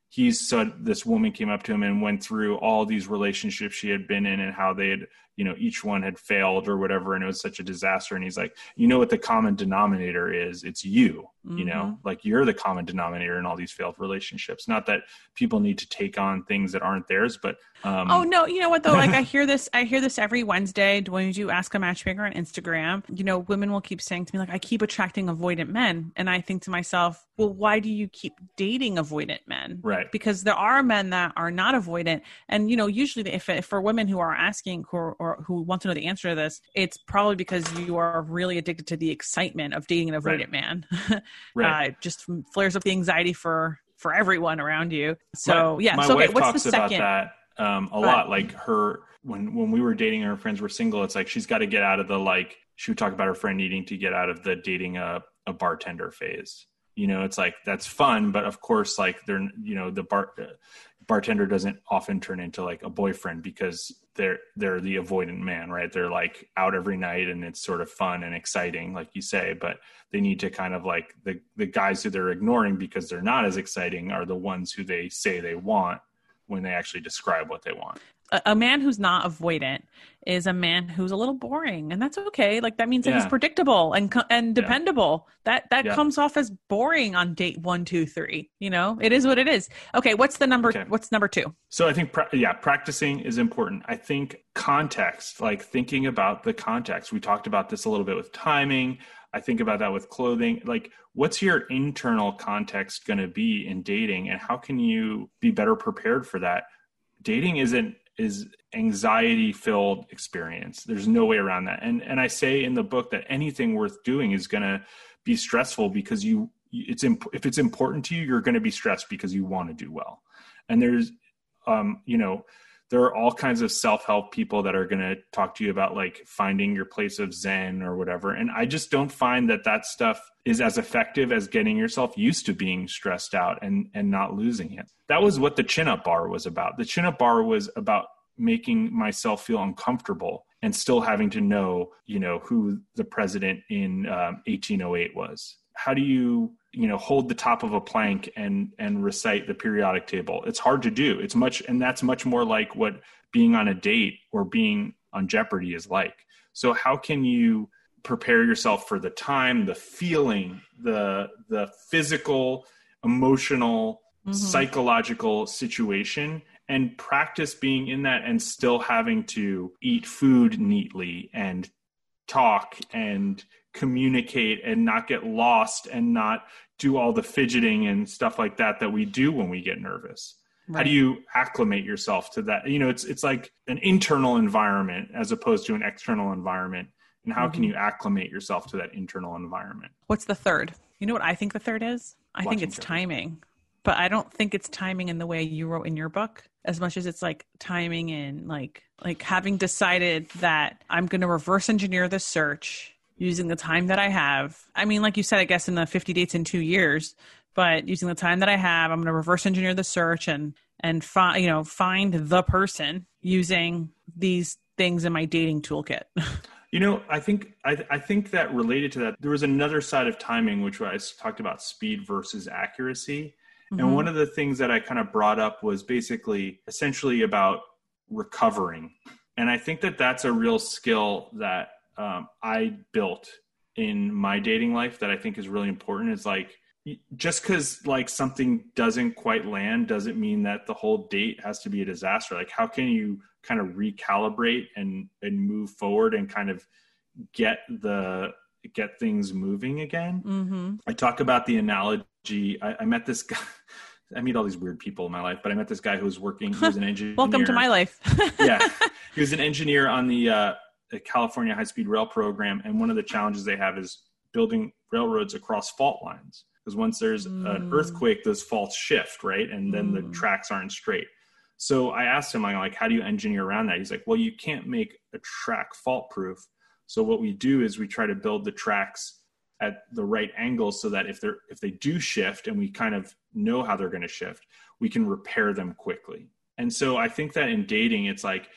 he 0.09 0.33
said 0.33 0.85
this 0.85 1.07
woman 1.07 1.33
came 1.33 1.49
up 1.49 1.63
to 1.65 1.73
him 1.73 1.83
and 1.83 2.03
went 2.03 2.23
through 2.23 2.57
all 2.59 2.85
these 2.85 3.09
relationships 3.09 3.75
she 3.75 3.91
had 3.91 4.09
been 4.09 4.27
in 4.27 4.41
and 4.41 4.55
how 4.55 4.73
they 4.75 4.89
had 4.91 5.07
you 5.37 5.45
know 5.45 5.55
each 5.59 5.85
one 5.85 6.03
had 6.03 6.19
failed 6.19 6.69
or 6.69 6.77
whatever 6.77 7.15
and 7.15 7.25
it 7.25 7.27
was 7.27 7.41
such 7.41 7.61
a 7.61 7.63
disaster. 7.63 8.15
And 8.15 8.25
he's 8.25 8.37
like 8.37 8.57
you 8.77 8.87
know 8.87 8.99
what 8.99 9.11
the 9.11 9.19
common 9.19 9.55
denominator 9.55 10.33
is? 10.33 10.65
It's 10.65 10.85
you 10.85 11.29
mm-hmm. 11.47 11.59
you 11.59 11.65
know? 11.65 11.83
Mm-hmm. 11.83 12.09
like 12.09 12.25
you're 12.25 12.45
the 12.45 12.55
common 12.55 12.85
denominator 12.85 13.39
in 13.39 13.47
all 13.47 13.57
these 13.57 13.73
failed 13.73 13.95
relationships. 13.99 14.69
Not 14.69 14.87
that 14.87 15.03
people 15.35 15.61
need 15.61 15.79
to 15.79 15.89
take 15.89 16.19
on 16.19 16.45
things 16.45 16.73
that 16.73 16.83
aren't 16.83 17.09
theirs 17.09 17.39
but 17.43 17.57
um 17.85 18.11
oh 18.11 18.23
no 18.23 18.47
you 18.47 18.61
know 18.61 18.69
what 18.69 18.83
though? 18.83 18.93
Like 18.93 19.11
i 19.11 19.23
hear 19.33 19.47
this 19.47 19.69
i 19.73 19.85
hear 19.85 20.01
this 20.01 20.19
every 20.19 20.43
wednesday. 20.43 21.03
When 21.09 21.27
you 21.27 21.33
do 21.33 21.51
ask 21.51 21.75
a 21.75 21.79
matchmaker 21.79 22.25
on 22.25 22.33
instagram 22.33 23.03
you 23.09 23.25
know 23.25 23.41
women 23.41 23.73
will 23.73 23.81
keep 23.81 24.01
saying 24.01 24.27
to 24.27 24.35
me 24.35 24.39
like 24.39 24.51
i 24.51 24.59
keep 24.59 24.83
attracting 24.83 25.27
avoidant 25.27 25.69
men. 25.69 26.13
And 26.17 26.29
i 26.29 26.41
think 26.41 26.63
to 26.63 26.71
myself 26.71 27.27
well 27.37 27.53
why 27.53 27.81
do 27.81 27.89
you 27.89 28.09
keep 28.09 28.35
dating 28.57 28.97
avoidant 28.97 29.41
men? 29.47 29.81
Right. 29.83 30.11
Because 30.13 30.45
there 30.45 30.55
are 30.55 30.83
men 30.83 31.11
that 31.11 31.33
are 31.37 31.51
not 31.51 31.75
avoidant. 31.75 32.23
And 32.49 32.71
you 32.71 32.77
know 32.77 32.87
usually 32.87 33.31
if, 33.31 33.49
if 33.49 33.65
for 33.65 33.81
women 33.81 34.09
who 34.09 34.19
are 34.19 34.35
asking 34.35 34.85
who 34.91 34.97
are, 34.97 35.17
who 35.47 35.63
want 35.63 35.83
to 35.83 35.89
know 35.89 35.95
the 35.95 36.07
answer 36.07 36.31
to 36.31 36.35
this, 36.35 36.61
it's 36.75 36.97
probably 36.97 37.37
because 37.37 37.71
you 37.79 37.97
are 37.97 38.23
really 38.23 38.59
addicted 38.59 38.87
to 38.89 38.97
the 38.97 39.11
excitement 39.11 39.75
of 39.75 39.87
dating 39.87 40.15
an 40.15 40.21
avoidant 40.21 40.41
right. 40.41 40.51
man. 40.51 40.87
right. 41.55 41.91
Uh, 41.91 41.95
just 42.01 42.27
flares 42.53 42.77
up 42.77 42.85
the 42.85 42.91
anxiety 42.91 43.33
for 43.33 43.79
for 43.97 44.15
everyone 44.15 44.61
around 44.61 44.93
you. 44.93 45.17
So 45.35 45.77
my, 45.77 45.83
yeah. 45.83 45.97
My 45.97 46.07
so 46.07 46.21
okay, 46.21 46.33
what's 46.33 46.53
the 46.53 46.71
second? 46.71 46.99
About 46.99 47.29
that 47.57 47.65
um, 47.65 47.89
a 47.93 48.01
lot. 48.01 48.29
Like 48.29 48.53
her 48.53 49.01
when 49.23 49.55
when 49.55 49.71
we 49.71 49.81
were 49.81 49.95
dating, 49.95 50.23
her 50.23 50.37
friends 50.37 50.61
were 50.61 50.69
single. 50.69 51.05
It's 51.05 51.15
like 51.15 51.29
she's 51.29 51.47
got 51.47 51.59
to 51.59 51.67
get 51.67 51.83
out 51.83 52.01
of 52.01 52.09
the 52.09 52.19
like. 52.19 52.57
She 52.77 52.91
would 52.91 52.99
talk 52.99 53.13
about 53.13 53.27
her 53.27 53.35
friend 53.35 53.59
needing 53.59 53.85
to 53.87 53.97
get 53.97 54.15
out 54.15 54.31
of 54.31 54.43
the 54.43 54.57
dating 54.57 54.97
a 54.97 55.23
a 55.47 55.53
bartender 55.53 56.11
phase 56.11 56.67
you 56.97 57.07
know 57.07 57.25
it's 57.25 57.39
like 57.39 57.55
that's 57.65 57.87
fun 57.87 58.31
but 58.31 58.45
of 58.45 58.61
course 58.61 58.99
like 58.99 59.25
they're 59.25 59.49
you 59.63 59.75
know 59.75 59.91
the 59.91 60.03
bar 60.03 60.33
bartender 61.11 61.45
doesn't 61.45 61.77
often 61.89 62.21
turn 62.21 62.39
into 62.39 62.63
like 62.63 62.85
a 62.85 62.89
boyfriend 62.89 63.43
because 63.43 63.93
they're 64.15 64.39
they're 64.55 64.81
the 64.81 64.95
avoidant 64.95 65.41
man 65.41 65.69
right? 65.69 65.93
They're 65.93 66.09
like 66.09 66.49
out 66.57 66.73
every 66.73 66.97
night 66.97 67.27
and 67.29 67.43
it's 67.43 67.61
sort 67.61 67.81
of 67.81 67.91
fun 67.91 68.23
and 68.23 68.33
exciting 68.33 68.95
like 68.95 69.09
you 69.15 69.21
say 69.21 69.57
but 69.61 69.81
they 70.13 70.21
need 70.21 70.39
to 70.39 70.51
kind 70.51 70.73
of 70.73 70.85
like 70.85 71.17
the 71.25 71.41
the 71.57 71.67
guys 71.67 72.01
who 72.01 72.11
they're 72.11 72.31
ignoring 72.31 72.77
because 72.77 73.09
they're 73.09 73.23
not 73.23 73.45
as 73.45 73.57
exciting 73.57 74.13
are 74.13 74.25
the 74.25 74.37
ones 74.37 74.71
who 74.71 74.85
they 74.85 75.09
say 75.09 75.41
they 75.41 75.57
want 75.57 76.01
when 76.47 76.63
they 76.63 76.71
actually 76.71 77.01
describe 77.01 77.51
what 77.51 77.63
they 77.63 77.73
want 77.73 77.99
a, 78.47 78.55
man 78.55 78.81
who's 78.81 78.99
not 78.99 79.25
avoidant 79.25 79.83
is 80.27 80.47
a 80.47 80.53
man 80.53 80.89
who's 80.89 81.11
a 81.11 81.17
little 81.17 81.35
boring 81.35 81.93
and 81.93 82.01
that's 82.01 82.19
okay 82.19 82.61
like 82.61 82.77
that 82.77 82.89
means 82.89 83.05
that 83.05 83.15
he's 83.15 83.27
predictable 83.27 83.95
and 83.95 84.15
and 84.29 84.55
dependable 84.55 85.27
yeah. 85.27 85.33
that 85.45 85.71
that 85.71 85.85
yeah. 85.85 85.95
comes 85.95 86.19
off 86.19 86.37
as 86.37 86.51
boring 86.69 87.15
on 87.15 87.35
date 87.35 87.59
one 87.59 87.85
two 87.85 88.05
three 88.05 88.51
you 88.59 88.69
know 88.69 88.99
it 89.01 89.13
is 89.13 89.27
what 89.27 89.39
it 89.39 89.49
is 89.49 89.69
okay 89.95 90.15
what's 90.15 90.37
the 90.37 90.47
number 90.47 90.69
okay. 90.69 90.85
what's 90.89 91.11
number 91.11 91.27
two 91.27 91.55
so 91.69 91.89
i 91.89 91.93
think 91.93 92.15
yeah 92.33 92.53
practicing 92.53 93.21
is 93.21 93.39
important 93.39 93.83
i 93.87 93.97
think 93.97 94.37
context 94.55 95.41
like 95.41 95.63
thinking 95.63 96.07
about 96.07 96.43
the 96.43 96.53
context 96.53 97.13
we 97.13 97.21
talked 97.21 97.47
about 97.47 97.69
this 97.69 97.87
a 97.87 97.91
little 97.91 98.05
bit 98.05 98.17
with 98.17 98.31
timing 98.33 98.99
I 99.33 99.41
think 99.41 99.61
about 99.61 99.79
that 99.79 99.93
with 99.93 100.09
clothing. 100.09 100.61
Like, 100.65 100.91
what's 101.13 101.41
your 101.41 101.59
internal 101.71 102.33
context 102.33 103.07
going 103.07 103.19
to 103.19 103.29
be 103.29 103.67
in 103.67 103.83
dating, 103.83 104.29
and 104.29 104.41
how 104.41 104.57
can 104.57 104.79
you 104.79 105.31
be 105.41 105.51
better 105.51 105.77
prepared 105.77 106.27
for 106.27 106.41
that? 106.41 106.65
Dating 107.23 107.59
isn't 107.59 107.95
is 108.21 108.47
anxiety 108.75 109.53
filled 109.53 110.05
experience. 110.11 110.85
There's 110.85 111.09
no 111.09 111.25
way 111.25 111.39
around 111.39 111.65
that. 111.65 111.81
And 111.83 112.03
and 112.03 112.21
I 112.21 112.27
say 112.27 112.65
in 112.65 112.75
the 112.75 112.83
book 112.83 113.11
that 113.11 113.25
anything 113.29 113.75
worth 113.75 114.03
doing 114.05 114.33
is 114.33 114.47
going 114.47 114.63
to 114.63 114.83
be 115.25 115.37
stressful 115.37 115.89
because 115.89 116.25
you 116.25 116.51
it's 116.73 117.03
imp- 117.03 117.33
if 117.33 117.47
it's 117.47 117.59
important 117.59 118.05
to 118.07 118.15
you, 118.15 118.23
you're 118.23 118.43
going 118.43 118.55
to 118.55 118.61
be 118.61 118.71
stressed 118.71 119.09
because 119.09 119.35
you 119.35 119.45
want 119.45 119.69
to 119.69 119.85
do 119.85 119.91
well. 119.91 120.23
And 120.69 120.81
there's 120.81 121.13
um 121.67 122.03
you 122.05 122.19
know 122.19 122.45
there 122.91 123.03
are 123.03 123.15
all 123.15 123.33
kinds 123.33 123.63
of 123.63 123.71
self-help 123.71 124.33
people 124.33 124.63
that 124.65 124.75
are 124.75 124.85
going 124.85 125.01
to 125.01 125.17
talk 125.33 125.55
to 125.55 125.65
you 125.65 125.71
about 125.71 125.95
like 125.95 126.23
finding 126.27 126.75
your 126.75 126.85
place 126.85 127.19
of 127.19 127.33
zen 127.33 127.83
or 127.83 127.97
whatever. 127.97 128.35
And 128.35 128.51
i 128.51 128.67
just 128.67 128.91
don't 128.91 129.11
find 129.11 129.49
that 129.49 129.65
that 129.65 129.87
stuff 129.87 130.21
is 130.45 130.61
as 130.61 130.79
effective 130.79 131.33
as 131.33 131.47
getting 131.47 131.77
yourself 131.77 132.17
used 132.17 132.47
to 132.47 132.53
being 132.53 132.89
stressed 132.89 133.35
out 133.35 133.59
and 133.63 133.89
and 133.95 134.11
not 134.11 134.35
losing 134.35 134.75
it. 134.75 134.91
That 135.09 135.23
was 135.23 135.39
what 135.39 135.57
the 135.57 135.63
chin 135.63 135.89
up 135.89 136.05
bar 136.05 136.29
was 136.29 136.47
about. 136.47 136.79
The 136.79 136.85
chin 136.85 137.05
up 137.05 137.19
bar 137.19 137.43
was 137.43 137.71
about 137.77 138.07
making 138.37 138.93
myself 138.93 139.45
feel 139.45 139.63
uncomfortable 139.63 140.47
and 140.63 140.75
still 140.75 141.01
having 141.01 141.31
to 141.31 141.41
know 141.41 141.93
you 142.07 142.19
know 142.19 142.41
who 142.41 142.81
the 142.97 143.05
president 143.05 143.61
in 143.71 144.07
um, 144.07 144.43
1808 144.47 145.15
was. 145.15 145.57
How 145.75 145.95
do 145.95 146.03
you 146.03 146.55
you 146.73 146.87
know 146.87 146.97
hold 146.97 147.29
the 147.29 147.35
top 147.35 147.63
of 147.63 147.73
a 147.73 147.81
plank 147.81 148.31
and 148.37 148.73
and 148.79 149.05
recite 149.05 149.47
the 149.47 149.55
periodic 149.55 150.07
table. 150.07 150.45
It's 150.47 150.59
hard 150.59 150.83
to 150.83 150.91
do. 150.91 151.19
It's 151.19 151.35
much 151.35 151.63
and 151.69 151.81
that's 151.81 152.03
much 152.03 152.25
more 152.25 152.45
like 152.45 152.77
what 152.77 153.01
being 153.33 153.55
on 153.55 153.69
a 153.69 153.75
date 153.75 154.19
or 154.33 154.45
being 154.45 154.95
on 155.13 155.29
jeopardy 155.29 155.75
is 155.75 155.89
like. 155.89 156.27
So 156.53 156.73
how 156.73 156.97
can 156.97 157.25
you 157.25 157.69
prepare 158.03 158.45
yourself 158.45 158.89
for 158.89 158.99
the 158.99 159.11
time 159.11 159.67
the 159.67 159.75
feeling 159.75 160.61
the 160.83 161.29
the 161.49 161.71
physical 161.91 162.67
emotional 163.05 164.03
mm-hmm. 164.27 164.33
psychological 164.33 165.47
situation 165.47 166.43
and 166.69 166.97
practice 166.97 167.55
being 167.55 167.89
in 167.89 168.03
that 168.03 168.23
and 168.25 168.41
still 168.41 168.79
having 168.79 169.25
to 169.25 169.73
eat 169.83 170.07
food 170.07 170.61
neatly 170.61 171.29
and 171.35 171.69
talk 172.29 172.79
and 172.93 173.45
communicate 173.73 174.61
and 174.65 174.85
not 174.85 175.07
get 175.07 175.25
lost 175.25 175.87
and 175.87 176.13
not 176.13 176.45
do 176.79 176.97
all 176.97 177.13
the 177.13 177.23
fidgeting 177.23 177.87
and 177.87 178.09
stuff 178.09 178.39
like 178.39 178.57
that 178.57 178.81
that 178.81 178.91
we 178.91 179.05
do 179.05 179.33
when 179.33 179.49
we 179.49 179.63
get 179.63 179.81
nervous. 179.81 180.37
Right. 180.69 180.79
how 180.79 180.85
do 180.85 180.91
you 180.91 181.19
acclimate 181.35 181.85
yourself 181.85 182.31
to 182.33 182.43
that? 182.43 182.69
You 182.69 182.79
know 182.79 182.89
it's 182.89 183.05
it's 183.05 183.25
like 183.25 183.53
an 183.67 183.79
internal 183.79 184.37
environment 184.37 185.11
as 185.15 185.33
opposed 185.33 185.67
to 185.67 185.75
an 185.75 185.83
external 185.83 186.33
environment. 186.33 186.89
And 187.25 187.35
how 187.35 187.47
mm-hmm. 187.47 187.55
can 187.55 187.63
you 187.65 187.75
acclimate 187.75 188.31
yourself 188.31 188.67
to 188.69 188.77
that 188.79 188.95
internal 188.95 189.37
environment? 189.37 189.93
What's 190.07 190.25
the 190.25 190.35
third? 190.35 190.73
You 190.99 191.07
know 191.07 191.13
what 191.13 191.23
i 191.23 191.35
think 191.35 191.53
the 191.53 191.59
third 191.59 191.83
is? 191.83 192.15
I 192.35 192.45
Watching 192.45 192.61
think 192.61 192.71
it's 192.71 192.79
timing. 192.79 193.43
But 193.83 193.97
i 193.97 194.09
don't 194.09 194.33
think 194.33 194.55
it's 194.55 194.69
timing 194.69 195.09
in 195.09 195.19
the 195.19 195.27
way 195.27 195.43
you 195.43 195.67
wrote 195.67 195.87
in 195.87 195.97
your 195.97 196.09
book 196.11 196.45
as 196.65 196.81
much 196.81 196.97
as 196.97 197.07
it's 197.07 197.23
like 197.23 197.47
timing 197.59 198.09
in 198.11 198.47
like 198.47 198.83
like 199.03 199.23
having 199.23 199.57
decided 199.57 200.29
that 200.41 200.85
i'm 200.91 201.07
going 201.07 201.23
to 201.23 201.27
reverse 201.27 201.69
engineer 201.69 202.09
the 202.09 202.21
search 202.21 202.95
using 203.21 203.49
the 203.49 203.57
time 203.57 203.89
that 203.89 203.99
I 203.99 204.09
have. 204.09 204.59
I 204.75 204.87
mean, 204.87 205.03
like 205.03 205.17
you 205.17 205.23
said, 205.23 205.39
I 205.39 205.45
guess 205.45 205.69
in 205.69 205.75
the 205.75 205.87
50 205.87 206.15
dates 206.15 206.35
in 206.35 206.43
two 206.43 206.59
years, 206.59 207.15
but 207.55 207.87
using 207.87 208.09
the 208.09 208.15
time 208.15 208.41
that 208.41 208.49
I 208.49 208.57
have, 208.57 208.91
I'm 208.91 208.99
going 208.99 209.07
to 209.07 209.13
reverse 209.13 209.45
engineer 209.45 209.75
the 209.75 209.85
search 209.85 210.27
and 210.27 210.55
and 210.83 211.05
find 211.05 211.43
you 211.43 211.49
know 211.49 211.63
find 211.63 212.15
the 212.15 212.43
person 212.43 213.07
using 213.21 213.91
these 214.17 214.57
things 214.79 215.05
in 215.05 215.13
my 215.13 215.27
dating 215.27 215.61
toolkit. 215.61 216.05
you 216.73 216.81
know, 216.81 217.03
I 217.11 217.21
think 217.21 217.53
I, 217.65 217.85
I 217.91 217.99
think 217.99 218.31
that 218.31 218.55
related 218.55 218.93
to 218.93 219.01
that, 219.01 219.17
there 219.21 219.33
was 219.33 219.43
another 219.43 219.83
side 219.83 220.07
of 220.07 220.19
timing, 220.19 220.63
which 220.63 220.81
I 220.81 220.97
talked 221.19 221.41
about 221.41 221.63
speed 221.63 222.07
versus 222.07 222.49
accuracy. 222.49 223.35
Mm-hmm. 223.71 223.81
And 223.81 223.95
one 223.95 224.09
of 224.09 224.15
the 224.15 224.27
things 224.27 224.57
that 224.59 224.71
I 224.71 224.81
kind 224.81 224.99
of 224.99 225.13
brought 225.13 225.39
up 225.39 225.63
was 225.63 225.83
basically 225.83 226.61
essentially 226.67 227.23
about 227.23 227.61
recovering. 228.09 228.93
And 229.37 229.51
I 229.51 229.59
think 229.59 229.83
that 229.83 229.99
that's 229.99 230.25
a 230.25 230.33
real 230.33 230.59
skill 230.59 231.29
that 231.35 231.69
um, 231.97 232.29
I 232.43 232.77
built 232.93 233.29
in 233.77 234.13
my 234.13 234.39
dating 234.39 234.75
life 234.75 234.99
that 234.99 235.11
I 235.11 235.17
think 235.17 235.39
is 235.39 235.49
really 235.49 235.69
important 235.69 236.13
is 236.13 236.27
like 236.27 236.59
just 237.17 237.43
because 237.43 237.85
like 237.87 238.09
something 238.09 238.65
doesn't 238.75 239.15
quite 239.15 239.47
land 239.47 239.87
doesn't 239.87 240.19
mean 240.19 240.43
that 240.45 240.67
the 240.67 240.75
whole 240.75 241.09
date 241.09 241.41
has 241.43 241.61
to 241.61 241.71
be 241.71 241.83
a 241.83 241.85
disaster. 241.85 242.35
Like 242.35 242.51
how 242.51 242.67
can 242.67 242.89
you 242.89 243.21
kind 243.43 243.61
of 243.61 243.69
recalibrate 243.69 244.67
and 244.77 245.09
and 245.23 245.39
move 245.39 245.71
forward 245.71 246.15
and 246.15 246.29
kind 246.29 246.51
of 246.51 246.67
get 247.33 247.59
the 247.69 248.31
get 248.75 248.99
things 248.99 249.33
moving 249.33 249.81
again? 249.81 250.23
Mm-hmm. 250.25 250.75
I 250.87 250.93
talk 250.93 251.21
about 251.21 251.47
the 251.47 251.59
analogy. 251.59 252.61
I, 252.63 252.77
I 252.81 252.85
met 252.85 253.07
this 253.07 253.23
guy. 253.23 253.39
I 254.17 254.21
meet 254.21 254.35
all 254.35 254.43
these 254.43 254.57
weird 254.57 254.81
people 254.81 255.07
in 255.07 255.13
my 255.13 255.21
life, 255.21 255.39
but 255.41 255.53
I 255.53 255.55
met 255.55 255.69
this 255.69 255.79
guy 255.79 255.97
who 255.97 256.05
was 256.05 256.19
working. 256.19 256.53
He 256.53 256.67
was 256.67 256.77
an 256.77 256.83
engineer. 256.83 257.15
Welcome 257.19 257.45
to 257.45 257.53
my 257.53 257.69
life. 257.69 258.01
yeah, 258.41 258.69
he 259.15 259.21
was 259.21 259.33
an 259.33 259.39
engineer 259.39 259.87
on 259.87 260.09
the 260.09 260.29
uh, 260.29 260.55
the 260.91 261.01
California 261.01 261.55
High 261.55 261.65
Speed 261.65 261.89
Rail 261.89 262.07
program, 262.07 262.63
and 262.65 262.79
one 262.79 262.91
of 262.91 262.97
the 262.97 263.03
challenges 263.03 263.45
they 263.45 263.57
have 263.57 263.79
is 263.79 264.03
building 264.33 264.73
railroads 264.93 265.35
across 265.35 265.71
fault 265.71 266.01
lines. 266.05 266.45
Because 266.65 266.77
once 266.77 266.99
there's 266.99 267.27
mm. 267.27 267.57
an 267.57 267.71
earthquake, 267.73 268.23
those 268.23 268.43
faults 268.43 268.77
shift, 268.77 269.25
right, 269.25 269.51
and 269.51 269.73
then 269.73 269.93
mm. 269.93 269.95
the 269.95 270.13
tracks 270.13 270.51
aren't 270.51 270.73
straight. 270.73 271.07
So 271.57 271.91
I 271.91 272.05
asked 272.05 272.35
him, 272.35 272.43
like, 272.43 272.75
how 272.75 272.89
do 272.89 272.95
you 272.95 273.03
engineer 273.03 273.45
around 273.45 273.67
that? 273.67 273.79
He's 273.79 273.91
like, 273.91 274.05
well, 274.07 274.17
you 274.17 274.33
can't 274.33 274.67
make 274.67 274.97
a 275.15 275.19
track 275.19 275.75
fault 275.75 276.11
proof. 276.11 276.39
So 276.87 277.03
what 277.03 277.21
we 277.21 277.33
do 277.33 277.63
is 277.63 277.79
we 277.79 277.87
try 277.87 278.07
to 278.07 278.15
build 278.15 278.45
the 278.45 278.53
tracks 278.53 279.21
at 279.61 279.83
the 279.93 280.05
right 280.05 280.31
angle 280.37 280.73
so 280.73 280.89
that 280.89 281.07
if 281.07 281.21
they're 281.21 281.39
if 281.51 281.61
they 281.61 281.71
do 281.73 282.01
shift 282.01 282.47
and 282.49 282.59
we 282.59 282.71
kind 282.71 282.95
of 282.95 283.15
know 283.35 283.63
how 283.63 283.77
they're 283.77 283.91
going 283.91 284.01
to 284.01 284.09
shift, 284.09 284.47
we 284.81 284.89
can 284.89 285.07
repair 285.07 285.53
them 285.53 285.75
quickly. 285.75 286.31
And 286.59 286.73
so 286.73 286.97
I 286.97 287.09
think 287.09 287.35
that 287.35 287.49
in 287.49 287.67
dating, 287.67 288.07
it's 288.07 288.25
like 288.25 288.49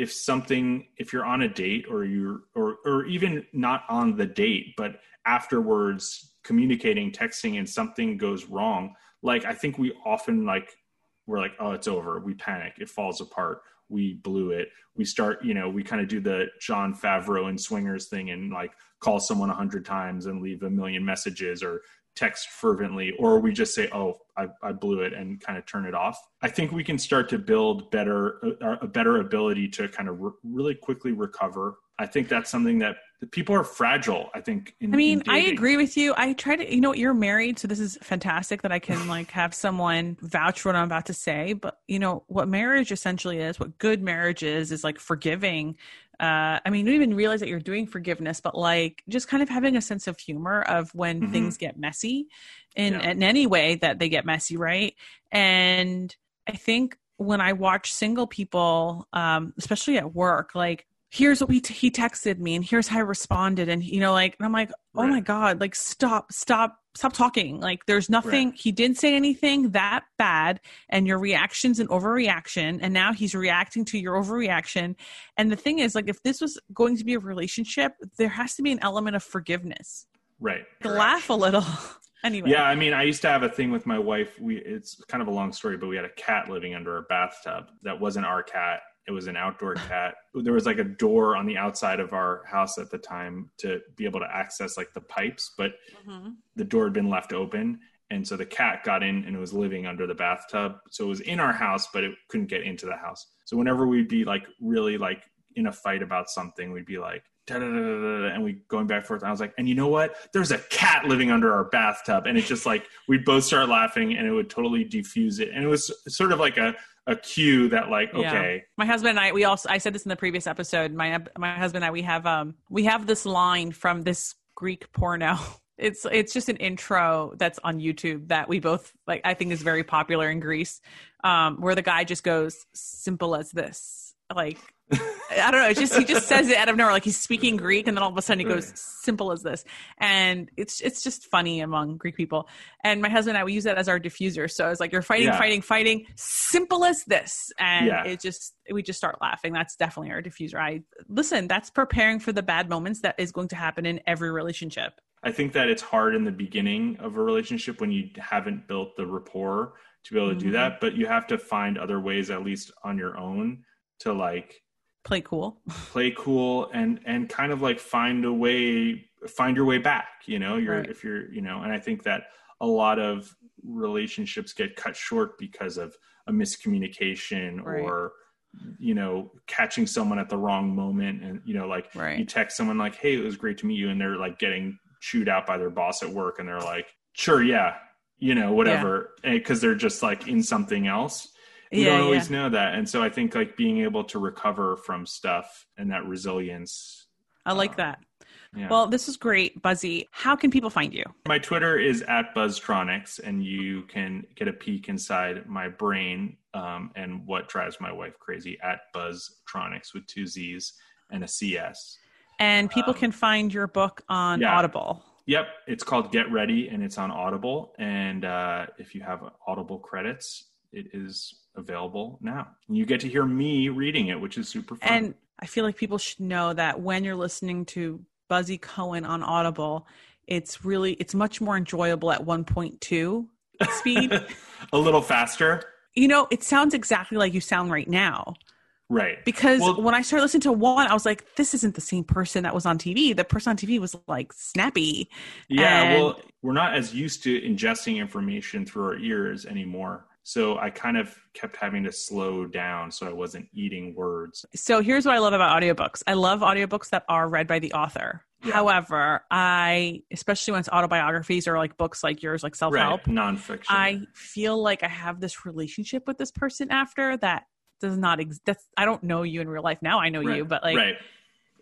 if 0.00 0.12
something 0.12 0.86
if 0.96 1.12
you're 1.12 1.24
on 1.24 1.42
a 1.42 1.48
date 1.48 1.84
or 1.90 2.04
you're 2.04 2.40
or 2.54 2.78
or 2.84 3.04
even 3.06 3.44
not 3.52 3.84
on 3.88 4.16
the 4.16 4.26
date 4.26 4.74
but 4.76 5.00
afterwards 5.26 6.34
communicating 6.42 7.12
texting 7.12 7.58
and 7.58 7.68
something 7.68 8.16
goes 8.16 8.46
wrong 8.46 8.94
like 9.22 9.44
i 9.44 9.52
think 9.52 9.78
we 9.78 9.92
often 10.04 10.46
like 10.46 10.76
we're 11.30 11.38
like, 11.38 11.52
oh, 11.60 11.70
it's 11.70 11.86
over. 11.86 12.18
We 12.18 12.34
panic. 12.34 12.74
It 12.78 12.88
falls 12.88 13.20
apart. 13.20 13.62
We 13.88 14.14
blew 14.14 14.50
it. 14.50 14.68
We 14.96 15.04
start, 15.04 15.44
you 15.44 15.54
know, 15.54 15.68
we 15.68 15.84
kind 15.84 16.02
of 16.02 16.08
do 16.08 16.20
the 16.20 16.46
Jon 16.60 16.92
Favreau 16.92 17.48
and 17.48 17.60
Swingers 17.60 18.08
thing 18.08 18.30
and 18.30 18.52
like 18.52 18.72
call 18.98 19.20
someone 19.20 19.48
a 19.48 19.54
hundred 19.54 19.84
times 19.84 20.26
and 20.26 20.42
leave 20.42 20.62
a 20.64 20.70
million 20.70 21.04
messages 21.04 21.62
or 21.62 21.82
text 22.16 22.48
fervently, 22.48 23.14
or 23.18 23.40
we 23.40 23.52
just 23.52 23.74
say, 23.74 23.88
oh, 23.92 24.18
I, 24.36 24.48
I 24.62 24.72
blew 24.72 25.00
it 25.00 25.12
and 25.12 25.40
kind 25.40 25.58
of 25.58 25.66
turn 25.66 25.86
it 25.86 25.94
off. 25.94 26.18
I 26.42 26.48
think 26.48 26.72
we 26.72 26.84
can 26.84 26.98
start 26.98 27.28
to 27.30 27.38
build 27.38 27.90
better, 27.90 28.38
a, 28.60 28.78
a 28.82 28.86
better 28.86 29.18
ability 29.18 29.68
to 29.68 29.88
kind 29.88 30.08
of 30.08 30.20
re- 30.20 30.32
really 30.42 30.74
quickly 30.74 31.12
recover. 31.12 31.78
I 31.98 32.06
think 32.06 32.28
that's 32.28 32.50
something 32.50 32.78
that 32.80 32.96
people 33.30 33.54
are 33.54 33.64
fragile 33.64 34.30
i 34.34 34.40
think 34.40 34.74
in, 34.80 34.94
i 34.94 34.96
mean 34.96 35.22
i 35.28 35.40
agree 35.40 35.76
with 35.76 35.96
you 35.96 36.14
i 36.16 36.32
try 36.32 36.56
to 36.56 36.74
you 36.74 36.80
know 36.80 36.94
you're 36.94 37.12
married 37.12 37.58
so 37.58 37.68
this 37.68 37.78
is 37.78 37.98
fantastic 38.02 38.62
that 38.62 38.72
i 38.72 38.78
can 38.78 39.08
like 39.08 39.30
have 39.30 39.52
someone 39.52 40.16
vouch 40.22 40.62
for 40.62 40.70
what 40.70 40.76
i'm 40.76 40.84
about 40.84 41.04
to 41.04 41.12
say 41.12 41.52
but 41.52 41.78
you 41.86 41.98
know 41.98 42.24
what 42.28 42.48
marriage 42.48 42.90
essentially 42.90 43.38
is 43.38 43.60
what 43.60 43.76
good 43.78 44.02
marriage 44.02 44.42
is 44.42 44.72
is 44.72 44.82
like 44.82 44.98
forgiving 44.98 45.76
uh, 46.20 46.60
I 46.64 46.70
mean, 46.70 46.84
you 46.84 46.92
don't 46.92 47.02
even 47.02 47.16
realize 47.16 47.40
that 47.40 47.48
you're 47.48 47.60
doing 47.60 47.86
forgiveness, 47.86 48.40
but 48.40 48.54
like 48.54 49.02
just 49.08 49.26
kind 49.26 49.42
of 49.42 49.48
having 49.48 49.76
a 49.76 49.80
sense 49.80 50.06
of 50.06 50.18
humor 50.18 50.62
of 50.62 50.94
when 50.94 51.22
mm-hmm. 51.22 51.32
things 51.32 51.56
get 51.56 51.78
messy 51.78 52.26
in, 52.76 52.92
yeah. 52.92 53.10
in 53.10 53.22
any 53.22 53.46
way 53.46 53.76
that 53.76 53.98
they 53.98 54.10
get 54.10 54.26
messy, 54.26 54.58
right? 54.58 54.94
And 55.32 56.14
I 56.46 56.52
think 56.52 56.98
when 57.16 57.40
I 57.40 57.54
watch 57.54 57.92
single 57.92 58.26
people, 58.26 59.08
um, 59.14 59.54
especially 59.56 59.96
at 59.96 60.14
work, 60.14 60.54
like 60.54 60.86
here's 61.10 61.40
what 61.40 61.48
we 61.48 61.60
t- 61.60 61.74
he 61.74 61.90
texted 61.90 62.38
me 62.38 62.54
and 62.54 62.64
here's 62.64 62.86
how 62.86 62.98
I 62.98 63.02
responded 63.02 63.68
and 63.68 63.82
you 63.82 63.98
know 63.98 64.12
like 64.12 64.36
and 64.38 64.46
I'm 64.46 64.52
like 64.52 64.70
oh 64.94 65.02
right. 65.02 65.10
my 65.10 65.20
god 65.20 65.60
like 65.60 65.74
stop 65.74 66.32
stop 66.32 66.79
stop 66.94 67.12
talking. 67.12 67.60
Like 67.60 67.86
there's 67.86 68.10
nothing 68.10 68.50
right. 68.50 68.58
he 68.58 68.72
didn't 68.72 68.98
say 68.98 69.14
anything 69.14 69.70
that 69.70 70.04
bad 70.18 70.60
and 70.88 71.06
your 71.06 71.18
reaction's 71.18 71.78
an 71.78 71.88
overreaction 71.88 72.78
and 72.82 72.92
now 72.92 73.12
he's 73.12 73.34
reacting 73.34 73.84
to 73.86 73.98
your 73.98 74.14
overreaction. 74.14 74.96
And 75.36 75.50
the 75.50 75.56
thing 75.56 75.78
is 75.78 75.94
like 75.94 76.08
if 76.08 76.22
this 76.22 76.40
was 76.40 76.58
going 76.74 76.96
to 76.96 77.04
be 77.04 77.14
a 77.14 77.18
relationship 77.18 77.92
there 78.18 78.28
has 78.28 78.54
to 78.56 78.62
be 78.62 78.72
an 78.72 78.80
element 78.82 79.16
of 79.16 79.22
forgiveness. 79.22 80.06
Right. 80.40 80.64
Laugh 80.84 81.30
a 81.30 81.34
little. 81.34 81.64
Anyway. 82.22 82.50
Yeah 82.50 82.64
i 82.64 82.74
mean 82.74 82.92
i 82.92 83.02
used 83.02 83.22
to 83.22 83.28
have 83.28 83.44
a 83.44 83.48
thing 83.48 83.70
with 83.70 83.86
my 83.86 83.98
wife. 83.98 84.38
We 84.38 84.58
it's 84.58 85.02
kind 85.08 85.22
of 85.22 85.28
a 85.28 85.30
long 85.30 85.54
story 85.54 85.78
but 85.78 85.86
we 85.86 85.96
had 85.96 86.04
a 86.04 86.12
cat 86.18 86.50
living 86.50 86.74
under 86.74 86.96
our 86.96 87.02
bathtub 87.08 87.70
that 87.82 87.98
wasn't 87.98 88.26
our 88.26 88.42
cat 88.42 88.80
it 89.10 89.12
was 89.12 89.26
an 89.26 89.36
outdoor 89.36 89.74
cat. 89.74 90.14
There 90.34 90.52
was 90.52 90.66
like 90.66 90.78
a 90.78 90.84
door 90.84 91.36
on 91.36 91.44
the 91.44 91.56
outside 91.56 91.98
of 91.98 92.12
our 92.12 92.44
house 92.46 92.78
at 92.78 92.90
the 92.92 92.98
time 92.98 93.50
to 93.58 93.80
be 93.96 94.04
able 94.04 94.20
to 94.20 94.28
access 94.32 94.76
like 94.76 94.92
the 94.94 95.00
pipes, 95.00 95.52
but 95.58 95.72
mm-hmm. 96.06 96.30
the 96.54 96.64
door 96.64 96.84
had 96.84 96.92
been 96.92 97.10
left 97.10 97.32
open. 97.32 97.80
And 98.10 98.26
so 98.26 98.36
the 98.36 98.46
cat 98.46 98.84
got 98.84 99.02
in 99.02 99.24
and 99.24 99.34
it 99.34 99.38
was 99.40 99.52
living 99.52 99.84
under 99.84 100.06
the 100.06 100.14
bathtub. 100.14 100.76
So 100.90 101.06
it 101.06 101.08
was 101.08 101.20
in 101.20 101.40
our 101.40 101.52
house, 101.52 101.88
but 101.92 102.04
it 102.04 102.14
couldn't 102.28 102.46
get 102.46 102.62
into 102.62 102.86
the 102.86 102.96
house. 102.96 103.26
So 103.46 103.56
whenever 103.56 103.84
we'd 103.84 104.08
be 104.08 104.24
like 104.24 104.46
really 104.60 104.96
like 104.96 105.24
in 105.56 105.66
a 105.66 105.72
fight 105.72 106.02
about 106.02 106.30
something, 106.30 106.70
we'd 106.70 106.86
be 106.86 106.98
like, 106.98 107.24
and 107.48 108.44
we 108.44 108.62
going 108.68 108.86
back 108.86 108.98
and 108.98 109.06
forth. 109.06 109.22
And 109.22 109.28
I 109.28 109.32
was 109.32 109.40
like, 109.40 109.54
and 109.58 109.68
you 109.68 109.74
know 109.74 109.88
what? 109.88 110.14
There's 110.32 110.52
a 110.52 110.58
cat 110.58 111.06
living 111.06 111.32
under 111.32 111.52
our 111.52 111.64
bathtub, 111.64 112.26
and 112.26 112.38
it's 112.38 112.46
just 112.46 112.64
like 112.64 112.86
we'd 113.08 113.24
both 113.24 113.42
start 113.42 113.68
laughing, 113.68 114.16
and 114.16 114.24
it 114.24 114.30
would 114.30 114.48
totally 114.48 114.84
defuse 114.84 115.40
it. 115.40 115.48
And 115.52 115.64
it 115.64 115.66
was 115.66 115.90
sort 116.06 116.30
of 116.30 116.38
like 116.38 116.58
a 116.58 116.76
a 117.10 117.16
cue 117.16 117.68
that 117.68 117.90
like 117.90 118.14
okay. 118.14 118.56
Yeah. 118.56 118.64
my 118.78 118.86
husband 118.86 119.10
and 119.10 119.20
i 119.20 119.32
we 119.32 119.44
also 119.44 119.68
i 119.68 119.78
said 119.78 119.92
this 119.92 120.04
in 120.04 120.08
the 120.08 120.16
previous 120.16 120.46
episode 120.46 120.92
my 120.92 121.18
my 121.36 121.54
husband 121.58 121.84
and 121.84 121.88
i 121.88 121.90
we 121.90 122.02
have 122.02 122.24
um 122.24 122.54
we 122.70 122.84
have 122.84 123.06
this 123.06 123.26
line 123.26 123.72
from 123.72 124.02
this 124.02 124.34
greek 124.54 124.90
porno. 124.92 125.36
It's 125.82 126.04
it's 126.12 126.34
just 126.34 126.50
an 126.50 126.58
intro 126.58 127.32
that's 127.38 127.58
on 127.64 127.80
youtube 127.80 128.28
that 128.28 128.50
we 128.50 128.60
both 128.60 128.92
like 129.06 129.22
i 129.24 129.32
think 129.32 129.50
is 129.50 129.62
very 129.62 129.82
popular 129.82 130.28
in 130.28 130.38
greece 130.38 130.82
um 131.24 131.56
where 131.58 131.74
the 131.74 131.80
guy 131.80 132.04
just 132.04 132.22
goes 132.22 132.66
simple 132.74 133.34
as 133.34 133.50
this. 133.50 134.14
Like 134.34 134.58
I 134.92 135.50
don't 135.50 135.60
know. 135.62 135.68
It's 135.68 135.78
just 135.78 135.94
he 135.94 136.04
just 136.04 136.26
says 136.26 136.48
it 136.48 136.56
out 136.58 136.68
of 136.68 136.76
nowhere, 136.76 136.92
like 136.92 137.04
he's 137.04 137.18
speaking 137.18 137.56
Greek, 137.56 137.86
and 137.86 137.96
then 137.96 138.02
all 138.02 138.10
of 138.10 138.16
a 138.16 138.22
sudden 138.22 138.40
he 138.40 138.44
goes 138.44 138.72
simple 138.74 139.30
as 139.32 139.42
this, 139.42 139.64
and 139.98 140.50
it's 140.56 140.80
it's 140.80 141.02
just 141.02 141.26
funny 141.26 141.60
among 141.60 141.96
Greek 141.96 142.16
people. 142.16 142.48
And 142.82 143.00
my 143.00 143.08
husband 143.08 143.36
and 143.36 143.42
I 143.42 143.44
we 143.44 143.52
use 143.52 143.64
that 143.64 143.78
as 143.78 143.88
our 143.88 144.00
diffuser. 144.00 144.50
So 144.50 144.68
it's 144.70 144.80
like 144.80 144.92
you're 144.92 145.02
fighting, 145.02 145.28
yeah. 145.28 145.38
fighting, 145.38 145.62
fighting, 145.62 146.06
simple 146.16 146.84
as 146.84 147.04
this, 147.04 147.52
and 147.58 147.86
yeah. 147.86 148.04
it 148.04 148.20
just 148.20 148.54
we 148.72 148.82
just 148.82 148.98
start 148.98 149.18
laughing. 149.20 149.52
That's 149.52 149.76
definitely 149.76 150.12
our 150.12 150.22
diffuser. 150.22 150.56
I 150.56 150.82
listen. 151.08 151.46
That's 151.46 151.70
preparing 151.70 152.18
for 152.18 152.32
the 152.32 152.42
bad 152.42 152.68
moments 152.68 153.02
that 153.02 153.14
is 153.18 153.30
going 153.32 153.48
to 153.48 153.56
happen 153.56 153.86
in 153.86 154.00
every 154.06 154.30
relationship. 154.30 154.94
I 155.22 155.32
think 155.32 155.52
that 155.52 155.68
it's 155.68 155.82
hard 155.82 156.14
in 156.14 156.24
the 156.24 156.32
beginning 156.32 156.96
of 156.98 157.16
a 157.16 157.22
relationship 157.22 157.80
when 157.80 157.92
you 157.92 158.08
haven't 158.18 158.66
built 158.66 158.96
the 158.96 159.06
rapport 159.06 159.74
to 160.04 160.14
be 160.14 160.18
able 160.18 160.30
to 160.30 160.36
mm-hmm. 160.36 160.46
do 160.46 160.52
that, 160.52 160.80
but 160.80 160.94
you 160.94 161.06
have 161.06 161.26
to 161.26 161.36
find 161.36 161.76
other 161.76 162.00
ways, 162.00 162.30
at 162.30 162.42
least 162.42 162.72
on 162.84 162.96
your 162.96 163.18
own, 163.18 163.62
to 164.00 164.12
like 164.14 164.62
play 165.10 165.20
cool 165.22 165.60
play 165.90 166.14
cool 166.16 166.70
and 166.72 167.00
and 167.04 167.28
kind 167.28 167.50
of 167.50 167.60
like 167.60 167.80
find 167.80 168.24
a 168.24 168.32
way 168.32 169.04
find 169.26 169.56
your 169.56 169.64
way 169.64 169.76
back 169.76 170.22
you 170.26 170.38
know 170.38 170.56
you're 170.56 170.76
right. 170.76 170.88
if 170.88 171.02
you're 171.02 171.28
you 171.32 171.40
know 171.40 171.62
and 171.62 171.72
i 171.72 171.78
think 171.80 172.04
that 172.04 172.26
a 172.60 172.66
lot 172.66 173.00
of 173.00 173.34
relationships 173.64 174.52
get 174.52 174.76
cut 174.76 174.94
short 174.94 175.36
because 175.36 175.78
of 175.78 175.96
a 176.28 176.32
miscommunication 176.32 177.60
right. 177.60 177.80
or 177.80 178.12
you 178.78 178.94
know 178.94 179.32
catching 179.48 179.84
someone 179.84 180.20
at 180.20 180.28
the 180.28 180.38
wrong 180.38 180.76
moment 180.76 181.24
and 181.24 181.40
you 181.44 181.54
know 181.54 181.66
like 181.66 181.92
right. 181.96 182.16
you 182.16 182.24
text 182.24 182.56
someone 182.56 182.78
like 182.78 182.94
hey 182.94 183.16
it 183.16 183.24
was 183.24 183.36
great 183.36 183.58
to 183.58 183.66
meet 183.66 183.80
you 183.80 183.90
and 183.90 184.00
they're 184.00 184.16
like 184.16 184.38
getting 184.38 184.78
chewed 185.00 185.28
out 185.28 185.44
by 185.44 185.58
their 185.58 185.70
boss 185.70 186.04
at 186.04 186.08
work 186.08 186.38
and 186.38 186.46
they're 186.46 186.60
like 186.60 186.86
sure 187.14 187.42
yeah 187.42 187.74
you 188.20 188.36
know 188.36 188.52
whatever 188.52 189.14
eh, 189.24 189.32
because 189.32 189.60
yeah. 189.60 189.70
they're 189.70 189.76
just 189.76 190.04
like 190.04 190.28
in 190.28 190.40
something 190.40 190.86
else 190.86 191.29
you 191.70 191.84
yeah, 191.84 191.90
don't 191.90 192.02
always 192.02 192.30
yeah. 192.30 192.36
know 192.36 192.48
that 192.48 192.74
and 192.74 192.88
so 192.88 193.02
i 193.02 193.08
think 193.08 193.34
like 193.34 193.56
being 193.56 193.80
able 193.80 194.04
to 194.04 194.18
recover 194.18 194.76
from 194.76 195.06
stuff 195.06 195.66
and 195.78 195.90
that 195.90 196.04
resilience 196.06 197.06
i 197.46 197.52
like 197.52 197.72
uh, 197.72 197.76
that 197.76 197.98
yeah. 198.56 198.68
Well, 198.68 198.88
this 198.88 199.08
is 199.08 199.16
great, 199.16 199.62
Buzzy. 199.62 200.08
How 200.10 200.34
can 200.34 200.50
people 200.50 200.70
find 200.70 200.92
you? 200.92 201.04
My 201.28 201.38
Twitter 201.38 201.78
is 201.78 202.02
at 202.02 202.34
Buzztronics, 202.34 203.20
and 203.22 203.44
you 203.44 203.82
can 203.82 204.24
get 204.34 204.48
a 204.48 204.52
peek 204.52 204.88
inside 204.88 205.46
my 205.46 205.68
brain 205.68 206.36
um, 206.52 206.90
and 206.96 207.24
what 207.26 207.48
drives 207.48 207.80
my 207.80 207.92
wife 207.92 208.18
crazy 208.18 208.58
at 208.62 208.92
Buzztronics 208.92 209.94
with 209.94 210.04
two 210.06 210.26
Z's 210.26 210.72
and 211.12 211.22
a 211.22 211.28
CS. 211.28 211.98
And 212.40 212.70
people 212.70 212.92
um, 212.92 212.98
can 212.98 213.12
find 213.12 213.54
your 213.54 213.68
book 213.68 214.02
on 214.08 214.40
yeah. 214.40 214.56
Audible. 214.56 215.04
Yep, 215.26 215.46
it's 215.68 215.84
called 215.84 216.10
Get 216.10 216.30
Ready, 216.32 216.68
and 216.68 216.82
it's 216.82 216.98
on 216.98 217.12
Audible. 217.12 217.72
And 217.78 218.24
uh, 218.24 218.66
if 218.78 218.96
you 218.96 219.02
have 219.02 219.22
Audible 219.46 219.78
credits, 219.78 220.49
it 220.72 220.88
is 220.92 221.34
available 221.56 222.18
now. 222.20 222.48
You 222.68 222.86
get 222.86 223.00
to 223.00 223.08
hear 223.08 223.24
me 223.24 223.68
reading 223.68 224.08
it, 224.08 224.20
which 224.20 224.38
is 224.38 224.48
super 224.48 224.76
fun. 224.76 224.88
And 224.88 225.14
I 225.38 225.46
feel 225.46 225.64
like 225.64 225.76
people 225.76 225.98
should 225.98 226.20
know 226.20 226.52
that 226.52 226.80
when 226.80 227.04
you're 227.04 227.16
listening 227.16 227.64
to 227.66 228.00
Buzzy 228.28 228.58
Cohen 228.58 229.04
on 229.04 229.22
Audible, 229.22 229.86
it's 230.26 230.64
really 230.64 230.92
it's 230.94 231.14
much 231.14 231.40
more 231.40 231.56
enjoyable 231.56 232.12
at 232.12 232.24
1.2 232.24 233.26
speed. 233.78 234.12
a 234.72 234.78
little 234.78 235.02
faster. 235.02 235.62
You 235.94 236.08
know, 236.08 236.28
it 236.30 236.42
sounds 236.42 236.72
exactly 236.72 237.18
like 237.18 237.34
you 237.34 237.40
sound 237.40 237.72
right 237.72 237.88
now. 237.88 238.34
Right. 238.88 239.24
Because 239.24 239.60
well, 239.60 239.80
when 239.80 239.94
I 239.94 240.02
started 240.02 240.24
listening 240.24 240.40
to 240.42 240.52
one, 240.52 240.88
I 240.88 240.94
was 240.94 241.06
like, 241.06 241.36
this 241.36 241.54
isn't 241.54 241.76
the 241.76 241.80
same 241.80 242.02
person 242.02 242.42
that 242.42 242.54
was 242.54 242.66
on 242.66 242.76
TV. 242.76 243.14
The 243.16 243.24
person 243.24 243.50
on 243.50 243.56
TV 243.56 243.78
was 243.78 243.96
like 244.08 244.32
snappy. 244.32 245.08
Yeah. 245.48 245.82
And... 245.82 246.02
well, 246.02 246.20
we're 246.42 246.52
not 246.52 246.74
as 246.74 246.92
used 246.92 247.22
to 247.22 247.40
ingesting 247.40 247.98
information 247.98 248.66
through 248.66 248.84
our 248.84 248.96
ears 248.96 249.46
anymore. 249.46 250.06
So 250.22 250.58
I 250.58 250.70
kind 250.70 250.96
of 250.96 251.16
kept 251.34 251.56
having 251.56 251.82
to 251.84 251.92
slow 251.92 252.46
down 252.46 252.90
so 252.90 253.06
I 253.06 253.12
wasn't 253.12 253.48
eating 253.52 253.94
words. 253.94 254.44
So 254.54 254.82
here's 254.82 255.06
what 255.06 255.14
I 255.14 255.18
love 255.18 255.32
about 255.32 255.60
audiobooks 255.60 256.02
I 256.06 256.14
love 256.14 256.40
audiobooks 256.40 256.90
that 256.90 257.04
are 257.08 257.28
read 257.28 257.46
by 257.46 257.58
the 257.58 257.72
author. 257.72 258.24
Yeah. 258.44 258.54
However, 258.54 259.24
I, 259.30 260.02
especially 260.10 260.52
when 260.52 260.60
it's 260.60 260.68
autobiographies 260.70 261.46
or 261.46 261.58
like 261.58 261.76
books 261.76 262.02
like 262.02 262.22
yours, 262.22 262.42
like 262.42 262.54
self 262.54 262.74
help, 262.74 263.06
right. 263.06 263.16
nonfiction, 263.16 263.66
I 263.68 264.02
feel 264.14 264.62
like 264.62 264.82
I 264.82 264.88
have 264.88 265.20
this 265.20 265.44
relationship 265.44 266.04
with 266.06 266.16
this 266.16 266.30
person 266.30 266.70
after 266.70 267.16
that 267.18 267.44
does 267.80 267.98
not 267.98 268.20
exist. 268.20 268.42
That's, 268.46 268.66
I 268.76 268.86
don't 268.86 269.02
know 269.02 269.22
you 269.24 269.40
in 269.40 269.48
real 269.48 269.62
life. 269.62 269.78
Now 269.82 270.00
I 270.00 270.08
know 270.08 270.22
right. 270.22 270.38
you, 270.38 270.44
but 270.44 270.62
like, 270.62 270.76
right. 270.76 270.94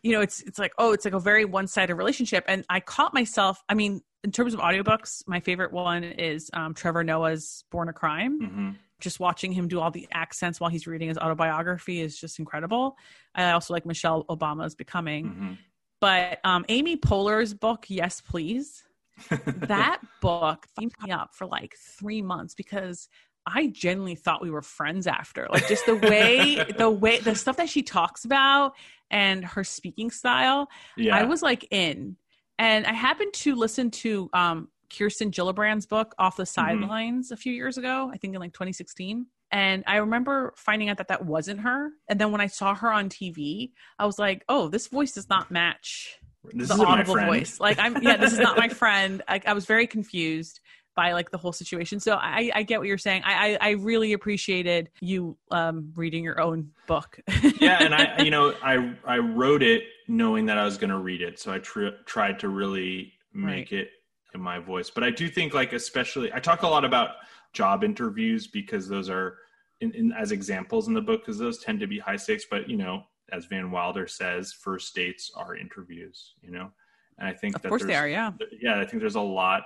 you 0.03 0.13
know, 0.13 0.21
it's, 0.21 0.41
it's 0.43 0.59
like, 0.59 0.73
oh, 0.79 0.93
it's 0.93 1.05
like 1.05 1.15
a 1.15 1.21
very 1.21 1.45
one 1.45 1.67
sided 1.67 1.97
relationship. 1.97 2.45
And 2.47 2.65
I 2.69 2.79
caught 2.79 3.13
myself, 3.13 3.61
I 3.69 3.75
mean, 3.75 4.01
in 4.25 4.33
terms 4.33 4.55
of 4.55 4.61
audiobooks, 4.61 5.23
my 5.27 5.41
favorite 5.41 5.73
one 5.73 6.03
is 6.03 6.51
um, 6.53 6.75
Trevor 6.75 7.05
Noah's 7.05 7.65
Born 7.71 7.89
a 7.89 7.93
Crime. 7.93 8.41
Mm-hmm. 8.41 8.71
Just 9.01 9.21
watching 9.21 9.53
him 9.53 9.69
do 9.69 9.79
all 9.79 9.93
the 9.93 10.09
accents 10.13 10.59
while 10.61 10.71
he's 10.71 10.87
reading 10.87 11.09
his 11.09 11.19
autobiography 11.19 12.01
is 12.01 12.19
just 12.19 12.41
incredible. 12.41 12.97
I 13.35 13.53
also 13.53 13.73
like 13.73 13.87
Michelle 13.87 14.25
Obama's 14.25 14.75
Becoming. 14.75 15.27
Mm-hmm. 15.27 15.53
But 16.01 16.39
um, 16.45 16.65
Amy 16.69 16.97
Poehler's 16.97 17.55
book, 17.55 17.87
Yes 17.89 18.21
Please, 18.21 18.85
that 19.31 20.01
book 20.21 20.67
themed 20.79 20.93
me 21.05 21.13
up 21.13 21.35
for 21.35 21.47
like 21.47 21.75
three 21.77 22.23
months 22.23 22.55
because 22.55 23.09
I 23.47 23.69
genuinely 23.69 24.15
thought 24.15 24.43
we 24.43 24.51
were 24.51 24.63
friends 24.63 25.07
after. 25.07 25.49
Like 25.51 25.67
just 25.69 25.87
the 25.87 25.97
way, 25.97 26.65
the 26.79 26.91
way, 26.91 27.19
the 27.19 27.35
stuff 27.35 27.57
that 27.57 27.69
she 27.69 27.83
talks 27.83 28.25
about 28.25 28.75
and 29.11 29.45
her 29.45 29.65
speaking 29.65 30.11
style, 30.11 30.69
yeah. 30.97 31.17
I 31.17 31.25
was 31.25 31.43
like 31.43 31.67
in. 31.71 32.17
And 32.59 32.87
I 32.87 32.93
happened 32.93 33.33
to 33.35 33.55
listen 33.55 33.91
to 33.93 34.29
um, 34.33 34.69
Kirsten 34.97 35.31
Gillibrand's 35.31 35.87
book, 35.87 36.15
Off 36.19 36.37
the 36.37 36.43
mm-hmm. 36.43 36.81
Sidelines, 36.81 37.27
mm-hmm. 37.27 37.35
a 37.35 37.37
few 37.37 37.53
years 37.53 37.79
ago, 37.79 38.11
I 38.13 38.17
think 38.17 38.35
in 38.35 38.41
like 38.41 38.53
2016. 38.53 39.27
And 39.51 39.85
I 39.87 39.97
remember 39.97 40.53
finding 40.57 40.91
out 40.91 40.99
that 40.99 41.09
that 41.09 41.25
wasn't 41.25 41.61
her. 41.61 41.91
And 42.09 42.21
then 42.21 42.33
when 42.33 42.41
I 42.41 42.49
saw 42.49 42.75
her 42.75 42.93
on 42.93 43.09
TV, 43.09 43.71
I 43.99 44.05
was 44.05 44.19
like, 44.19 44.45
oh, 44.49 44.69
this 44.69 44.89
voice 44.89 45.13
does 45.13 45.29
not 45.29 45.51
match 45.51 46.19
This 46.53 46.69
the 46.69 46.85
audible 46.85 47.15
voice. 47.15 47.59
Like 47.59 47.79
I'm 47.79 48.03
yeah, 48.03 48.19
this 48.19 48.33
is 48.33 48.39
not 48.39 48.59
my 48.59 48.69
friend. 48.69 49.23
I, 49.27 49.41
I 49.47 49.55
was 49.55 49.65
very 49.65 49.87
confused 49.87 50.61
by 50.99 51.13
like 51.13 51.31
the 51.31 51.39
whole 51.39 51.53
situation. 51.53 52.01
So 52.01 52.15
I, 52.21 52.51
I 52.57 52.65
get 52.65 52.81
what 52.81 52.89
you're 52.89 52.99
saying. 52.99 53.23
I, 53.25 53.53
I, 53.53 53.59
I 53.61 53.71
really 53.75 54.15
appreciated 54.15 54.91
you 55.01 55.37
um, 55.53 55.93
reading 55.95 56.25
your 56.25 56.41
own 56.41 56.73
book. 56.89 57.21
yeah, 57.61 57.85
and 57.85 57.95
I, 57.95 58.19
you 58.25 58.33
know, 58.33 58.53
I 58.65 58.97
I 59.05 59.19
wrote 59.19 59.63
it 59.63 59.85
knowing 60.09 60.45
that 60.47 60.59
I 60.59 60.65
was 60.65 60.77
going 60.77 60.91
to 60.91 60.99
read 60.99 61.23
it, 61.23 61.39
so 61.39 61.53
I 61.53 61.61
tr- 61.61 62.01
tried 62.05 62.41
to 62.41 62.49
really 62.49 63.13
make 63.33 63.71
Right. 63.71 63.81
it 63.83 63.91
in 64.35 64.41
my 64.41 64.59
voice. 64.59 64.91
But 64.91 65.05
I 65.05 65.11
do 65.11 65.29
think, 65.29 65.55
like, 65.55 65.73
especially, 65.73 66.33
I 66.33 66.41
talk 66.41 66.63
a 66.63 66.67
lot 66.67 66.85
about 66.85 67.11
job 67.53 67.85
interviews 67.85 68.49
because 68.49 68.89
those 68.89 69.09
are, 69.09 69.37
in, 69.81 69.93
in 69.93 70.11
as 70.11 70.33
examples 70.33 70.89
in 70.89 70.95
the 70.95 71.01
book, 71.01 71.21
because 71.21 71.39
those 71.39 71.61
tend 71.61 71.79
to 71.79 71.87
be 71.87 72.01
high 72.01 72.17
stakes. 72.17 72.45
But 72.51 72.69
you 72.69 72.77
know, 72.77 73.05
as 73.31 73.47
Van 73.47 73.71
Wilder 73.71 74.09
says, 74.09 74.53
first 74.53 74.97
dates 74.97 75.31
are 75.37 75.55
interviews. 75.55 76.35
You 76.43 76.51
know, 76.51 76.73
and 77.19 77.29
I 77.29 77.35
think 77.35 77.55
of 77.55 77.63
that 77.63 77.69
course 77.69 77.85
they 77.85 77.95
are. 77.95 78.09
Yeah. 78.09 78.33
yeah, 78.61 78.81
I 78.81 78.85
think 78.85 79.01
there's 79.01 79.15
a 79.15 79.21
lot 79.21 79.63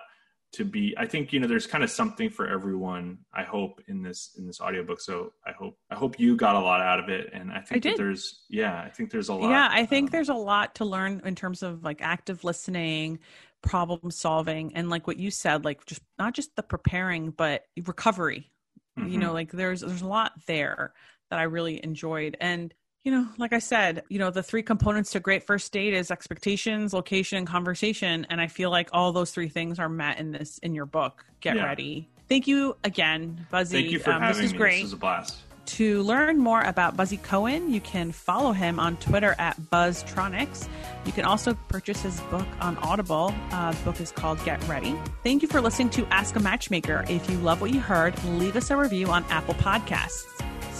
to 0.53 0.65
be 0.65 0.95
I 0.99 1.07
think 1.07 1.33
you 1.33 1.41
know 1.41 1.47
there's 1.47 1.67
kind 1.67 1.83
of 1.83 1.91
something 1.91 2.29
for 2.29 2.47
everyone 2.47 3.19
I 3.33 3.43
hope 3.43 3.81
in 3.89 4.03
this 4.03 4.33
in 4.37 4.47
this 4.47 4.61
audiobook 4.61 5.01
so 5.01 5.33
I 5.47 5.53
hope 5.53 5.79
I 5.91 5.95
hope 5.95 6.21
you 6.21 6.37
got 6.37 6.57
a 6.57 6.61
lot 6.61 6.81
out 6.81 7.01
of 7.01 7.09
it 7.09 7.31
and 7.33 7.51
I 7.51 7.61
think 7.61 7.85
I 7.87 7.91
that 7.91 7.97
there's 7.97 8.45
yeah 8.49 8.83
I 8.83 8.91
think 8.91 9.11
there's 9.11 9.29
a 9.29 9.35
lot 9.35 9.51
Yeah, 9.51 9.69
I 9.71 9.87
think 9.87 10.09
um, 10.09 10.13
there's 10.13 10.29
a 10.29 10.35
lot 10.35 10.77
to 10.77 10.85
learn 10.85 11.23
in 11.25 11.35
terms 11.35 11.63
of 11.63 11.83
like 11.83 12.03
active 12.03 12.45
listening, 12.45 13.19
problem 13.63 14.11
solving, 14.11 14.75
and 14.75 14.91
like 14.91 15.07
what 15.07 15.19
you 15.19 15.31
said, 15.31 15.65
like 15.65 15.87
just 15.87 16.03
not 16.19 16.35
just 16.35 16.55
the 16.57 16.63
preparing, 16.63 17.31
but 17.31 17.65
recovery. 17.87 18.51
You 18.97 19.05
mhm. 19.05 19.21
know, 19.21 19.33
like 19.33 19.53
there's 19.53 19.81
there's 19.81 20.03
a 20.03 20.07
lot 20.07 20.33
there 20.47 20.93
that 21.31 21.39
I 21.39 21.45
really 21.45 21.83
enjoyed. 21.83 22.37
And, 22.41 22.75
you 23.05 23.11
know, 23.11 23.27
like 23.39 23.53
I 23.53 23.59
said, 23.59 24.03
you 24.09 24.19
know, 24.19 24.31
the 24.31 24.43
three 24.43 24.63
components 24.63 25.11
to 25.13 25.21
great 25.21 25.45
first 25.45 25.73
date 25.73 25.93
is 25.93 26.11
expectations, 26.11 26.93
location, 26.93 27.39
and 27.39 27.47
conversation. 27.47 28.27
And 28.31 28.41
I 28.41 28.47
feel 28.47 28.71
like 28.71 28.89
all 28.93 29.13
those 29.13 29.33
three 29.33 29.49
things 29.49 29.79
are 29.79 29.89
met 29.89 30.19
in 30.21 30.31
this 30.33 30.59
in 30.59 30.75
your 30.75 30.87
book. 30.87 31.25
Get 31.41 31.57
Yeah. 31.57 31.65
ready. 31.65 32.09
Thank 32.29 32.47
you 32.47 32.77
again, 32.85 33.47
Buzzy. 33.51 33.81
thank 33.83 33.93
you 33.93 33.99
for 33.99 34.13
Um, 34.13 34.23
having 34.23 34.37
this 34.39 34.47
is 34.47 34.53
me 34.53 34.59
great. 34.59 34.77
this 34.79 34.85
is 34.89 34.93
a 34.93 34.97
blast 34.97 35.37
To 35.65 36.03
learn 36.03 36.39
more 36.39 36.61
about 36.63 36.97
Buzzy 36.97 37.19
Cohen, 37.19 37.73
you 37.73 37.81
can 37.81 38.11
follow 38.11 38.51
him 38.53 38.81
on 38.81 38.97
Twitter 38.97 39.37
at 39.39 39.57
BuzzTronics. 39.71 40.69
You 41.07 41.13
can 41.13 41.25
also 41.25 41.55
purchase 41.69 42.03
his 42.03 42.21
book 42.23 42.47
on 42.61 42.77
Audible. 42.79 43.33
Uh, 43.53 43.71
the 43.71 43.83
book 43.85 44.01
is 44.01 44.11
called 44.11 44.45
Get 44.45 44.63
Ready. 44.67 44.97
Thank 45.23 45.41
you 45.41 45.47
for 45.49 45.61
listening 45.61 45.91
to 45.91 46.07
Ask 46.07 46.35
a 46.35 46.41
Matchmaker. 46.41 47.05
If 47.09 47.31
you 47.31 47.39
love 47.39 47.61
what 47.61 47.73
you 47.73 47.79
heard, 47.81 48.13
leave 48.25 48.57
us 48.57 48.71
a 48.71 48.77
review 48.77 49.07
on 49.09 49.25
Apple 49.31 49.55
Podcasts. 49.55 50.25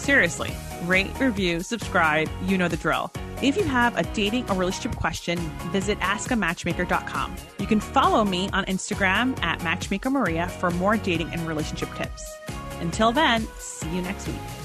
Seriously, 0.03 0.53
rate, 0.83 1.17
review, 1.21 1.61
subscribe. 1.61 2.29
You 2.43 2.59
know 2.59 2.67
the 2.67 2.77
drill. 2.77 3.13
If 3.41 3.57
you 3.57 3.63
have 3.63 3.97
a 3.97 4.03
dating 4.03 4.51
or 4.51 4.57
relationship 4.57 4.99
question, 4.99 5.39
visit 5.71 5.97
askamatchmaker.com. 6.01 7.37
You 7.61 7.69
can 7.69 7.79
follow 7.79 8.25
me 8.25 8.49
on 8.53 8.65
Instagram 8.65 9.41
at 9.45 9.63
Matchmaker 9.63 10.11
Maria 10.11 10.49
for 10.49 10.73
more 10.73 10.97
dating 10.97 11.31
and 11.31 11.47
relationship 11.47 11.95
tips. 11.95 12.29
Until 12.81 13.13
then, 13.13 13.47
see 13.61 13.95
you 13.95 14.03
next 14.03 14.27
week. 14.27 14.62